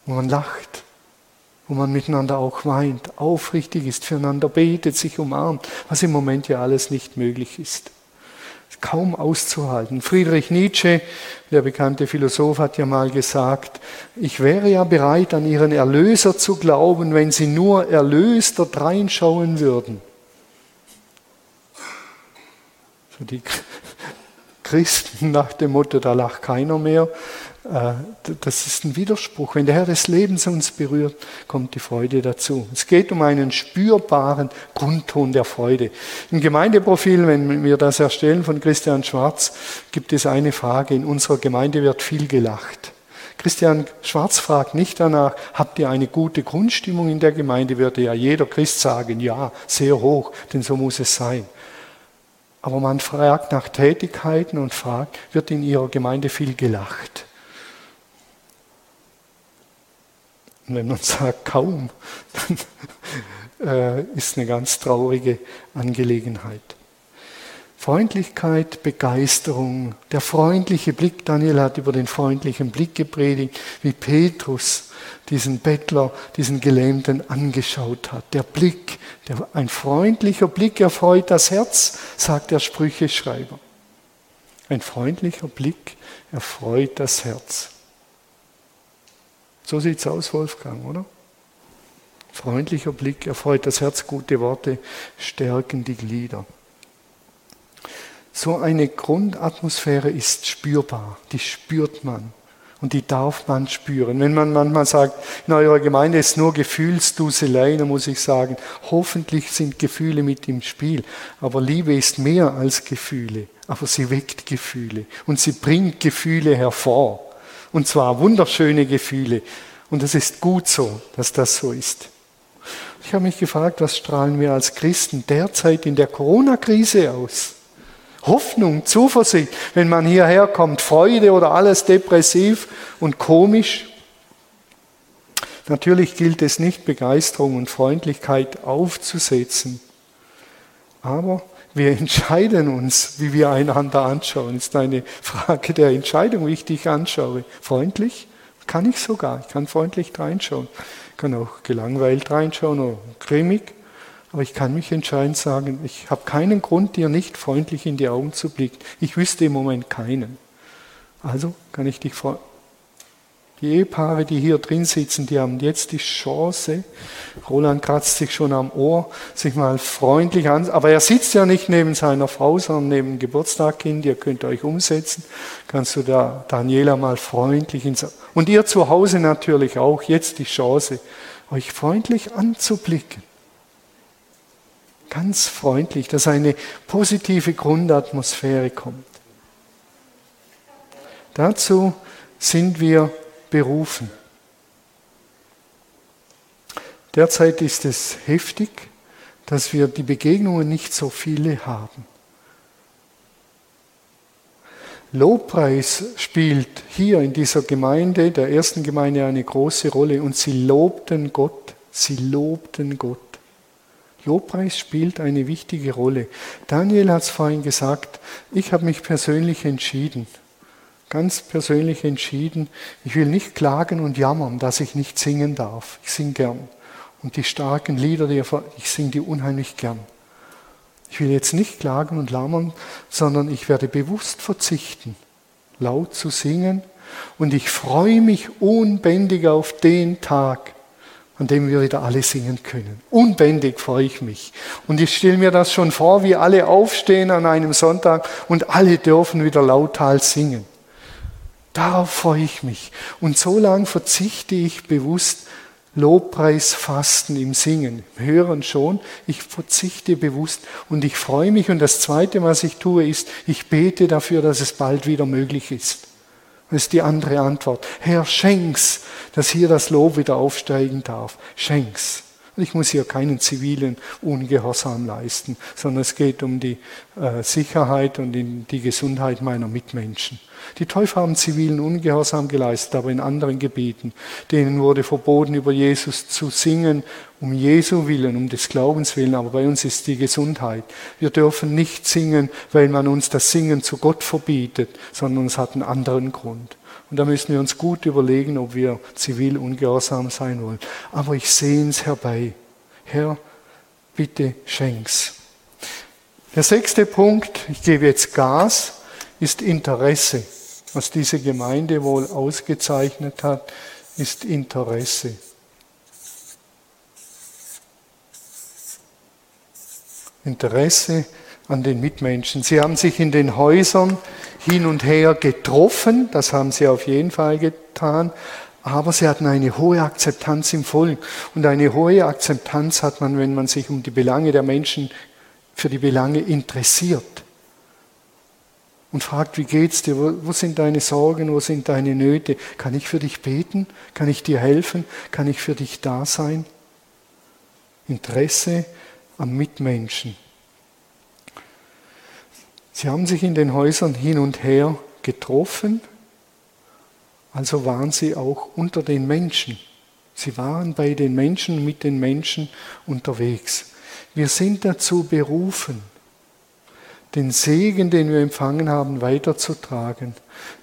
Wo 0.05 0.15
man 0.15 0.29
lacht, 0.29 0.83
wo 1.67 1.73
man 1.73 1.91
miteinander 1.91 2.37
auch 2.37 2.65
weint, 2.65 3.17
aufrichtig 3.17 3.85
ist, 3.85 4.05
füreinander 4.05 4.49
betet, 4.49 4.97
sich 4.97 5.19
umarmt, 5.19 5.67
was 5.89 6.03
im 6.03 6.11
Moment 6.11 6.47
ja 6.47 6.61
alles 6.61 6.89
nicht 6.89 7.15
möglich 7.17 7.59
ist 7.59 7.91
kaum 8.84 9.15
auszuhalten. 9.15 10.01
Friedrich 10.01 10.51
Nietzsche, 10.51 11.01
der 11.51 11.61
bekannte 11.61 12.05
Philosoph, 12.05 12.59
hat 12.59 12.77
ja 12.77 12.86
mal 12.86 13.09
gesagt, 13.09 13.79
ich 14.17 14.41
wäre 14.41 14.67
ja 14.67 14.84
bereit, 14.84 15.34
an 15.34 15.47
ihren 15.47 15.71
Erlöser 15.71 16.38
zu 16.38 16.57
glauben, 16.57 17.13
wenn 17.13 17.31
sie 17.31 17.47
nur 17.47 17.89
erlöster 17.89 18.65
dreinschauen 18.65 19.59
würden. 19.61 20.01
Die 23.19 23.41
Christen 24.63 25.31
nach 25.31 25.53
dem 25.53 25.71
Motto, 25.71 25.99
da 25.99 26.11
lacht 26.11 26.41
keiner 26.41 26.77
mehr, 26.77 27.07
das 27.64 28.68
ist 28.68 28.84
ein 28.84 28.95
Widerspruch. 28.97 29.55
Wenn 29.55 29.66
der 29.66 29.76
Herr 29.76 29.86
des 29.86 30.09
Lebens 30.09 30.47
uns 30.47 30.72
berührt, 30.72 31.16
kommt 31.47 31.76
die 31.76 31.80
Freude 31.80 32.22
dazu. 32.22 32.68
Es 32.74 32.88
geht 32.88 33.11
um 33.11 33.22
einen 33.22 33.51
spürbaren 33.51 34.49
Grundton 34.74 35.32
der 35.32 35.45
Freude. 35.45 35.89
Im 36.32 36.41
Gemeindeprofil, 36.41 37.26
wenn 37.26 37.64
wir 37.64 37.78
das 37.78 38.01
erstellen 38.01 38.43
von 38.43 38.59
Christian 38.59 39.03
Schwarz, 39.03 39.53
gibt 39.91 40.11
es 40.11 40.26
eine 40.26 40.51
Frage. 40.51 40.93
In 40.93 41.05
unserer 41.05 41.38
Gemeinde 41.38 41.84
wird 41.84 42.01
viel 42.01 42.28
gelacht. 42.28 42.91
Christian 43.38 43.86
Schwarz 44.01 44.39
fragt 44.39 44.76
nicht 44.76 44.99
danach, 44.99 45.36
habt 45.53 45.80
ihr 45.80 45.89
eine 45.89 46.07
gute 46.07 46.43
Grundstimmung 46.43 47.09
in 47.09 47.20
der 47.20 47.32
Gemeinde? 47.32 47.78
Würde 47.78 48.01
ja 48.01 48.14
jeder 48.14 48.45
Christ 48.45 48.80
sagen, 48.82 49.20
ja, 49.20 49.51
sehr 49.68 49.99
hoch, 49.99 50.32
denn 50.51 50.64
so 50.64 50.78
muss 50.78 50.99
es 50.99 51.16
sein. 51.16 51.45
Aber 52.61 52.80
man 52.80 53.01
fragt 53.01 53.51
nach 53.51 53.68
Tätigkeiten 53.68 54.57
und 54.57 54.74
fragt, 54.74 55.18
wird 55.34 55.51
in 55.51 55.64
ihrer 55.64 55.89
Gemeinde 55.89 56.30
viel 56.30 56.53
gelacht? 56.53 57.26
Und 60.68 60.76
wenn 60.76 60.88
man 60.88 60.97
sagt 60.97 61.45
kaum, 61.45 61.89
dann 63.59 63.68
äh, 63.68 64.03
ist 64.16 64.38
eine 64.38 64.45
ganz 64.45 64.80
traurige 64.80 65.39
Angelegenheit. 65.74 66.61
Freundlichkeit, 67.84 68.82
Begeisterung, 68.82 69.95
der 70.14 70.22
freundliche 70.22 70.93
Blick. 70.93 71.26
Daniel 71.26 71.59
hat 71.59 71.78
über 71.78 71.91
den 71.91 72.07
freundlichen 72.07 72.72
Blick 72.72 72.95
gepredigt, 72.95 73.59
wie 73.82 73.91
Petrus 73.91 74.91
diesen 75.28 75.59
Bettler, 75.59 76.14
diesen 76.38 76.61
Gelähmten 76.61 77.30
angeschaut 77.30 78.14
hat. 78.14 78.34
Der 78.34 78.43
Blick, 78.43 78.99
der, 79.28 79.49
ein 79.51 79.68
freundlicher 79.68 80.47
Blick 80.47 80.80
erfreut 80.80 81.30
das 81.30 81.51
Herz, 81.51 81.99
sagt 82.16 82.51
der 82.51 82.59
Sprücheschreiber. 82.59 83.59
Ein 84.70 84.80
freundlicher 84.80 85.49
Blick 85.49 85.97
erfreut 86.32 87.01
das 87.01 87.26
Herz. 87.26 87.72
So 89.66 89.80
sieht 89.80 89.99
es 89.99 90.07
aus, 90.07 90.34
Wolfgang, 90.34 90.86
oder? 90.86 91.05
Freundlicher 92.32 92.91
Blick 92.91 93.28
erfreut 93.28 93.66
das 93.66 93.80
Herz, 93.80 94.07
gute 94.07 94.39
Worte 94.39 94.80
stärken 95.18 95.84
die 95.84 95.95
Glieder. 95.95 96.45
So 98.34 98.57
eine 98.57 98.88
Grundatmosphäre 98.88 100.09
ist 100.09 100.47
spürbar, 100.47 101.20
die 101.32 101.39
spürt 101.39 102.03
man 102.03 102.34
und 102.82 102.93
die 102.93 103.05
darf 103.05 103.47
man 103.47 103.68
spüren. 103.68 104.20
Wenn 104.20 104.34
man 104.34 104.51
manchmal 104.51 104.88
sagt, 104.88 105.14
in 105.47 105.53
eurer 105.53 105.80
Gemeinde 105.80 106.18
ist 106.18 106.36
nur 106.36 106.53
Gefühlsduselei, 106.53 107.78
dann 107.78 107.88
muss 107.88 108.07
ich 108.07 108.20
sagen, 108.20 108.57
hoffentlich 108.89 109.51
sind 109.51 109.78
Gefühle 109.78 110.24
mit 110.24 110.49
im 110.49 110.64
Spiel. 110.64 111.03
Aber 111.39 111.61
Liebe 111.61 111.95
ist 111.95 112.18
mehr 112.18 112.51
als 112.51 112.84
Gefühle, 112.84 113.47
aber 113.68 113.86
sie 113.86 114.09
weckt 114.09 114.47
Gefühle 114.47 115.05
und 115.28 115.39
sie 115.39 115.53
bringt 115.53 115.99
Gefühle 115.99 116.55
hervor. 116.55 117.32
Und 117.74 117.88
zwar 117.88 118.19
wunderschöne 118.19 118.86
Gefühle. 118.86 119.41
Und 119.89 120.01
es 120.03 120.15
ist 120.15 120.39
gut 120.39 120.67
so, 120.67 121.01
dass 121.17 121.34
das 121.34 121.57
so 121.57 121.74
ist. 121.74 122.07
Ich 123.03 123.13
habe 123.13 123.24
mich 123.24 123.38
gefragt, 123.38 123.82
was 123.82 123.97
strahlen 123.97 124.39
wir 124.39 124.53
als 124.53 124.76
Christen 124.76 125.26
derzeit 125.28 125.86
in 125.86 125.95
der 125.95 126.07
Corona-Krise 126.07 127.11
aus? 127.11 127.55
Hoffnung, 128.26 128.86
Zuversicht, 128.86 129.49
wenn 129.74 129.89
man 129.89 130.05
hierher 130.05 130.47
kommt, 130.47 130.82
Freude 130.82 131.34
oder 131.34 131.51
alles 131.51 131.84
depressiv 131.84 132.69
und 133.01 133.19
komisch. 133.19 133.89
Natürlich 135.67 136.15
gilt 136.15 136.41
es 136.41 136.59
nicht, 136.59 136.86
Begeisterung 136.86 137.57
und 137.57 137.69
Freundlichkeit 137.69 138.63
aufzusetzen. 138.63 139.82
Aber 141.01 141.43
wir 141.74 141.91
entscheiden 141.91 142.67
uns, 142.67 143.15
wie 143.19 143.34
wir 143.34 143.49
einander 143.49 144.03
anschauen. 144.03 144.55
Ist 144.55 144.76
eine 144.76 145.03
Frage 145.21 145.74
der 145.74 145.89
Entscheidung, 145.89 146.47
wie 146.47 146.53
ich 146.53 146.65
dich 146.65 146.88
anschaue. 146.88 147.43
Freundlich 147.61 148.28
kann 148.67 148.89
ich 148.89 148.99
sogar. 148.99 149.41
Ich 149.41 149.47
kann 149.47 149.67
freundlich 149.67 150.11
reinschauen. 150.17 150.67
Ich 151.11 151.17
kann 151.17 151.34
auch 151.34 151.63
gelangweilt 151.63 152.30
reinschauen 152.32 152.80
oder 152.80 152.97
grimmig. 153.19 153.74
Aber 154.32 154.41
ich 154.41 154.53
kann 154.53 154.74
mich 154.74 154.91
entscheiden 154.91 155.36
sagen, 155.36 155.80
ich 155.84 156.09
habe 156.09 156.21
keinen 156.26 156.61
Grund, 156.61 156.95
dir 156.95 157.07
nicht 157.07 157.38
freundlich 157.38 157.86
in 157.86 157.97
die 157.97 158.09
Augen 158.09 158.34
zu 158.34 158.49
blicken. 158.49 158.80
Ich 158.99 159.15
wüsste 159.15 159.45
im 159.45 159.51
Moment 159.51 159.89
keinen. 159.89 160.38
Also 161.21 161.53
kann 161.71 161.86
ich 161.86 161.99
dich 161.99 162.13
freuen. 162.13 162.39
Die 163.62 163.76
Ehepaare, 163.76 164.26
die 164.26 164.39
hier 164.39 164.58
drin 164.58 164.84
sitzen, 164.84 165.26
die 165.26 165.39
haben 165.39 165.60
jetzt 165.60 165.91
die 165.93 165.97
Chance, 165.97 166.84
Roland 167.49 167.82
kratzt 167.82 168.18
sich 168.18 168.34
schon 168.34 168.51
am 168.51 168.72
Ohr, 168.72 169.10
sich 169.36 169.56
mal 169.56 169.78
freundlich 169.78 170.49
an, 170.49 170.70
aber 170.70 170.89
er 170.89 170.99
sitzt 170.99 171.34
ja 171.34 171.45
nicht 171.45 171.70
neben 171.70 171.95
seiner 171.95 172.28
Frau, 172.28 172.60
sondern 172.60 172.89
neben 172.89 173.10
dem 173.12 173.20
Geburtstagkind, 173.20 174.06
ihr 174.06 174.16
könnt 174.16 174.43
euch 174.43 174.64
umsetzen, 174.64 175.24
kannst 175.68 175.95
du 175.95 176.01
da 176.01 176.43
Daniela 176.49 176.97
mal 176.97 177.16
freundlich 177.16 177.86
ins, 177.86 178.06
und 178.34 178.49
ihr 178.49 178.66
zu 178.66 178.89
Hause 178.89 179.20
natürlich 179.20 179.78
auch 179.78 180.04
jetzt 180.04 180.39
die 180.39 180.45
Chance, 180.45 180.99
euch 181.49 181.72
freundlich 181.72 182.34
anzublicken. 182.34 183.24
Ganz 185.10 185.47
freundlich, 185.47 186.08
dass 186.08 186.28
eine 186.28 186.56
positive 186.88 187.54
Grundatmosphäre 187.54 188.72
kommt. 188.72 189.06
Dazu 191.36 191.93
sind 192.39 192.80
wir 192.80 193.12
berufen. 193.54 194.10
Derzeit 197.14 197.62
ist 197.62 197.86
es 197.86 198.18
heftig, 198.26 198.70
dass 199.45 199.74
wir 199.74 199.88
die 199.88 200.01
Begegnungen 200.01 200.68
nicht 200.68 200.91
so 200.91 201.12
viele 201.12 201.64
haben. 201.68 202.08
Lobpreis 205.12 206.04
spielt 206.16 206.82
hier 206.89 207.20
in 207.20 207.34
dieser 207.34 207.62
Gemeinde, 207.62 208.32
der 208.32 208.49
ersten 208.49 208.82
Gemeinde, 208.82 209.24
eine 209.24 209.43
große 209.43 209.89
Rolle 209.89 210.24
und 210.24 210.36
sie 210.36 210.66
lobten 210.66 211.32
Gott, 211.32 211.76
sie 211.91 212.16
lobten 212.16 212.97
Gott. 212.97 213.20
Lobpreis 214.26 214.80
spielt 214.80 215.20
eine 215.20 215.45
wichtige 215.45 215.93
Rolle. 215.93 216.28
Daniel 216.66 217.12
hat 217.12 217.22
es 217.22 217.30
vorhin 217.30 217.62
gesagt, 217.62 218.20
ich 218.51 218.74
habe 218.74 218.86
mich 218.86 219.04
persönlich 219.04 219.66
entschieden, 219.66 220.26
ganz 221.14 221.41
persönlich 221.41 222.03
entschieden, 222.05 222.70
ich 223.05 223.16
will 223.16 223.28
nicht 223.28 223.53
klagen 223.53 223.99
und 223.99 224.18
jammern, 224.18 224.57
dass 224.57 224.80
ich 224.80 224.95
nicht 224.95 225.20
singen 225.20 225.53
darf. 225.53 225.99
Ich 226.03 226.11
singe 226.11 226.34
gern. 226.34 226.68
Und 227.22 227.38
die 227.38 227.43
starken 227.43 227.97
Lieder, 227.97 228.26
die 228.26 228.41
ich 228.78 228.89
singe 228.89 229.11
die 229.11 229.22
unheimlich 229.22 229.78
gern. 229.78 229.99
Ich 231.11 231.22
will 231.22 231.30
jetzt 231.30 231.53
nicht 231.53 231.80
klagen 231.80 232.18
und 232.18 232.32
jammern, 232.32 232.74
sondern 233.11 233.51
ich 233.51 233.70
werde 233.70 233.88
bewusst 233.88 234.41
verzichten, 234.41 235.16
laut 235.78 236.16
zu 236.16 236.32
singen. 236.32 236.82
Und 237.38 237.53
ich 237.53 237.70
freue 237.70 238.20
mich 238.20 238.49
unbändig 238.59 239.47
auf 239.47 239.78
den 239.78 240.20
Tag, 240.20 240.74
an 241.38 241.45
dem 241.45 241.70
wir 241.70 241.80
wieder 241.82 242.01
alle 242.01 242.24
singen 242.24 242.64
können. 242.64 243.01
Unbändig 243.11 243.80
freue 243.80 244.05
ich 244.05 244.24
mich. 244.24 244.51
Und 244.88 244.99
ich 244.99 245.16
stelle 245.16 245.38
mir 245.38 245.51
das 245.51 245.72
schon 245.72 245.91
vor, 245.91 246.24
wie 246.24 246.36
alle 246.36 246.66
aufstehen 246.66 247.30
an 247.30 247.45
einem 247.45 247.74
Sonntag 247.74 248.28
und 248.47 248.72
alle 248.72 248.97
dürfen 248.97 249.45
wieder 249.45 249.61
lauthal 249.61 250.20
singen. 250.20 250.66
Darauf 251.74 252.11
freue 252.11 252.43
ich 252.43 252.63
mich. 252.63 252.91
Und 253.19 253.38
so 253.38 253.57
lange 253.57 253.88
verzichte 253.88 254.55
ich 254.55 254.84
bewusst 254.84 255.47
Lobpreisfasten 255.95 257.36
im 257.36 257.53
Singen. 257.53 258.03
Im 258.17 258.26
Hören 258.26 258.63
schon, 258.63 258.99
ich 259.28 259.43
verzichte 259.43 260.15
bewusst 260.15 260.61
und 260.89 261.03
ich 261.03 261.15
freue 261.15 261.51
mich. 261.51 261.69
Und 261.69 261.80
das 261.80 261.99
Zweite, 261.99 262.41
was 262.43 262.63
ich 262.63 262.78
tue, 262.78 263.07
ist, 263.07 263.28
ich 263.47 263.67
bete 263.67 264.07
dafür, 264.07 264.41
dass 264.41 264.61
es 264.61 264.74
bald 264.74 265.05
wieder 265.07 265.26
möglich 265.26 265.71
ist. 265.71 266.07
Das 266.69 266.84
ist 266.84 266.93
die 266.93 267.01
andere 267.01 267.39
Antwort. 267.39 267.86
Herr, 267.99 268.26
schenk's, 268.26 269.01
dass 269.34 269.49
hier 269.49 269.67
das 269.67 269.89
Lob 269.89 270.17
wieder 270.17 270.36
aufsteigen 270.36 271.03
darf. 271.03 271.38
Schenk's. 271.55 272.24
Ich 272.56 272.76
muss 272.76 272.89
hier 272.89 273.04
keinen 273.04 273.39
zivilen 273.39 273.97
Ungehorsam 274.22 275.08
leisten, 275.08 275.58
sondern 275.76 276.01
es 276.01 276.14
geht 276.14 276.43
um 276.43 276.60
die 276.60 276.78
äh, 277.20 277.41
Sicherheit 277.41 278.20
und 278.20 278.32
die 278.34 278.80
Gesundheit 278.80 279.41
meiner 279.41 279.68
Mitmenschen. 279.68 280.39
Die 280.78 280.86
Täufer 280.86 281.22
haben 281.22 281.36
zivilen 281.36 281.80
Ungehorsam 281.80 282.47
geleistet, 282.47 282.95
aber 282.95 283.10
in 283.10 283.20
anderen 283.20 283.58
Gebieten. 283.58 284.14
Denen 284.51 284.80
wurde 284.82 285.04
verboten, 285.04 285.56
über 285.56 285.72
Jesus 285.72 286.28
zu 286.30 286.51
singen, 286.51 287.04
um 287.41 287.54
Jesu 287.54 288.08
willen, 288.08 288.38
um 288.38 288.49
des 288.49 288.70
Glaubens 288.70 289.18
willen, 289.18 289.36
aber 289.36 289.49
bei 289.49 289.68
uns 289.68 289.84
ist 289.84 290.06
die 290.08 290.16
Gesundheit. 290.16 290.84
Wir 291.20 291.32
dürfen 291.32 291.74
nicht 291.74 292.08
singen, 292.08 292.49
weil 292.72 292.88
man 292.88 293.08
uns 293.08 293.30
das 293.30 293.51
Singen 293.51 293.82
zu 293.82 293.97
Gott 293.97 294.24
verbietet, 294.24 294.89
sondern 295.12 295.47
es 295.47 295.58
hat 295.58 295.74
einen 295.74 295.84
anderen 295.84 296.32
Grund. 296.32 296.78
Und 297.14 297.18
da 297.18 297.26
müssen 297.26 297.53
wir 297.53 297.59
uns 297.59 297.78
gut 297.78 298.07
überlegen, 298.07 298.57
ob 298.57 298.74
wir 298.74 298.99
zivil 299.14 299.55
ungehorsam 299.59 300.32
sein 300.32 300.64
wollen. 300.64 300.80
Aber 301.11 301.36
ich 301.36 301.47
sehne 301.47 301.91
es 301.91 302.07
herbei. 302.07 302.53
Herr, 303.03 303.38
bitte 304.16 304.55
schenk's. 304.66 305.36
Der 306.55 306.64
sechste 306.64 307.05
Punkt, 307.05 307.70
ich 307.70 307.84
gebe 307.84 308.07
jetzt 308.07 308.34
Gas, 308.34 308.93
ist 309.39 309.61
Interesse. 309.61 310.41
Was 310.93 311.11
diese 311.11 311.39
Gemeinde 311.39 312.01
wohl 312.01 312.26
ausgezeichnet 312.26 313.43
hat, 313.43 313.72
ist 314.18 314.43
Interesse. 314.43 315.36
Interesse 320.43 321.26
an 321.68 321.84
den 321.84 322.01
Mitmenschen. 322.01 322.64
Sie 322.64 322.82
haben 322.82 322.95
sich 322.95 323.20
in 323.20 323.32
den 323.32 323.55
Häusern 323.55 324.18
hin 324.66 324.86
und 324.86 325.03
her 325.03 325.34
getroffen, 325.34 326.30
das 326.32 326.53
haben 326.53 326.72
sie 326.72 326.88
auf 326.88 327.07
jeden 327.07 327.32
Fall 327.32 327.59
getan, 327.59 328.32
aber 328.84 329.14
sie 329.14 329.28
hatten 329.28 329.45
eine 329.45 329.78
hohe 329.78 330.01
Akzeptanz 330.01 330.74
im 330.74 330.84
Volk. 330.84 331.20
Und 331.55 331.66
eine 331.66 331.93
hohe 331.93 332.26
Akzeptanz 332.26 333.01
hat 333.01 333.22
man, 333.22 333.38
wenn 333.38 333.55
man 333.55 333.68
sich 333.68 333.89
um 333.89 334.03
die 334.03 334.11
Belange 334.11 334.51
der 334.51 334.64
Menschen, 334.64 335.09
für 335.74 335.89
die 335.89 335.97
Belange 335.97 336.39
interessiert. 336.39 337.43
Und 339.11 339.24
fragt, 339.24 339.57
wie 339.57 339.64
geht's 339.64 340.01
dir? 340.01 340.16
Wo, 340.18 340.51
sind 340.51 340.80
deine 340.80 340.99
Sorgen? 340.99 341.51
Wo 341.51 341.59
sind 341.59 341.88
deine 341.88 342.16
Nöte? 342.16 342.57
Kann 342.78 342.95
ich 342.95 343.07
für 343.07 343.20
dich 343.20 343.41
beten? 343.41 343.88
Kann 344.14 344.28
ich 344.28 344.43
dir 344.43 344.59
helfen? 344.59 345.05
Kann 345.32 345.47
ich 345.47 345.61
für 345.61 345.76
dich 345.76 346.01
da 346.01 346.26
sein? 346.26 346.66
Interesse 348.07 348.86
am 349.38 349.55
Mitmenschen. 349.55 350.36
Sie 352.93 353.09
haben 353.09 353.25
sich 353.25 353.43
in 353.43 353.55
den 353.55 353.73
Häusern 353.73 354.13
hin 354.13 354.37
und 354.37 354.63
her 354.63 354.95
getroffen, 355.23 355.99
also 357.51 357.85
waren 357.85 358.11
sie 358.11 358.35
auch 358.35 358.69
unter 358.75 359.01
den 359.01 359.27
Menschen. 359.27 359.77
Sie 360.35 360.57
waren 360.57 360.93
bei 360.93 361.13
den 361.15 361.35
Menschen, 361.35 361.83
mit 361.83 362.03
den 362.03 362.19
Menschen 362.19 362.69
unterwegs. 363.05 363.91
Wir 364.35 364.47
sind 364.47 364.85
dazu 364.85 365.23
berufen, 365.23 366.01
den 367.35 367.49
Segen, 367.51 368.11
den 368.11 368.29
wir 368.29 368.39
empfangen 368.39 368.89
haben, 368.89 369.21
weiterzutragen. 369.21 370.35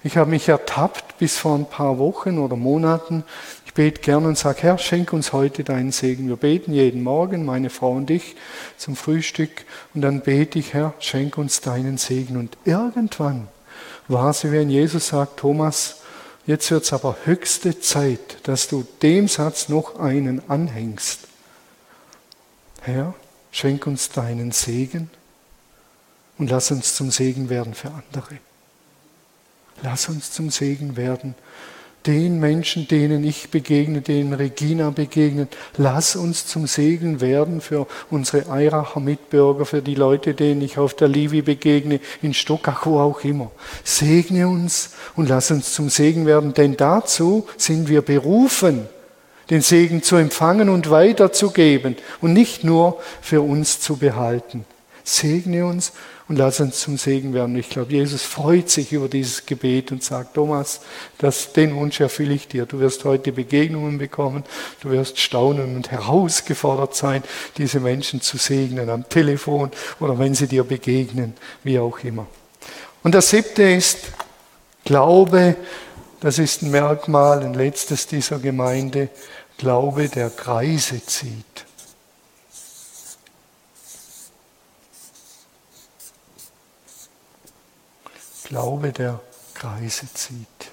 Ich 0.03 0.17
habe 0.17 0.29
mich 0.29 0.49
ertappt 0.49 1.17
bis 1.17 1.37
vor 1.37 1.55
ein 1.57 1.65
paar 1.65 1.97
Wochen 1.97 2.39
oder 2.39 2.57
Monaten, 2.57 3.23
ich 3.71 3.75
bete 3.75 4.01
gern 4.01 4.25
und 4.25 4.37
sage, 4.37 4.63
Herr, 4.63 4.77
schenk 4.77 5.13
uns 5.13 5.31
heute 5.31 5.63
deinen 5.63 5.93
Segen. 5.93 6.27
Wir 6.27 6.35
beten 6.35 6.73
jeden 6.73 7.03
Morgen, 7.03 7.45
meine 7.45 7.69
Frau 7.69 7.93
und 7.93 8.09
ich, 8.09 8.35
zum 8.75 8.97
Frühstück. 8.97 9.63
Und 9.93 10.01
dann 10.01 10.19
bete 10.19 10.59
ich, 10.59 10.73
Herr, 10.73 10.93
schenk 10.99 11.37
uns 11.37 11.61
deinen 11.61 11.97
Segen. 11.97 12.35
Und 12.35 12.57
irgendwann 12.65 13.47
war 14.09 14.31
es, 14.31 14.43
wie 14.43 14.51
wenn 14.51 14.69
Jesus 14.69 15.07
sagt, 15.07 15.37
Thomas, 15.37 16.01
jetzt 16.45 16.69
wird 16.69 16.83
es 16.83 16.91
aber 16.91 17.15
höchste 17.23 17.79
Zeit, 17.79 18.39
dass 18.43 18.67
du 18.67 18.85
dem 19.01 19.29
Satz 19.29 19.69
noch 19.69 19.97
einen 20.01 20.41
anhängst. 20.49 21.21
Herr, 22.81 23.13
schenk 23.53 23.87
uns 23.87 24.09
deinen 24.09 24.51
Segen 24.51 25.09
und 26.37 26.49
lass 26.49 26.71
uns 26.71 26.93
zum 26.95 27.09
Segen 27.09 27.49
werden 27.49 27.73
für 27.73 27.87
andere. 27.87 28.37
Lass 29.81 30.09
uns 30.09 30.33
zum 30.33 30.49
Segen 30.49 30.97
werden 30.97 31.35
den 32.05 32.39
Menschen, 32.39 32.87
denen 32.87 33.23
ich 33.23 33.49
begegne, 33.49 34.01
denen 34.01 34.33
Regina 34.33 34.89
begegnet. 34.89 35.55
Lass 35.77 36.15
uns 36.15 36.47
zum 36.47 36.67
Segen 36.67 37.21
werden 37.21 37.61
für 37.61 37.87
unsere 38.09 38.49
Eiracher 38.49 38.99
Mitbürger, 38.99 39.65
für 39.65 39.81
die 39.81 39.95
Leute, 39.95 40.33
denen 40.33 40.61
ich 40.61 40.77
auf 40.77 40.95
der 40.95 41.07
Livi 41.07 41.41
begegne, 41.41 41.99
in 42.21 42.33
Stockach, 42.33 42.85
wo 42.85 42.99
auch 42.99 43.23
immer. 43.23 43.51
Segne 43.83 44.47
uns 44.47 44.91
und 45.15 45.29
lass 45.29 45.51
uns 45.51 45.73
zum 45.73 45.89
Segen 45.89 46.25
werden, 46.25 46.53
denn 46.53 46.75
dazu 46.75 47.47
sind 47.57 47.87
wir 47.87 48.01
berufen, 48.01 48.87
den 49.49 49.61
Segen 49.61 50.01
zu 50.01 50.15
empfangen 50.15 50.69
und 50.69 50.89
weiterzugeben 50.89 51.97
und 52.21 52.33
nicht 52.33 52.63
nur 52.63 52.99
für 53.21 53.41
uns 53.41 53.79
zu 53.79 53.97
behalten. 53.97 54.65
Segne 55.03 55.65
uns 55.65 55.93
und 56.31 56.37
lass 56.37 56.61
uns 56.61 56.79
zum 56.79 56.97
Segen 56.97 57.33
werden. 57.33 57.57
Ich 57.57 57.69
glaube, 57.69 57.91
Jesus 57.91 58.23
freut 58.23 58.69
sich 58.69 58.93
über 58.93 59.09
dieses 59.09 59.45
Gebet 59.45 59.91
und 59.91 60.01
sagt, 60.01 60.35
Thomas, 60.35 60.79
das, 61.17 61.51
den 61.51 61.75
Wunsch 61.75 61.99
erfülle 61.99 62.33
ich 62.33 62.47
dir. 62.47 62.65
Du 62.65 62.79
wirst 62.79 63.03
heute 63.03 63.33
Begegnungen 63.33 63.97
bekommen, 63.97 64.45
du 64.79 64.91
wirst 64.91 65.19
staunen 65.19 65.75
und 65.75 65.91
herausgefordert 65.91 66.95
sein, 66.95 67.21
diese 67.57 67.81
Menschen 67.81 68.21
zu 68.21 68.37
segnen 68.37 68.89
am 68.89 69.09
Telefon 69.09 69.71
oder 69.99 70.17
wenn 70.19 70.33
sie 70.33 70.47
dir 70.47 70.63
begegnen, 70.63 71.33
wie 71.65 71.77
auch 71.79 71.99
immer. 71.99 72.27
Und 73.03 73.13
das 73.13 73.29
siebte 73.29 73.63
ist 73.63 73.97
Glaube, 74.85 75.57
das 76.21 76.39
ist 76.39 76.61
ein 76.61 76.71
Merkmal, 76.71 77.43
ein 77.43 77.55
letztes 77.55 78.07
dieser 78.07 78.39
Gemeinde, 78.39 79.09
Glaube, 79.57 80.07
der 80.07 80.29
Kreise 80.29 81.05
zieht. 81.05 81.65
Glaube, 88.51 88.91
der 88.91 89.21
Kreise 89.53 90.13
zieht. 90.13 90.71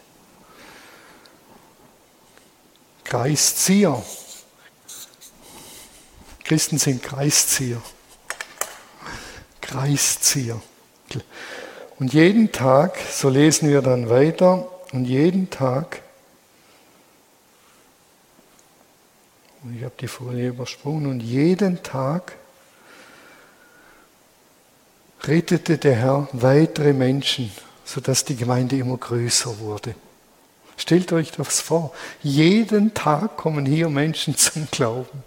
Kreiszieher. 3.04 4.02
Christen 6.42 6.78
sind 6.78 7.04
Kreiszieher. 7.04 7.80
Kreiszieher. 9.60 10.60
Und 12.00 12.12
jeden 12.12 12.50
Tag, 12.50 12.98
so 12.98 13.28
lesen 13.28 13.68
wir 13.68 13.80
dann 13.80 14.10
weiter, 14.10 14.68
und 14.90 15.04
jeden 15.04 15.48
Tag, 15.48 16.02
ich 19.72 19.84
habe 19.84 19.94
die 20.00 20.08
Folie 20.08 20.48
übersprungen, 20.48 21.06
und 21.06 21.20
jeden 21.20 21.80
Tag 21.84 22.32
rettete 25.22 25.78
der 25.78 25.94
Herr 25.94 26.28
weitere 26.32 26.92
Menschen 26.92 27.52
sodass 27.88 28.22
die 28.22 28.36
Gemeinde 28.36 28.76
immer 28.76 28.98
größer 28.98 29.60
wurde. 29.60 29.94
Stellt 30.76 31.10
euch 31.10 31.32
das 31.32 31.62
vor. 31.62 31.94
Jeden 32.22 32.92
Tag 32.92 33.38
kommen 33.38 33.64
hier 33.64 33.88
Menschen 33.88 34.36
zum 34.36 34.68
Glauben. 34.70 35.24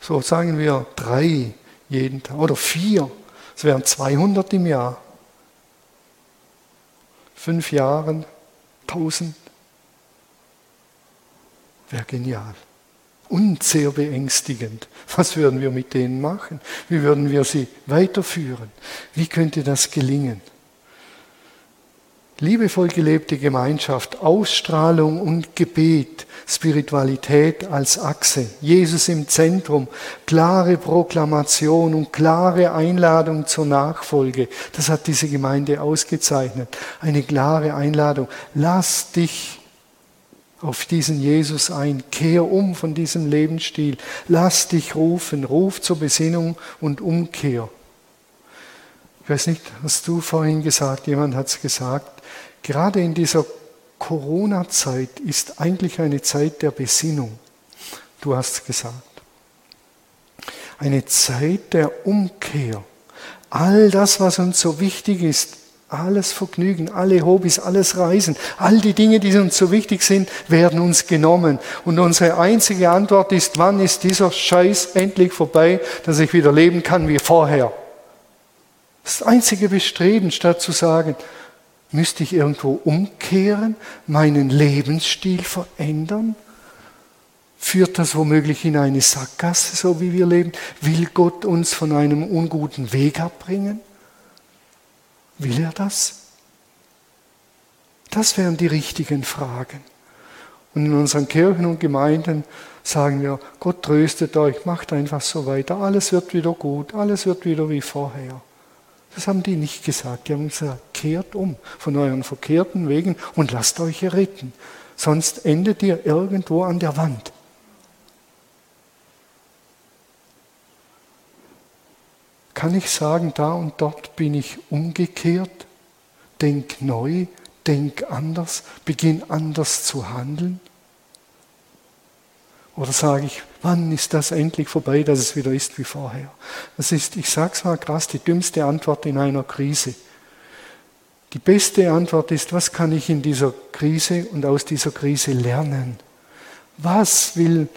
So 0.00 0.20
sagen 0.20 0.56
wir 0.56 0.86
drei 0.94 1.52
jeden 1.88 2.22
Tag 2.22 2.38
oder 2.38 2.54
vier. 2.54 3.10
Es 3.56 3.64
wären 3.64 3.84
200 3.84 4.52
im 4.52 4.66
Jahr. 4.66 5.02
Fünf 7.34 7.72
Jahren 7.72 8.24
1000. 8.86 9.34
Wäre 11.90 12.04
genial. 12.04 12.54
Und 13.28 13.64
sehr 13.64 13.90
beängstigend. 13.90 14.86
Was 15.16 15.36
würden 15.36 15.60
wir 15.60 15.72
mit 15.72 15.92
denen 15.92 16.20
machen? 16.20 16.60
Wie 16.88 17.02
würden 17.02 17.32
wir 17.32 17.42
sie 17.42 17.66
weiterführen? 17.86 18.70
Wie 19.12 19.26
könnte 19.26 19.64
das 19.64 19.90
gelingen? 19.90 20.40
Liebevoll 22.38 22.88
gelebte 22.88 23.38
Gemeinschaft, 23.38 24.20
Ausstrahlung 24.20 25.22
und 25.22 25.56
Gebet, 25.56 26.26
Spiritualität 26.46 27.64
als 27.64 27.98
Achse, 27.98 28.46
Jesus 28.60 29.08
im 29.08 29.26
Zentrum, 29.26 29.88
klare 30.26 30.76
Proklamation 30.76 31.94
und 31.94 32.12
klare 32.12 32.72
Einladung 32.72 33.46
zur 33.46 33.64
Nachfolge. 33.64 34.48
Das 34.72 34.90
hat 34.90 35.06
diese 35.06 35.28
Gemeinde 35.28 35.80
ausgezeichnet. 35.80 36.68
Eine 37.00 37.22
klare 37.22 37.74
Einladung. 37.74 38.28
Lass 38.54 39.12
dich 39.12 39.58
auf 40.60 40.84
diesen 40.84 41.20
Jesus 41.22 41.70
ein. 41.70 42.02
Kehr 42.10 42.44
um 42.44 42.74
von 42.74 42.92
diesem 42.92 43.30
Lebensstil. 43.30 43.96
Lass 44.28 44.68
dich 44.68 44.94
rufen. 44.94 45.44
Ruf 45.44 45.80
zur 45.80 45.98
Besinnung 45.98 46.56
und 46.82 47.00
Umkehr. 47.00 47.70
Ich 49.24 49.30
weiß 49.30 49.48
nicht, 49.48 49.62
hast 49.82 50.06
du 50.06 50.20
vorhin 50.20 50.62
gesagt, 50.62 51.08
jemand 51.08 51.34
hat 51.34 51.48
es 51.48 51.60
gesagt, 51.60 52.15
Gerade 52.62 53.00
in 53.00 53.14
dieser 53.14 53.44
Corona-Zeit 53.98 55.20
ist 55.20 55.60
eigentlich 55.60 56.00
eine 56.00 56.20
Zeit 56.22 56.62
der 56.62 56.70
Besinnung. 56.70 57.38
Du 58.20 58.36
hast 58.36 58.54
es 58.54 58.64
gesagt. 58.64 58.94
Eine 60.78 61.04
Zeit 61.06 61.72
der 61.72 62.06
Umkehr. 62.06 62.82
All 63.50 63.90
das, 63.90 64.20
was 64.20 64.38
uns 64.38 64.60
so 64.60 64.80
wichtig 64.80 65.22
ist, 65.22 65.56
alles 65.88 66.32
Vergnügen, 66.32 66.90
alle 66.90 67.24
Hobbys, 67.24 67.60
alles 67.60 67.96
Reisen, 67.96 68.36
all 68.58 68.80
die 68.80 68.92
Dinge, 68.92 69.20
die 69.20 69.36
uns 69.38 69.56
so 69.56 69.70
wichtig 69.70 70.02
sind, 70.02 70.28
werden 70.48 70.80
uns 70.80 71.06
genommen. 71.06 71.60
Und 71.84 71.98
unsere 71.98 72.38
einzige 72.38 72.90
Antwort 72.90 73.32
ist, 73.32 73.56
wann 73.56 73.78
ist 73.78 74.02
dieser 74.02 74.32
Scheiß 74.32 74.90
endlich 74.94 75.32
vorbei, 75.32 75.80
dass 76.04 76.18
ich 76.18 76.32
wieder 76.32 76.52
leben 76.52 76.82
kann 76.82 77.06
wie 77.06 77.20
vorher? 77.20 77.72
Das 79.04 79.22
einzige 79.22 79.68
Bestreben, 79.68 80.32
statt 80.32 80.60
zu 80.60 80.72
sagen, 80.72 81.14
Müsste 81.92 82.24
ich 82.24 82.32
irgendwo 82.32 82.80
umkehren, 82.84 83.76
meinen 84.06 84.50
Lebensstil 84.50 85.42
verändern? 85.42 86.34
Führt 87.58 87.98
das 87.98 88.14
womöglich 88.14 88.64
in 88.64 88.76
eine 88.76 89.00
Sackgasse, 89.00 89.76
so 89.76 90.00
wie 90.00 90.12
wir 90.12 90.26
leben? 90.26 90.52
Will 90.80 91.08
Gott 91.12 91.44
uns 91.44 91.72
von 91.72 91.92
einem 91.92 92.22
unguten 92.24 92.92
Weg 92.92 93.20
abbringen? 93.20 93.80
Will 95.38 95.60
er 95.60 95.72
das? 95.72 96.26
Das 98.10 98.36
wären 98.38 98.56
die 98.56 98.66
richtigen 98.66 99.24
Fragen. 99.24 99.80
Und 100.74 100.86
in 100.86 100.94
unseren 100.94 101.28
Kirchen 101.28 101.66
und 101.66 101.80
Gemeinden 101.80 102.44
sagen 102.82 103.22
wir, 103.22 103.40
Gott 103.58 103.82
tröstet 103.82 104.36
euch, 104.36 104.64
macht 104.64 104.92
einfach 104.92 105.20
so 105.20 105.46
weiter, 105.46 105.78
alles 105.78 106.12
wird 106.12 106.34
wieder 106.34 106.52
gut, 106.52 106.94
alles 106.94 107.26
wird 107.26 107.44
wieder 107.44 107.68
wie 107.68 107.80
vorher. 107.80 108.40
Das 109.16 109.28
haben 109.28 109.42
die 109.42 109.56
nicht 109.56 109.82
gesagt. 109.82 110.28
Die 110.28 110.34
haben 110.34 110.48
gesagt, 110.48 110.92
kehrt 110.92 111.34
um 111.34 111.56
von 111.78 111.96
euren 111.96 112.22
verkehrten 112.22 112.86
Wegen 112.86 113.16
und 113.34 113.50
lasst 113.50 113.80
euch 113.80 114.02
erretten. 114.02 114.52
Sonst 114.94 115.46
endet 115.46 115.82
ihr 115.82 116.04
irgendwo 116.04 116.64
an 116.64 116.78
der 116.78 116.98
Wand. 116.98 117.32
Kann 122.52 122.74
ich 122.74 122.90
sagen, 122.90 123.32
da 123.34 123.54
und 123.54 123.74
dort 123.78 124.16
bin 124.16 124.34
ich 124.34 124.58
umgekehrt? 124.68 125.66
Denk 126.42 126.82
neu, 126.82 127.26
denk 127.66 128.10
anders, 128.10 128.64
beginn 128.84 129.22
anders 129.30 129.84
zu 129.84 130.10
handeln? 130.10 130.60
Oder 132.76 132.92
sage 132.92 133.26
ich, 133.26 133.42
wann 133.62 133.90
ist 133.90 134.12
das 134.12 134.30
endlich 134.30 134.68
vorbei, 134.68 135.02
dass 135.02 135.18
es 135.18 135.34
wieder 135.34 135.50
ist 135.52 135.78
wie 135.78 135.84
vorher? 135.84 136.30
Das 136.76 136.92
ist, 136.92 137.16
ich 137.16 137.30
sage 137.30 137.52
es 137.54 137.64
mal 137.64 137.78
krass, 137.78 138.06
die 138.06 138.18
dümmste 138.18 138.64
Antwort 138.64 139.06
in 139.06 139.16
einer 139.16 139.42
Krise. 139.42 139.94
Die 141.32 141.38
beste 141.38 141.90
Antwort 141.90 142.30
ist, 142.30 142.52
was 142.52 142.72
kann 142.72 142.92
ich 142.92 143.08
in 143.08 143.22
dieser 143.22 143.52
Krise 143.72 144.26
und 144.30 144.44
aus 144.44 144.64
dieser 144.64 144.90
Krise 144.90 145.32
lernen? 145.32 145.98
Was 146.76 147.36
will 147.36 147.68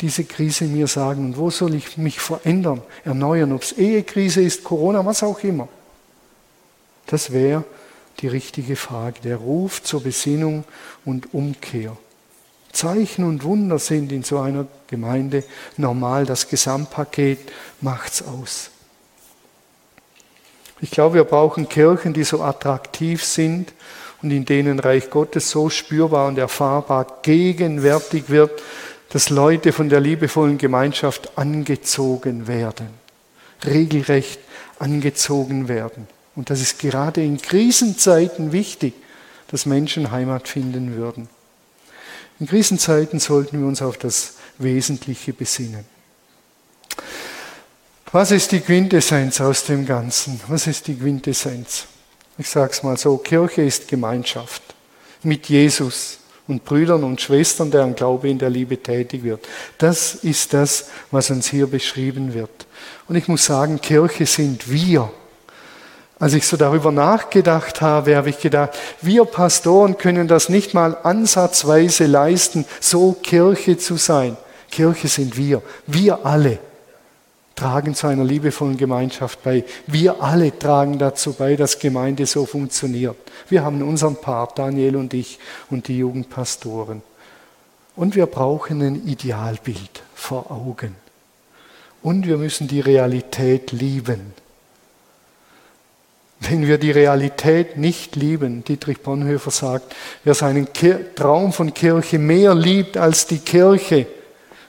diese 0.00 0.24
Krise 0.24 0.64
mir 0.64 0.86
sagen 0.86 1.24
und 1.24 1.36
wo 1.36 1.50
soll 1.50 1.74
ich 1.74 1.96
mich 1.96 2.20
verändern, 2.20 2.82
erneuern, 3.04 3.52
ob 3.52 3.62
es 3.62 3.72
Ehekrise 3.72 4.42
ist, 4.42 4.62
Corona, 4.62 5.04
was 5.04 5.22
auch 5.22 5.40
immer? 5.40 5.68
Das 7.06 7.32
wäre 7.32 7.64
die 8.20 8.28
richtige 8.28 8.76
Frage, 8.76 9.20
der 9.22 9.36
Ruf 9.36 9.82
zur 9.82 10.02
Besinnung 10.02 10.64
und 11.04 11.34
Umkehr. 11.34 11.96
Zeichen 12.76 13.24
und 13.24 13.42
Wunder 13.42 13.78
sind 13.78 14.12
in 14.12 14.22
so 14.22 14.38
einer 14.38 14.66
Gemeinde 14.86 15.44
normal, 15.76 16.26
das 16.26 16.48
Gesamtpaket 16.48 17.38
macht's 17.80 18.22
aus. 18.22 18.70
Ich 20.80 20.90
glaube, 20.90 21.16
wir 21.16 21.24
brauchen 21.24 21.68
Kirchen, 21.68 22.12
die 22.12 22.24
so 22.24 22.42
attraktiv 22.42 23.24
sind 23.24 23.72
und 24.22 24.30
in 24.30 24.44
denen 24.44 24.78
Reich 24.78 25.08
Gottes 25.08 25.50
so 25.50 25.70
spürbar 25.70 26.28
und 26.28 26.36
erfahrbar 26.36 27.20
gegenwärtig 27.22 28.28
wird, 28.28 28.62
dass 29.08 29.30
Leute 29.30 29.72
von 29.72 29.88
der 29.88 30.00
liebevollen 30.00 30.58
Gemeinschaft 30.58 31.38
angezogen 31.38 32.46
werden, 32.46 32.88
regelrecht 33.64 34.40
angezogen 34.78 35.68
werden. 35.68 36.08
Und 36.34 36.50
das 36.50 36.60
ist 36.60 36.78
gerade 36.78 37.24
in 37.24 37.40
Krisenzeiten 37.40 38.52
wichtig, 38.52 38.92
dass 39.48 39.64
Menschen 39.64 40.10
Heimat 40.10 40.48
finden 40.48 40.96
würden. 40.96 41.30
In 42.38 42.46
Krisenzeiten 42.46 43.18
sollten 43.18 43.60
wir 43.60 43.66
uns 43.66 43.80
auf 43.82 43.96
das 43.96 44.34
Wesentliche 44.58 45.32
besinnen. 45.32 45.84
Was 48.12 48.30
ist 48.30 48.52
die 48.52 48.60
Quintessenz 48.60 49.40
aus 49.40 49.64
dem 49.64 49.84
Ganzen? 49.86 50.40
Was 50.48 50.66
ist 50.66 50.86
die 50.86 50.94
Quintessenz? 50.94 51.86
Ich 52.38 52.48
sage 52.48 52.72
es 52.72 52.82
mal 52.82 52.96
so, 52.96 53.16
Kirche 53.16 53.62
ist 53.62 53.88
Gemeinschaft 53.88 54.62
mit 55.22 55.48
Jesus 55.48 56.18
und 56.46 56.64
Brüdern 56.64 57.02
und 57.02 57.20
Schwestern, 57.20 57.70
deren 57.70 57.94
Glaube 57.94 58.28
in 58.28 58.38
der 58.38 58.50
Liebe 58.50 58.80
tätig 58.80 59.22
wird. 59.22 59.46
Das 59.78 60.14
ist 60.14 60.52
das, 60.52 60.86
was 61.10 61.30
uns 61.30 61.48
hier 61.48 61.66
beschrieben 61.66 62.34
wird. 62.34 62.66
Und 63.08 63.16
ich 63.16 63.28
muss 63.28 63.46
sagen, 63.46 63.80
Kirche 63.80 64.26
sind 64.26 64.70
wir. 64.70 65.10
Als 66.18 66.32
ich 66.32 66.46
so 66.46 66.56
darüber 66.56 66.92
nachgedacht 66.92 67.82
habe, 67.82 68.16
habe 68.16 68.30
ich 68.30 68.40
gedacht, 68.40 68.70
wir 69.02 69.26
Pastoren 69.26 69.98
können 69.98 70.28
das 70.28 70.48
nicht 70.48 70.72
mal 70.72 70.96
ansatzweise 71.02 72.06
leisten, 72.06 72.64
so 72.80 73.12
Kirche 73.12 73.76
zu 73.76 73.96
sein. 73.96 74.36
Kirche 74.70 75.08
sind 75.08 75.36
wir, 75.36 75.62
wir 75.86 76.24
alle 76.24 76.58
tragen 77.54 77.94
zu 77.94 78.06
einer 78.06 78.24
liebevollen 78.24 78.76
Gemeinschaft 78.76 79.42
bei. 79.42 79.64
Wir 79.86 80.22
alle 80.22 80.56
tragen 80.56 80.98
dazu 80.98 81.32
bei, 81.32 81.56
dass 81.56 81.78
Gemeinde 81.78 82.26
so 82.26 82.46
funktioniert. 82.46 83.16
Wir 83.48 83.64
haben 83.64 83.82
unseren 83.82 84.16
Part, 84.16 84.58
Daniel 84.58 84.96
und 84.96 85.14
ich 85.14 85.38
und 85.70 85.88
die 85.88 85.98
Jugendpastoren. 85.98 87.02
Und 87.96 88.14
wir 88.14 88.26
brauchen 88.26 88.82
ein 88.82 89.06
Idealbild 89.06 90.02
vor 90.14 90.50
Augen. 90.50 90.94
Und 92.02 92.26
wir 92.26 92.36
müssen 92.36 92.68
die 92.68 92.80
Realität 92.80 93.72
lieben. 93.72 94.34
Wenn 96.40 96.66
wir 96.66 96.78
die 96.78 96.90
Realität 96.90 97.78
nicht 97.78 98.14
lieben, 98.14 98.62
Dietrich 98.62 99.00
Bonhoeffer 99.00 99.50
sagt, 99.50 99.94
wer 100.22 100.34
seinen 100.34 100.68
Traum 101.14 101.52
von 101.52 101.72
Kirche 101.72 102.18
mehr 102.18 102.54
liebt 102.54 102.96
als 102.98 103.26
die 103.26 103.38
Kirche, 103.38 104.06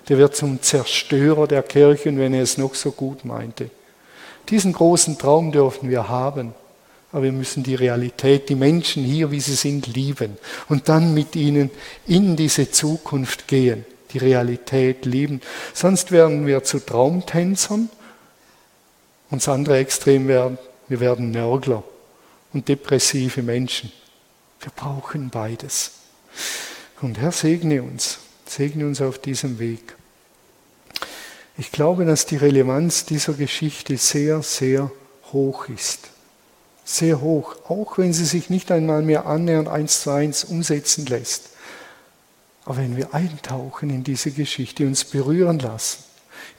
der 0.07 0.17
wird 0.17 0.35
zum 0.35 0.61
Zerstörer 0.61 1.47
der 1.47 1.63
Kirchen, 1.63 2.17
wenn 2.17 2.33
er 2.33 2.43
es 2.43 2.57
noch 2.57 2.73
so 2.73 2.91
gut 2.91 3.25
meinte. 3.25 3.69
Diesen 4.49 4.71
großen 4.71 5.17
Traum 5.17 5.51
dürfen 5.51 5.89
wir 5.89 6.07
haben, 6.07 6.53
aber 7.11 7.23
wir 7.23 7.31
müssen 7.33 7.63
die 7.63 7.75
Realität, 7.75 8.47
die 8.47 8.55
Menschen 8.55 9.03
hier, 9.03 9.31
wie 9.31 9.41
sie 9.41 9.55
sind, 9.55 9.87
lieben 9.87 10.37
und 10.69 10.87
dann 10.87 11.13
mit 11.13 11.35
ihnen 11.35 11.69
in 12.05 12.37
diese 12.37 12.71
Zukunft 12.71 13.47
gehen, 13.47 13.85
die 14.13 14.19
Realität 14.19 15.05
lieben. 15.05 15.41
Sonst 15.73 16.11
werden 16.11 16.47
wir 16.47 16.63
zu 16.63 16.79
Traumtänzern 16.79 17.89
und 19.29 19.41
das 19.41 19.49
andere 19.49 19.77
Extrem 19.77 20.29
werden, 20.29 20.57
wir 20.87 20.99
werden 20.99 21.31
Nörgler 21.31 21.83
und 22.53 22.67
depressive 22.67 23.43
Menschen. 23.43 23.91
Wir 24.61 24.71
brauchen 24.75 25.29
beides. 25.29 25.91
Und 27.01 27.19
Herr 27.19 27.31
segne 27.31 27.83
uns, 27.83 28.19
segne 28.45 28.85
uns 28.85 29.01
auf 29.01 29.19
diesem 29.19 29.59
Weg. 29.59 29.95
Ich 31.57 31.71
glaube, 31.71 32.05
dass 32.05 32.25
die 32.25 32.37
Relevanz 32.37 33.05
dieser 33.05 33.33
Geschichte 33.33 33.97
sehr, 33.97 34.41
sehr 34.43 34.91
hoch 35.33 35.67
ist. 35.69 36.09
Sehr 36.85 37.19
hoch, 37.19 37.55
auch 37.67 37.97
wenn 37.97 38.13
sie 38.13 38.25
sich 38.25 38.49
nicht 38.49 38.71
einmal 38.71 39.01
mehr 39.01 39.25
annähernd 39.25 39.67
eins 39.67 40.03
zu 40.03 40.11
eins 40.11 40.43
umsetzen 40.43 41.05
lässt. 41.07 41.49
Aber 42.63 42.77
wenn 42.77 42.95
wir 42.95 43.13
eintauchen 43.13 43.89
in 43.89 44.03
diese 44.03 44.31
Geschichte, 44.31 44.85
uns 44.85 45.03
berühren 45.03 45.59
lassen, 45.59 46.03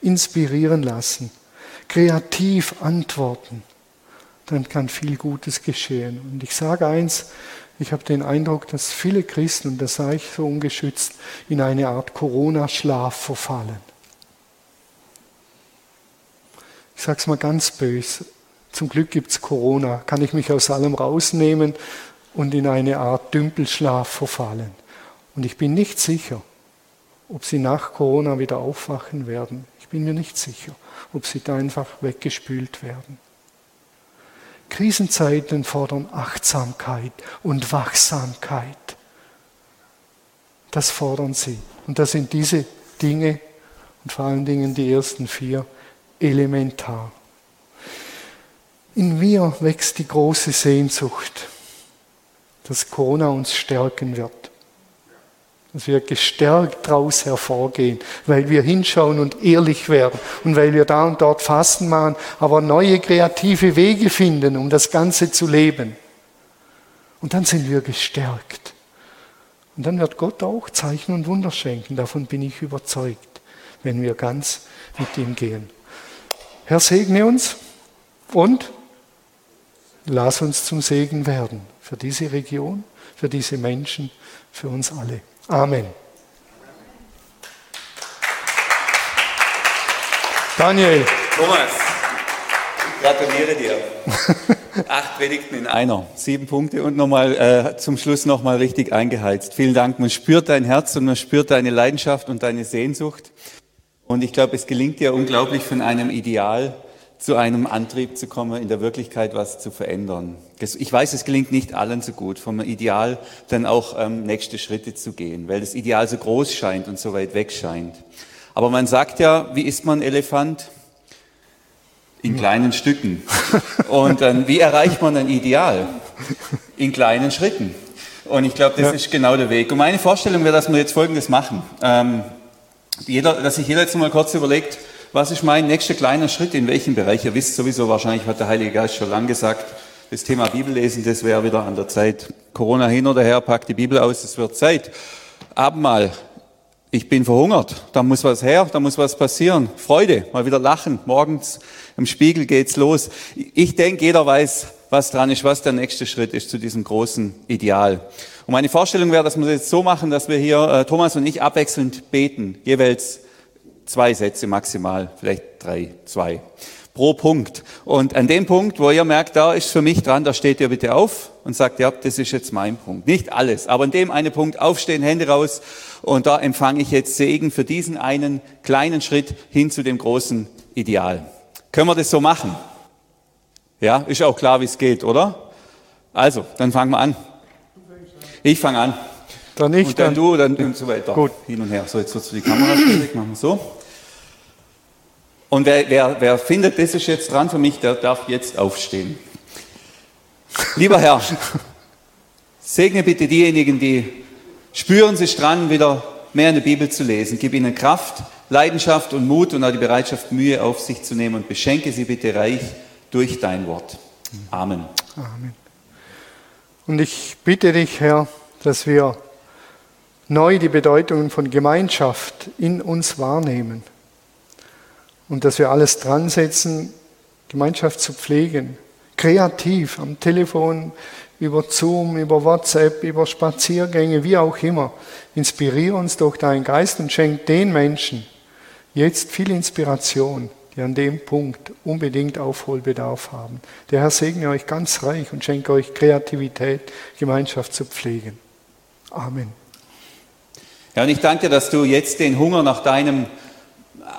inspirieren 0.03 0.83
lassen, 0.83 1.31
kreativ 1.87 2.75
antworten, 2.81 3.63
dann 4.51 4.69
kann 4.69 4.89
viel 4.89 5.17
Gutes 5.17 5.63
geschehen. 5.63 6.21
Und 6.33 6.43
ich 6.43 6.55
sage 6.55 6.87
eins, 6.87 7.31
ich 7.79 7.93
habe 7.93 8.03
den 8.03 8.23
Eindruck, 8.23 8.67
dass 8.69 8.91
viele 8.93 9.23
Christen, 9.23 9.69
und 9.69 9.79
das 9.83 9.95
sage 9.95 10.17
ich 10.17 10.31
so 10.37 10.47
ungeschützt, 10.47 11.15
in 11.49 11.61
eine 11.61 11.89
Art 11.89 12.15
Corona-Schlaf 12.15 13.15
verfallen. 13.15 13.79
Ich 16.97 17.03
sage 17.03 17.19
es 17.19 17.27
mal 17.29 17.37
ganz 17.37 17.71
böse, 17.71 18.25
zum 18.73 18.89
Glück 18.89 19.11
gibt 19.11 19.31
es 19.31 19.41
Corona, 19.41 20.03
kann 20.07 20.23
ich 20.23 20.33
mich 20.33 20.51
aus 20.51 20.71
allem 20.71 20.95
rausnehmen 20.95 21.75
und 22.35 22.55
in 22.55 22.67
eine 22.67 22.99
Art 22.99 23.33
Dümpelschlaf 23.33 24.09
verfallen. 24.09 24.73
Und 25.37 25.47
ich 25.47 25.57
bin 25.57 25.75
nicht 25.75 26.01
sicher, 26.01 26.43
ob 27.29 27.45
sie 27.45 27.59
nach 27.59 27.93
Corona 27.93 28.39
wieder 28.39 28.59
aufwachen 28.59 29.27
werden. 29.27 29.67
Ich 29.79 29.89
bin 29.89 30.05
mir 30.05 30.15
nicht 30.15 30.37
sicher, 30.37 30.75
ob 31.13 31.27
sie 31.27 31.41
da 31.41 31.57
einfach 31.57 31.87
weggespült 32.01 32.83
werden. 32.83 33.19
Krisenzeiten 34.69 35.65
fordern 35.65 36.09
Achtsamkeit 36.13 37.13
und 37.43 37.73
Wachsamkeit. 37.73 38.97
Das 40.71 40.91
fordern 40.91 41.35
sie. 41.35 41.59
Und 41.87 41.99
das 41.99 42.13
sind 42.13 42.33
diese 42.33 42.65
Dinge 43.01 43.41
und 44.05 44.13
vor 44.13 44.27
allen 44.27 44.45
Dingen 44.45 44.75
die 44.75 44.93
ersten 44.93 45.27
vier, 45.27 45.67
elementar. 46.21 47.13
In 48.95 49.19
mir 49.19 49.57
wächst 49.61 49.99
die 49.99 50.09
große 50.09 50.53
Sehnsucht, 50.53 51.49
dass 52.65 52.91
Corona 52.91 53.29
uns 53.29 53.55
stärken 53.55 54.17
wird. 54.17 54.48
Dass 55.73 55.87
wir 55.87 56.01
gestärkt 56.01 56.89
daraus 56.89 57.27
hervorgehen, 57.27 57.99
weil 58.27 58.49
wir 58.49 58.63
hinschauen 58.63 59.19
und 59.19 59.45
ehrlich 59.45 59.89
werden 59.89 60.19
und 60.45 60.57
weil 60.57 60.73
wir 60.73 60.85
da 60.85 61.05
und 61.05 61.21
dort 61.21 61.43
Fasten 61.43 61.89
machen, 61.89 62.17
aber 62.41 62.61
neue 62.61 62.99
kreative 63.01 63.77
Wege 63.77 64.09
finden, 64.09 64.57
um 64.57 64.71
das 64.71 64.91
Ganze 64.91 65.31
zu 65.31 65.47
leben. 65.47 65.97
Und 67.21 67.35
dann 67.35 67.45
sind 67.45 67.69
wir 67.69 67.81
gestärkt. 67.81 68.73
Und 69.77 69.87
dann 69.87 70.01
wird 70.01 70.17
Gott 70.17 70.43
auch 70.43 70.71
Zeichen 70.71 71.15
und 71.15 71.27
Wunder 71.27 71.51
schenken, 71.51 71.97
davon 71.97 72.27
bin 72.27 72.43
ich 72.43 72.63
überzeugt, 72.63 73.41
wenn 73.83 74.03
wir 74.03 74.15
ganz 74.15 74.63
mit 74.99 75.17
ihm 75.19 75.37
gehen. 75.37 75.71
Herr, 76.65 76.81
segne 76.81 77.25
uns 77.25 77.57
und 78.33 78.71
lass 80.05 80.43
uns 80.43 80.65
zum 80.65 80.83
Segen 80.83 81.27
werden 81.27 81.61
für 81.81 81.97
diese 81.97 82.33
Region, 82.33 82.85
für 83.15 83.29
diese 83.29 83.57
Menschen, 83.57 84.11
für 84.51 84.69
uns 84.69 84.93
alle. 84.93 85.21
Amen. 85.49 85.87
Daniel. 90.59 91.07
Thomas, 91.35 91.71
ich 92.87 93.03
gratuliere 93.03 93.55
dir. 93.55 93.77
Acht 94.89 95.17
Predigten 95.17 95.57
in 95.57 95.67
einer, 95.67 96.07
sieben 96.17 96.47
Punkte 96.47 96.83
und 96.83 96.99
nochmal 96.99 97.35
äh, 97.35 97.77
zum 97.79 97.97
Schluss 97.97 98.27
nochmal 98.27 98.59
richtig 98.59 98.93
eingeheizt. 98.93 99.55
Vielen 99.55 99.73
Dank. 99.73 99.99
Man 99.99 100.11
spürt 100.11 100.51
dein 100.51 100.65
Herz 100.65 100.95
und 100.97 101.07
man 101.07 101.17
spürt 101.17 101.51
deine 101.51 101.71
Leidenschaft 101.71 102.29
und 102.29 102.43
deine 102.43 102.67
Sehnsucht. 102.67 103.33
Und 104.07 104.23
ich 104.23 104.35
glaube, 104.35 104.55
es 104.55 104.67
gelingt 104.67 105.01
dir 105.01 105.15
unglaublich 105.15 105.63
von 105.63 105.81
einem 105.81 106.11
Ideal 106.11 106.75
zu 107.19 107.37
einem 107.37 107.67
Antrieb 107.67 108.17
zu 108.17 108.29
kommen, 108.29 108.63
in 108.63 108.69
der 108.69 108.81
Wirklichkeit 108.81 109.35
was 109.35 109.59
zu 109.59 109.71
verändern. 109.71 110.37
Ich 110.61 110.93
weiß, 110.93 111.13
es 111.13 111.25
gelingt 111.25 111.51
nicht 111.51 111.75
allen 111.75 112.01
so 112.01 112.13
gut, 112.13 112.39
vom 112.39 112.61
Ideal 112.61 113.19
dann 113.49 113.67
auch 113.67 113.97
ähm, 113.99 114.23
nächste 114.23 114.59
Schritte 114.59 114.95
zu 114.95 115.13
gehen, 115.13 115.49
weil 115.49 115.61
das 115.61 115.75
Ideal 115.75 116.07
so 116.07 116.17
groß 116.17 116.55
scheint 116.55 116.87
und 116.87 116.99
so 116.99 117.13
weit 117.13 117.35
weg 117.35 117.51
scheint. 117.51 117.97
Aber 118.55 118.71
man 118.71 118.87
sagt 118.87 119.21
ja, 119.21 119.51
wie 119.55 119.63
isst 119.63 119.85
man 119.85 120.03
Elefant? 120.03 120.71
In 122.23 122.37
kleinen 122.37 122.73
Stücken. 122.73 123.23
Und 123.89 124.21
dann, 124.21 124.49
wie 124.49 124.59
erreicht 124.59 125.01
man 125.01 125.17
ein 125.17 125.29
Ideal? 125.29 125.87
In 126.77 126.93
kleinen 126.93 127.31
Schritten. 127.31 127.73
Und 128.25 128.45
ich 128.45 128.55
glaube, 128.55 128.75
das 128.77 128.89
ja. 128.89 128.93
ist 128.93 129.11
genau 129.11 129.37
der 129.37 129.51
Weg. 129.51 129.71
Und 129.71 129.79
meine 129.79 129.99
Vorstellung 129.99 130.43
wäre, 130.43 130.53
dass 130.53 130.69
wir 130.69 130.79
jetzt 130.79 130.93
Folgendes 130.93 131.29
machen. 131.29 131.63
Ähm, 131.81 132.23
jeder, 133.07 133.35
dass 133.35 133.55
sich 133.55 133.69
jeder 133.69 133.83
jetzt 133.83 133.95
mal 133.95 134.11
kurz 134.11 134.35
überlegt, 134.35 134.79
was 135.13 135.31
ist 135.31 135.43
mein 135.43 135.67
nächster 135.67 135.95
kleiner 135.95 136.29
Schritt, 136.29 136.55
in 136.55 136.67
welchem 136.67 136.95
Bereich? 136.95 137.25
Ihr 137.25 137.35
wisst 137.35 137.57
sowieso, 137.57 137.89
wahrscheinlich 137.89 138.27
hat 138.27 138.41
der 138.41 138.49
Heilige 138.49 138.73
Geist 138.73 138.97
schon 138.97 139.09
lange 139.11 139.27
gesagt, 139.27 139.65
das 140.11 140.25
Thema 140.25 140.49
Bibellesen, 140.49 141.05
das 141.05 141.25
wäre 141.25 141.43
wieder 141.45 141.63
an 141.65 141.77
der 141.77 141.89
Zeit. 141.89 142.33
Corona 142.53 142.89
hin 142.89 143.07
oder 143.07 143.23
her, 143.23 143.41
packt 143.41 143.69
die 143.69 143.75
Bibel 143.75 143.99
aus, 143.99 144.25
es 144.25 144.37
wird 144.37 144.57
Zeit. 144.57 144.91
Abendmahl, 145.55 146.13
ich 146.91 147.09
bin 147.09 147.25
verhungert, 147.25 147.75
da 147.93 148.03
muss 148.03 148.25
was 148.25 148.43
her, 148.43 148.67
da 148.71 148.81
muss 148.81 148.99
was 148.99 149.17
passieren. 149.17 149.69
Freude, 149.77 150.27
mal 150.33 150.47
wieder 150.47 150.59
lachen, 150.59 150.99
morgens 151.07 151.59
im 151.97 152.07
Spiegel 152.07 152.47
geht's 152.47 152.77
los. 152.77 153.11
Ich 153.55 153.77
denke, 153.77 154.05
jeder 154.05 154.25
weiß, 154.25 154.69
was 154.91 155.11
dran 155.11 155.31
ist, 155.31 155.45
was 155.45 155.63
der 155.63 155.73
nächste 155.73 156.07
Schritt 156.07 156.33
ist 156.33 156.51
zu 156.51 156.59
diesem 156.59 156.85
großen 156.85 157.35
Ideal. 157.47 158.01
Und 158.47 158.53
meine 158.53 158.69
Vorstellung 158.69 159.13
wäre, 159.13 159.25
dass 159.25 159.37
wir 159.37 159.45
das 159.45 159.53
jetzt 159.53 159.71
so 159.71 159.83
machen, 159.83 160.11
dass 160.11 160.29
wir 160.29 160.39
hier, 160.39 160.63
äh, 160.69 160.85
Thomas 160.85 161.17
und 161.17 161.27
ich, 161.27 161.43
abwechselnd 161.43 162.11
beten, 162.11 162.59
jeweils 162.65 163.21
zwei 163.89 164.15
Sätze 164.15 164.47
maximal, 164.47 165.11
vielleicht 165.19 165.43
drei, 165.59 165.95
zwei 166.05 166.41
pro 166.99 167.15
Punkt. 167.15 167.63
Und 167.85 168.17
an 168.17 168.27
dem 168.27 168.45
Punkt, 168.45 168.81
wo 168.81 168.91
ihr 168.91 169.05
merkt, 169.05 169.37
da 169.37 169.55
ist 169.55 169.71
für 169.71 169.83
mich 169.83 170.03
dran, 170.03 170.25
da 170.25 170.35
steht 170.35 170.61
ihr 170.61 170.69
bitte 170.69 170.97
auf 170.97 171.31
und 171.45 171.55
sagt, 171.55 171.79
ja, 171.79 171.93
das 171.93 172.19
ist 172.19 172.33
jetzt 172.33 172.53
mein 172.53 172.77
Punkt. 172.77 173.07
Nicht 173.07 173.33
alles, 173.33 173.69
aber 173.69 173.85
an 173.85 173.93
dem 173.93 174.11
einen 174.11 174.33
Punkt 174.33 174.61
aufstehen, 174.61 175.05
Hände 175.05 175.29
raus 175.29 175.63
und 176.03 176.27
da 176.27 176.41
empfange 176.41 176.83
ich 176.83 176.91
jetzt 176.91 177.17
Segen 177.17 177.53
für 177.53 177.65
diesen 177.65 177.97
einen 177.97 178.41
kleinen 178.65 179.01
Schritt 179.01 179.35
hin 179.51 179.71
zu 179.71 179.85
dem 179.85 179.97
großen 179.97 180.49
Ideal. 180.75 181.25
Können 181.71 181.87
wir 181.87 181.95
das 181.95 182.11
so 182.11 182.21
machen? 182.21 182.57
Ja, 183.81 183.99
ist 184.09 184.21
auch 184.25 184.37
klar, 184.37 184.61
wie 184.61 184.65
es 184.65 184.77
geht, 184.77 185.05
oder? 185.05 185.51
Also, 186.13 186.45
dann 186.57 186.73
fangen 186.73 186.91
wir 186.91 186.99
an. 186.99 187.15
Ich 188.43 188.59
fange 188.59 188.81
an. 188.81 188.95
Dann 189.55 189.73
ich, 189.73 189.87
und 189.87 189.99
dann, 190.01 190.07
dann 190.07 190.15
du, 190.15 190.37
dann 190.37 190.57
und 190.57 190.77
so 190.77 190.89
weiter. 190.89 191.15
Gut. 191.15 191.31
Hin 191.47 191.61
und 191.61 191.71
her. 191.71 191.85
So, 191.87 191.99
jetzt 191.99 192.13
wird 192.13 192.33
die 192.33 192.41
Kamera 192.41 192.77
schwierig, 192.77 193.15
machen 193.15 193.31
wir 193.31 193.37
so. 193.37 193.78
Und 195.51 195.65
wer, 195.65 195.89
wer, 195.89 196.17
wer 196.19 196.39
findet, 196.39 196.79
das 196.79 196.95
ist 196.95 197.07
jetzt 197.07 197.33
dran 197.33 197.49
für 197.49 197.59
mich, 197.59 197.81
der 197.81 197.95
darf 197.95 198.29
jetzt 198.29 198.59
aufstehen. 198.59 199.19
Lieber 200.77 200.99
Herr, 200.99 201.23
segne 202.61 203.03
bitte 203.03 203.27
diejenigen, 203.27 203.79
die 203.79 204.25
spüren 204.73 205.17
sich 205.17 205.37
dran, 205.37 205.71
wieder 205.71 206.03
mehr 206.35 206.51
in 206.51 206.57
der 206.57 206.63
Bibel 206.63 206.91
zu 206.91 207.03
lesen. 207.03 207.39
Gib 207.39 207.55
ihnen 207.55 207.75
Kraft, 207.75 208.23
Leidenschaft 208.51 209.15
und 209.15 209.27
Mut 209.27 209.55
und 209.55 209.65
auch 209.65 209.73
die 209.73 209.79
Bereitschaft, 209.79 210.33
Mühe 210.33 210.63
auf 210.63 210.81
sich 210.81 211.03
zu 211.03 211.15
nehmen 211.15 211.37
und 211.37 211.49
beschenke 211.49 211.93
sie 211.93 212.05
bitte 212.05 212.35
reich 212.35 212.61
durch 213.11 213.41
dein 213.41 213.67
Wort. 213.67 213.99
Amen. 214.51 214.85
Amen. 215.17 215.55
Und 216.87 216.99
ich 216.99 217.37
bitte 217.45 217.73
dich, 217.73 218.01
Herr, 218.01 218.29
dass 218.63 218.87
wir 218.87 219.17
neu 220.29 220.59
die 220.59 220.69
Bedeutung 220.69 221.31
von 221.31 221.49
Gemeinschaft 221.49 222.51
in 222.59 222.83
uns 222.83 223.19
wahrnehmen 223.19 223.83
und 225.29 225.45
dass 225.45 225.59
wir 225.59 225.71
alles 225.71 225.99
dran 225.99 226.29
setzen, 226.29 226.93
Gemeinschaft 227.49 228.01
zu 228.01 228.13
pflegen. 228.13 228.77
Kreativ, 229.17 229.99
am 229.99 230.21
Telefon, 230.21 230.93
über 231.41 231.65
Zoom, 231.69 232.17
über 232.17 232.45
WhatsApp, 232.45 233.03
über 233.03 233.27
Spaziergänge, 233.27 234.25
wie 234.25 234.37
auch 234.37 234.57
immer. 234.63 234.93
Inspiriere 235.35 235.97
uns 235.97 236.17
durch 236.17 236.37
deinen 236.37 236.65
Geist 236.65 237.01
und 237.01 237.13
schenk 237.13 237.47
den 237.47 237.73
Menschen 237.73 238.27
jetzt 238.95 239.31
viel 239.31 239.51
Inspiration, 239.51 240.51
die 240.75 240.83
an 240.83 240.95
dem 240.95 241.25
Punkt 241.25 241.73
unbedingt 241.85 242.39
Aufholbedarf 242.39 243.33
haben. 243.33 243.61
Der 243.91 244.01
Herr 244.01 244.11
segne 244.11 244.49
euch 244.49 244.67
ganz 244.67 245.03
reich 245.03 245.33
und 245.33 245.45
schenke 245.45 245.73
euch 245.73 245.95
Kreativität, 245.95 246.93
Gemeinschaft 247.19 247.73
zu 247.73 247.85
pflegen. 247.85 248.39
Amen. 249.11 249.53
Ja, 250.97 251.05
und 251.05 251.09
ich 251.11 251.21
danke 251.21 251.43
dir, 251.43 251.51
dass 251.51 251.71
du 251.71 251.85
jetzt 251.85 252.19
den 252.19 252.39
Hunger 252.39 252.63
nach 252.63 252.83
deinem 252.83 253.27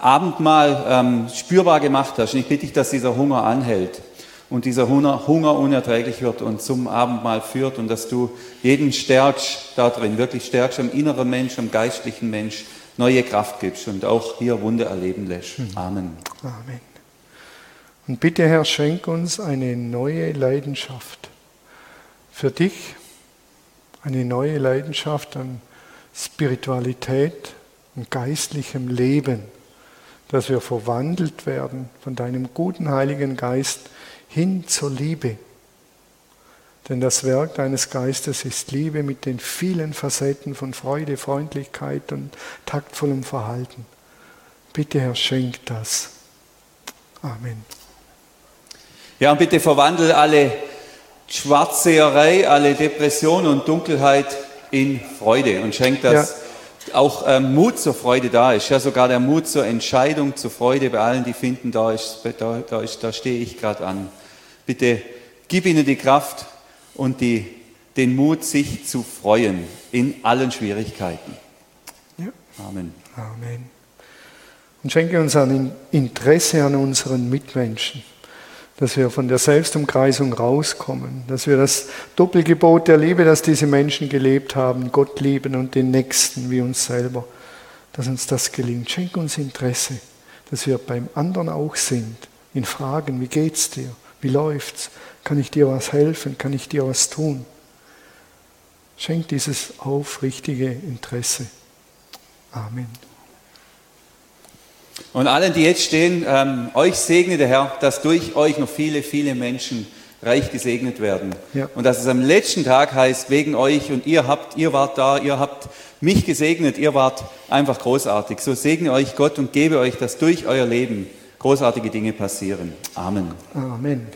Abendmahl 0.02 0.86
ähm, 0.88 1.28
spürbar 1.34 1.80
gemacht 1.80 2.14
hast. 2.18 2.34
Und 2.34 2.40
ich 2.40 2.48
bitte 2.48 2.66
dich, 2.66 2.74
dass 2.74 2.90
dieser 2.90 3.16
Hunger 3.16 3.44
anhält 3.44 4.02
und 4.50 4.66
dieser 4.66 4.88
Hunger, 4.88 5.28
Hunger 5.28 5.58
unerträglich 5.58 6.22
wird 6.22 6.42
und 6.42 6.62
zum 6.62 6.88
Abendmahl 6.88 7.42
führt 7.42 7.78
und 7.78 7.88
dass 7.88 8.10
du 8.10 8.32
jeden 8.64 8.92
stärkst 8.92 9.74
da 9.76 9.90
drin, 9.90 10.18
wirklich 10.18 10.46
stärkst 10.46 10.80
am 10.80 10.92
inneren 10.92 11.30
Mensch, 11.30 11.60
am 11.60 11.72
geistlichen 11.72 12.30
Mensch, 12.30 12.66
neue 12.98 13.24
Kraft 13.24 13.60
gibst 13.60 13.88
und 13.88 14.04
auch 14.06 14.40
hier 14.40 14.62
Wunder 14.62 14.88
erleben 14.88 15.28
lässt. 15.28 15.58
Hm. 15.58 15.70
Amen. 15.76 16.18
Amen. 16.42 16.82
Und 18.08 18.20
bitte, 18.20 18.48
Herr, 18.48 18.66
schenk 18.66 19.08
uns 19.08 19.40
eine 19.40 19.76
neue 19.76 20.32
Leidenschaft 20.32 21.30
für 22.32 22.50
dich, 22.50 22.96
eine 24.02 24.26
neue 24.26 24.58
Leidenschaft 24.58 25.38
an 25.38 25.62
Spiritualität 26.16 27.54
und 27.96 28.10
geistlichem 28.10 28.88
Leben 28.88 29.44
dass 30.30 30.50
wir 30.50 30.62
verwandelt 30.62 31.46
werden 31.46 31.90
von 32.02 32.16
deinem 32.16 32.50
guten 32.54 32.90
Heiligen 32.90 33.36
Geist 33.36 33.82
hin 34.30 34.64
zur 34.68 34.92
Liebe. 34.92 35.38
Denn 36.88 37.02
das 37.02 37.24
Werk 37.24 37.56
deines 37.56 37.90
Geistes 37.90 38.46
ist 38.46 38.72
Liebe 38.72 39.04
mit 39.04 39.26
den 39.26 39.40
vielen 39.40 39.94
Facetten 39.94 40.56
von 40.56 40.74
Freude, 40.74 41.18
Freundlichkeit 41.18 42.12
und 42.12 42.32
taktvollem 42.66 43.24
Verhalten. 43.24 43.86
Bitte, 44.74 45.00
Herr, 45.00 45.16
schenk 45.16 45.66
das. 45.66 46.12
Amen. 47.22 47.66
Ja, 49.20 49.32
und 49.32 49.40
bitte 49.40 49.60
verwandle 49.60 50.16
alle 50.16 50.52
Schwarzseherei, 51.28 52.48
alle 52.48 52.76
Depression 52.76 53.46
und 53.46 53.68
Dunkelheit 53.68 54.38
in 54.72 55.00
Freude 55.00 55.62
und 55.62 55.76
schenk 55.76 56.02
das. 56.04 56.14
Ja 56.14 56.49
auch 56.94 57.24
ähm, 57.28 57.54
Mut 57.54 57.80
zur 57.80 57.94
Freude 57.94 58.30
da 58.30 58.54
ist, 58.54 58.70
ja 58.70 58.80
sogar 58.80 59.08
der 59.08 59.20
Mut 59.20 59.48
zur 59.48 59.66
Entscheidung, 59.66 60.36
zur 60.36 60.52
Freude 60.52 60.90
bei 60.90 61.00
allen, 61.00 61.24
die 61.24 61.34
finden, 61.34 61.72
da, 61.72 61.92
ist, 61.92 62.22
da, 62.40 62.62
da, 62.68 62.82
ist, 62.82 63.04
da 63.04 63.12
stehe 63.12 63.42
ich 63.42 63.58
gerade 63.58 63.86
an. 63.86 64.10
Bitte 64.66 65.02
gib 65.48 65.66
ihnen 65.66 65.86
die 65.86 65.96
Kraft 65.96 66.46
und 66.96 67.22
die, 67.22 67.48
den 67.98 68.16
Mut, 68.16 68.44
sich 68.44 68.86
zu 68.86 69.04
freuen 69.04 69.66
in 69.92 70.16
allen 70.24 70.52
Schwierigkeiten. 70.52 71.38
Ja. 72.18 72.28
Amen. 72.68 72.94
Amen. 73.16 73.70
Und 74.84 74.92
schenke 74.92 75.20
uns 75.20 75.36
ein 75.36 75.72
Interesse 75.92 76.64
an 76.64 76.76
unseren 76.76 77.30
Mitmenschen 77.30 78.04
dass 78.80 78.96
wir 78.96 79.10
von 79.10 79.28
der 79.28 79.40
Selbstumkreisung 79.40 80.32
rauskommen, 80.32 81.26
dass 81.28 81.48
wir 81.48 81.58
das 81.58 81.88
Doppelgebot 82.16 82.88
der 82.88 82.98
Liebe, 82.98 83.26
das 83.26 83.42
diese 83.42 83.68
Menschen 83.68 84.08
gelebt 84.08 84.56
haben, 84.56 84.94
Gott 84.94 85.20
lieben 85.20 85.56
und 85.56 85.76
den 85.76 85.92
Nächsten 85.92 86.50
wie 86.50 86.62
uns 86.62 86.86
selber, 86.86 87.26
dass 87.92 88.08
uns 88.08 88.26
das 88.26 88.54
gelingt. 88.54 88.90
Schenk 88.90 89.18
uns 89.18 89.38
Interesse, 89.38 89.96
dass 90.50 90.66
wir 90.66 90.78
beim 90.78 91.10
anderen 91.14 91.50
auch 91.50 91.76
sind, 91.76 92.16
in 92.54 92.64
Fragen, 92.64 93.20
wie 93.20 93.28
geht's 93.28 93.70
dir, 93.70 93.94
wie 94.22 94.30
läuft's, 94.30 94.92
kann 95.26 95.38
ich 95.38 95.52
dir 95.52 95.68
was 95.68 95.92
helfen, 95.92 96.38
kann 96.38 96.54
ich 96.54 96.70
dir 96.70 96.88
was 96.88 97.10
tun. 97.10 97.46
Schenk 98.96 99.28
dieses 99.28 99.74
aufrichtige 99.80 100.72
Interesse. 100.72 101.48
Amen. 102.54 103.09
Und 105.14 105.28
allen, 105.28 105.54
die 105.54 105.64
jetzt 105.64 105.84
stehen, 105.84 106.26
ähm, 106.28 106.70
euch 106.74 106.96
segne 106.96 107.38
der 107.38 107.48
Herr, 107.48 107.78
dass 107.80 108.02
durch 108.02 108.36
euch 108.36 108.58
noch 108.58 108.70
viele, 108.70 109.02
viele 109.02 109.36
Menschen 109.36 109.88
reich 110.22 110.52
gesegnet 110.52 111.00
werden. 111.00 111.34
Ja. 111.54 111.70
Und 111.76 111.86
dass 111.86 112.00
es 112.00 112.08
am 112.08 112.22
letzten 112.22 112.64
Tag 112.64 112.94
heißt, 112.94 113.30
wegen 113.30 113.56
euch 113.56 113.92
und 113.92 114.06
ihr 114.06 114.28
habt, 114.28 114.58
ihr 114.58 114.74
wart 114.74 114.98
da, 114.98 115.18
ihr 115.18 115.40
habt 115.40 115.70
mich 116.02 116.26
gesegnet, 116.26 116.78
ihr 116.78 116.94
wart 116.94 117.24
einfach 117.50 117.80
großartig. 117.80 118.40
So 118.40 118.54
segne 118.54 118.92
euch 118.92 119.16
Gott 119.16 119.40
und 119.40 119.54
gebe 119.54 119.80
euch, 119.80 119.96
dass 119.98 120.18
durch 120.18 120.46
euer 120.46 120.66
Leben 120.66 121.08
großartige 121.40 121.90
Dinge 121.90 122.14
passieren. 122.14 122.74
Amen. 122.96 123.32
Amen. 123.54 124.08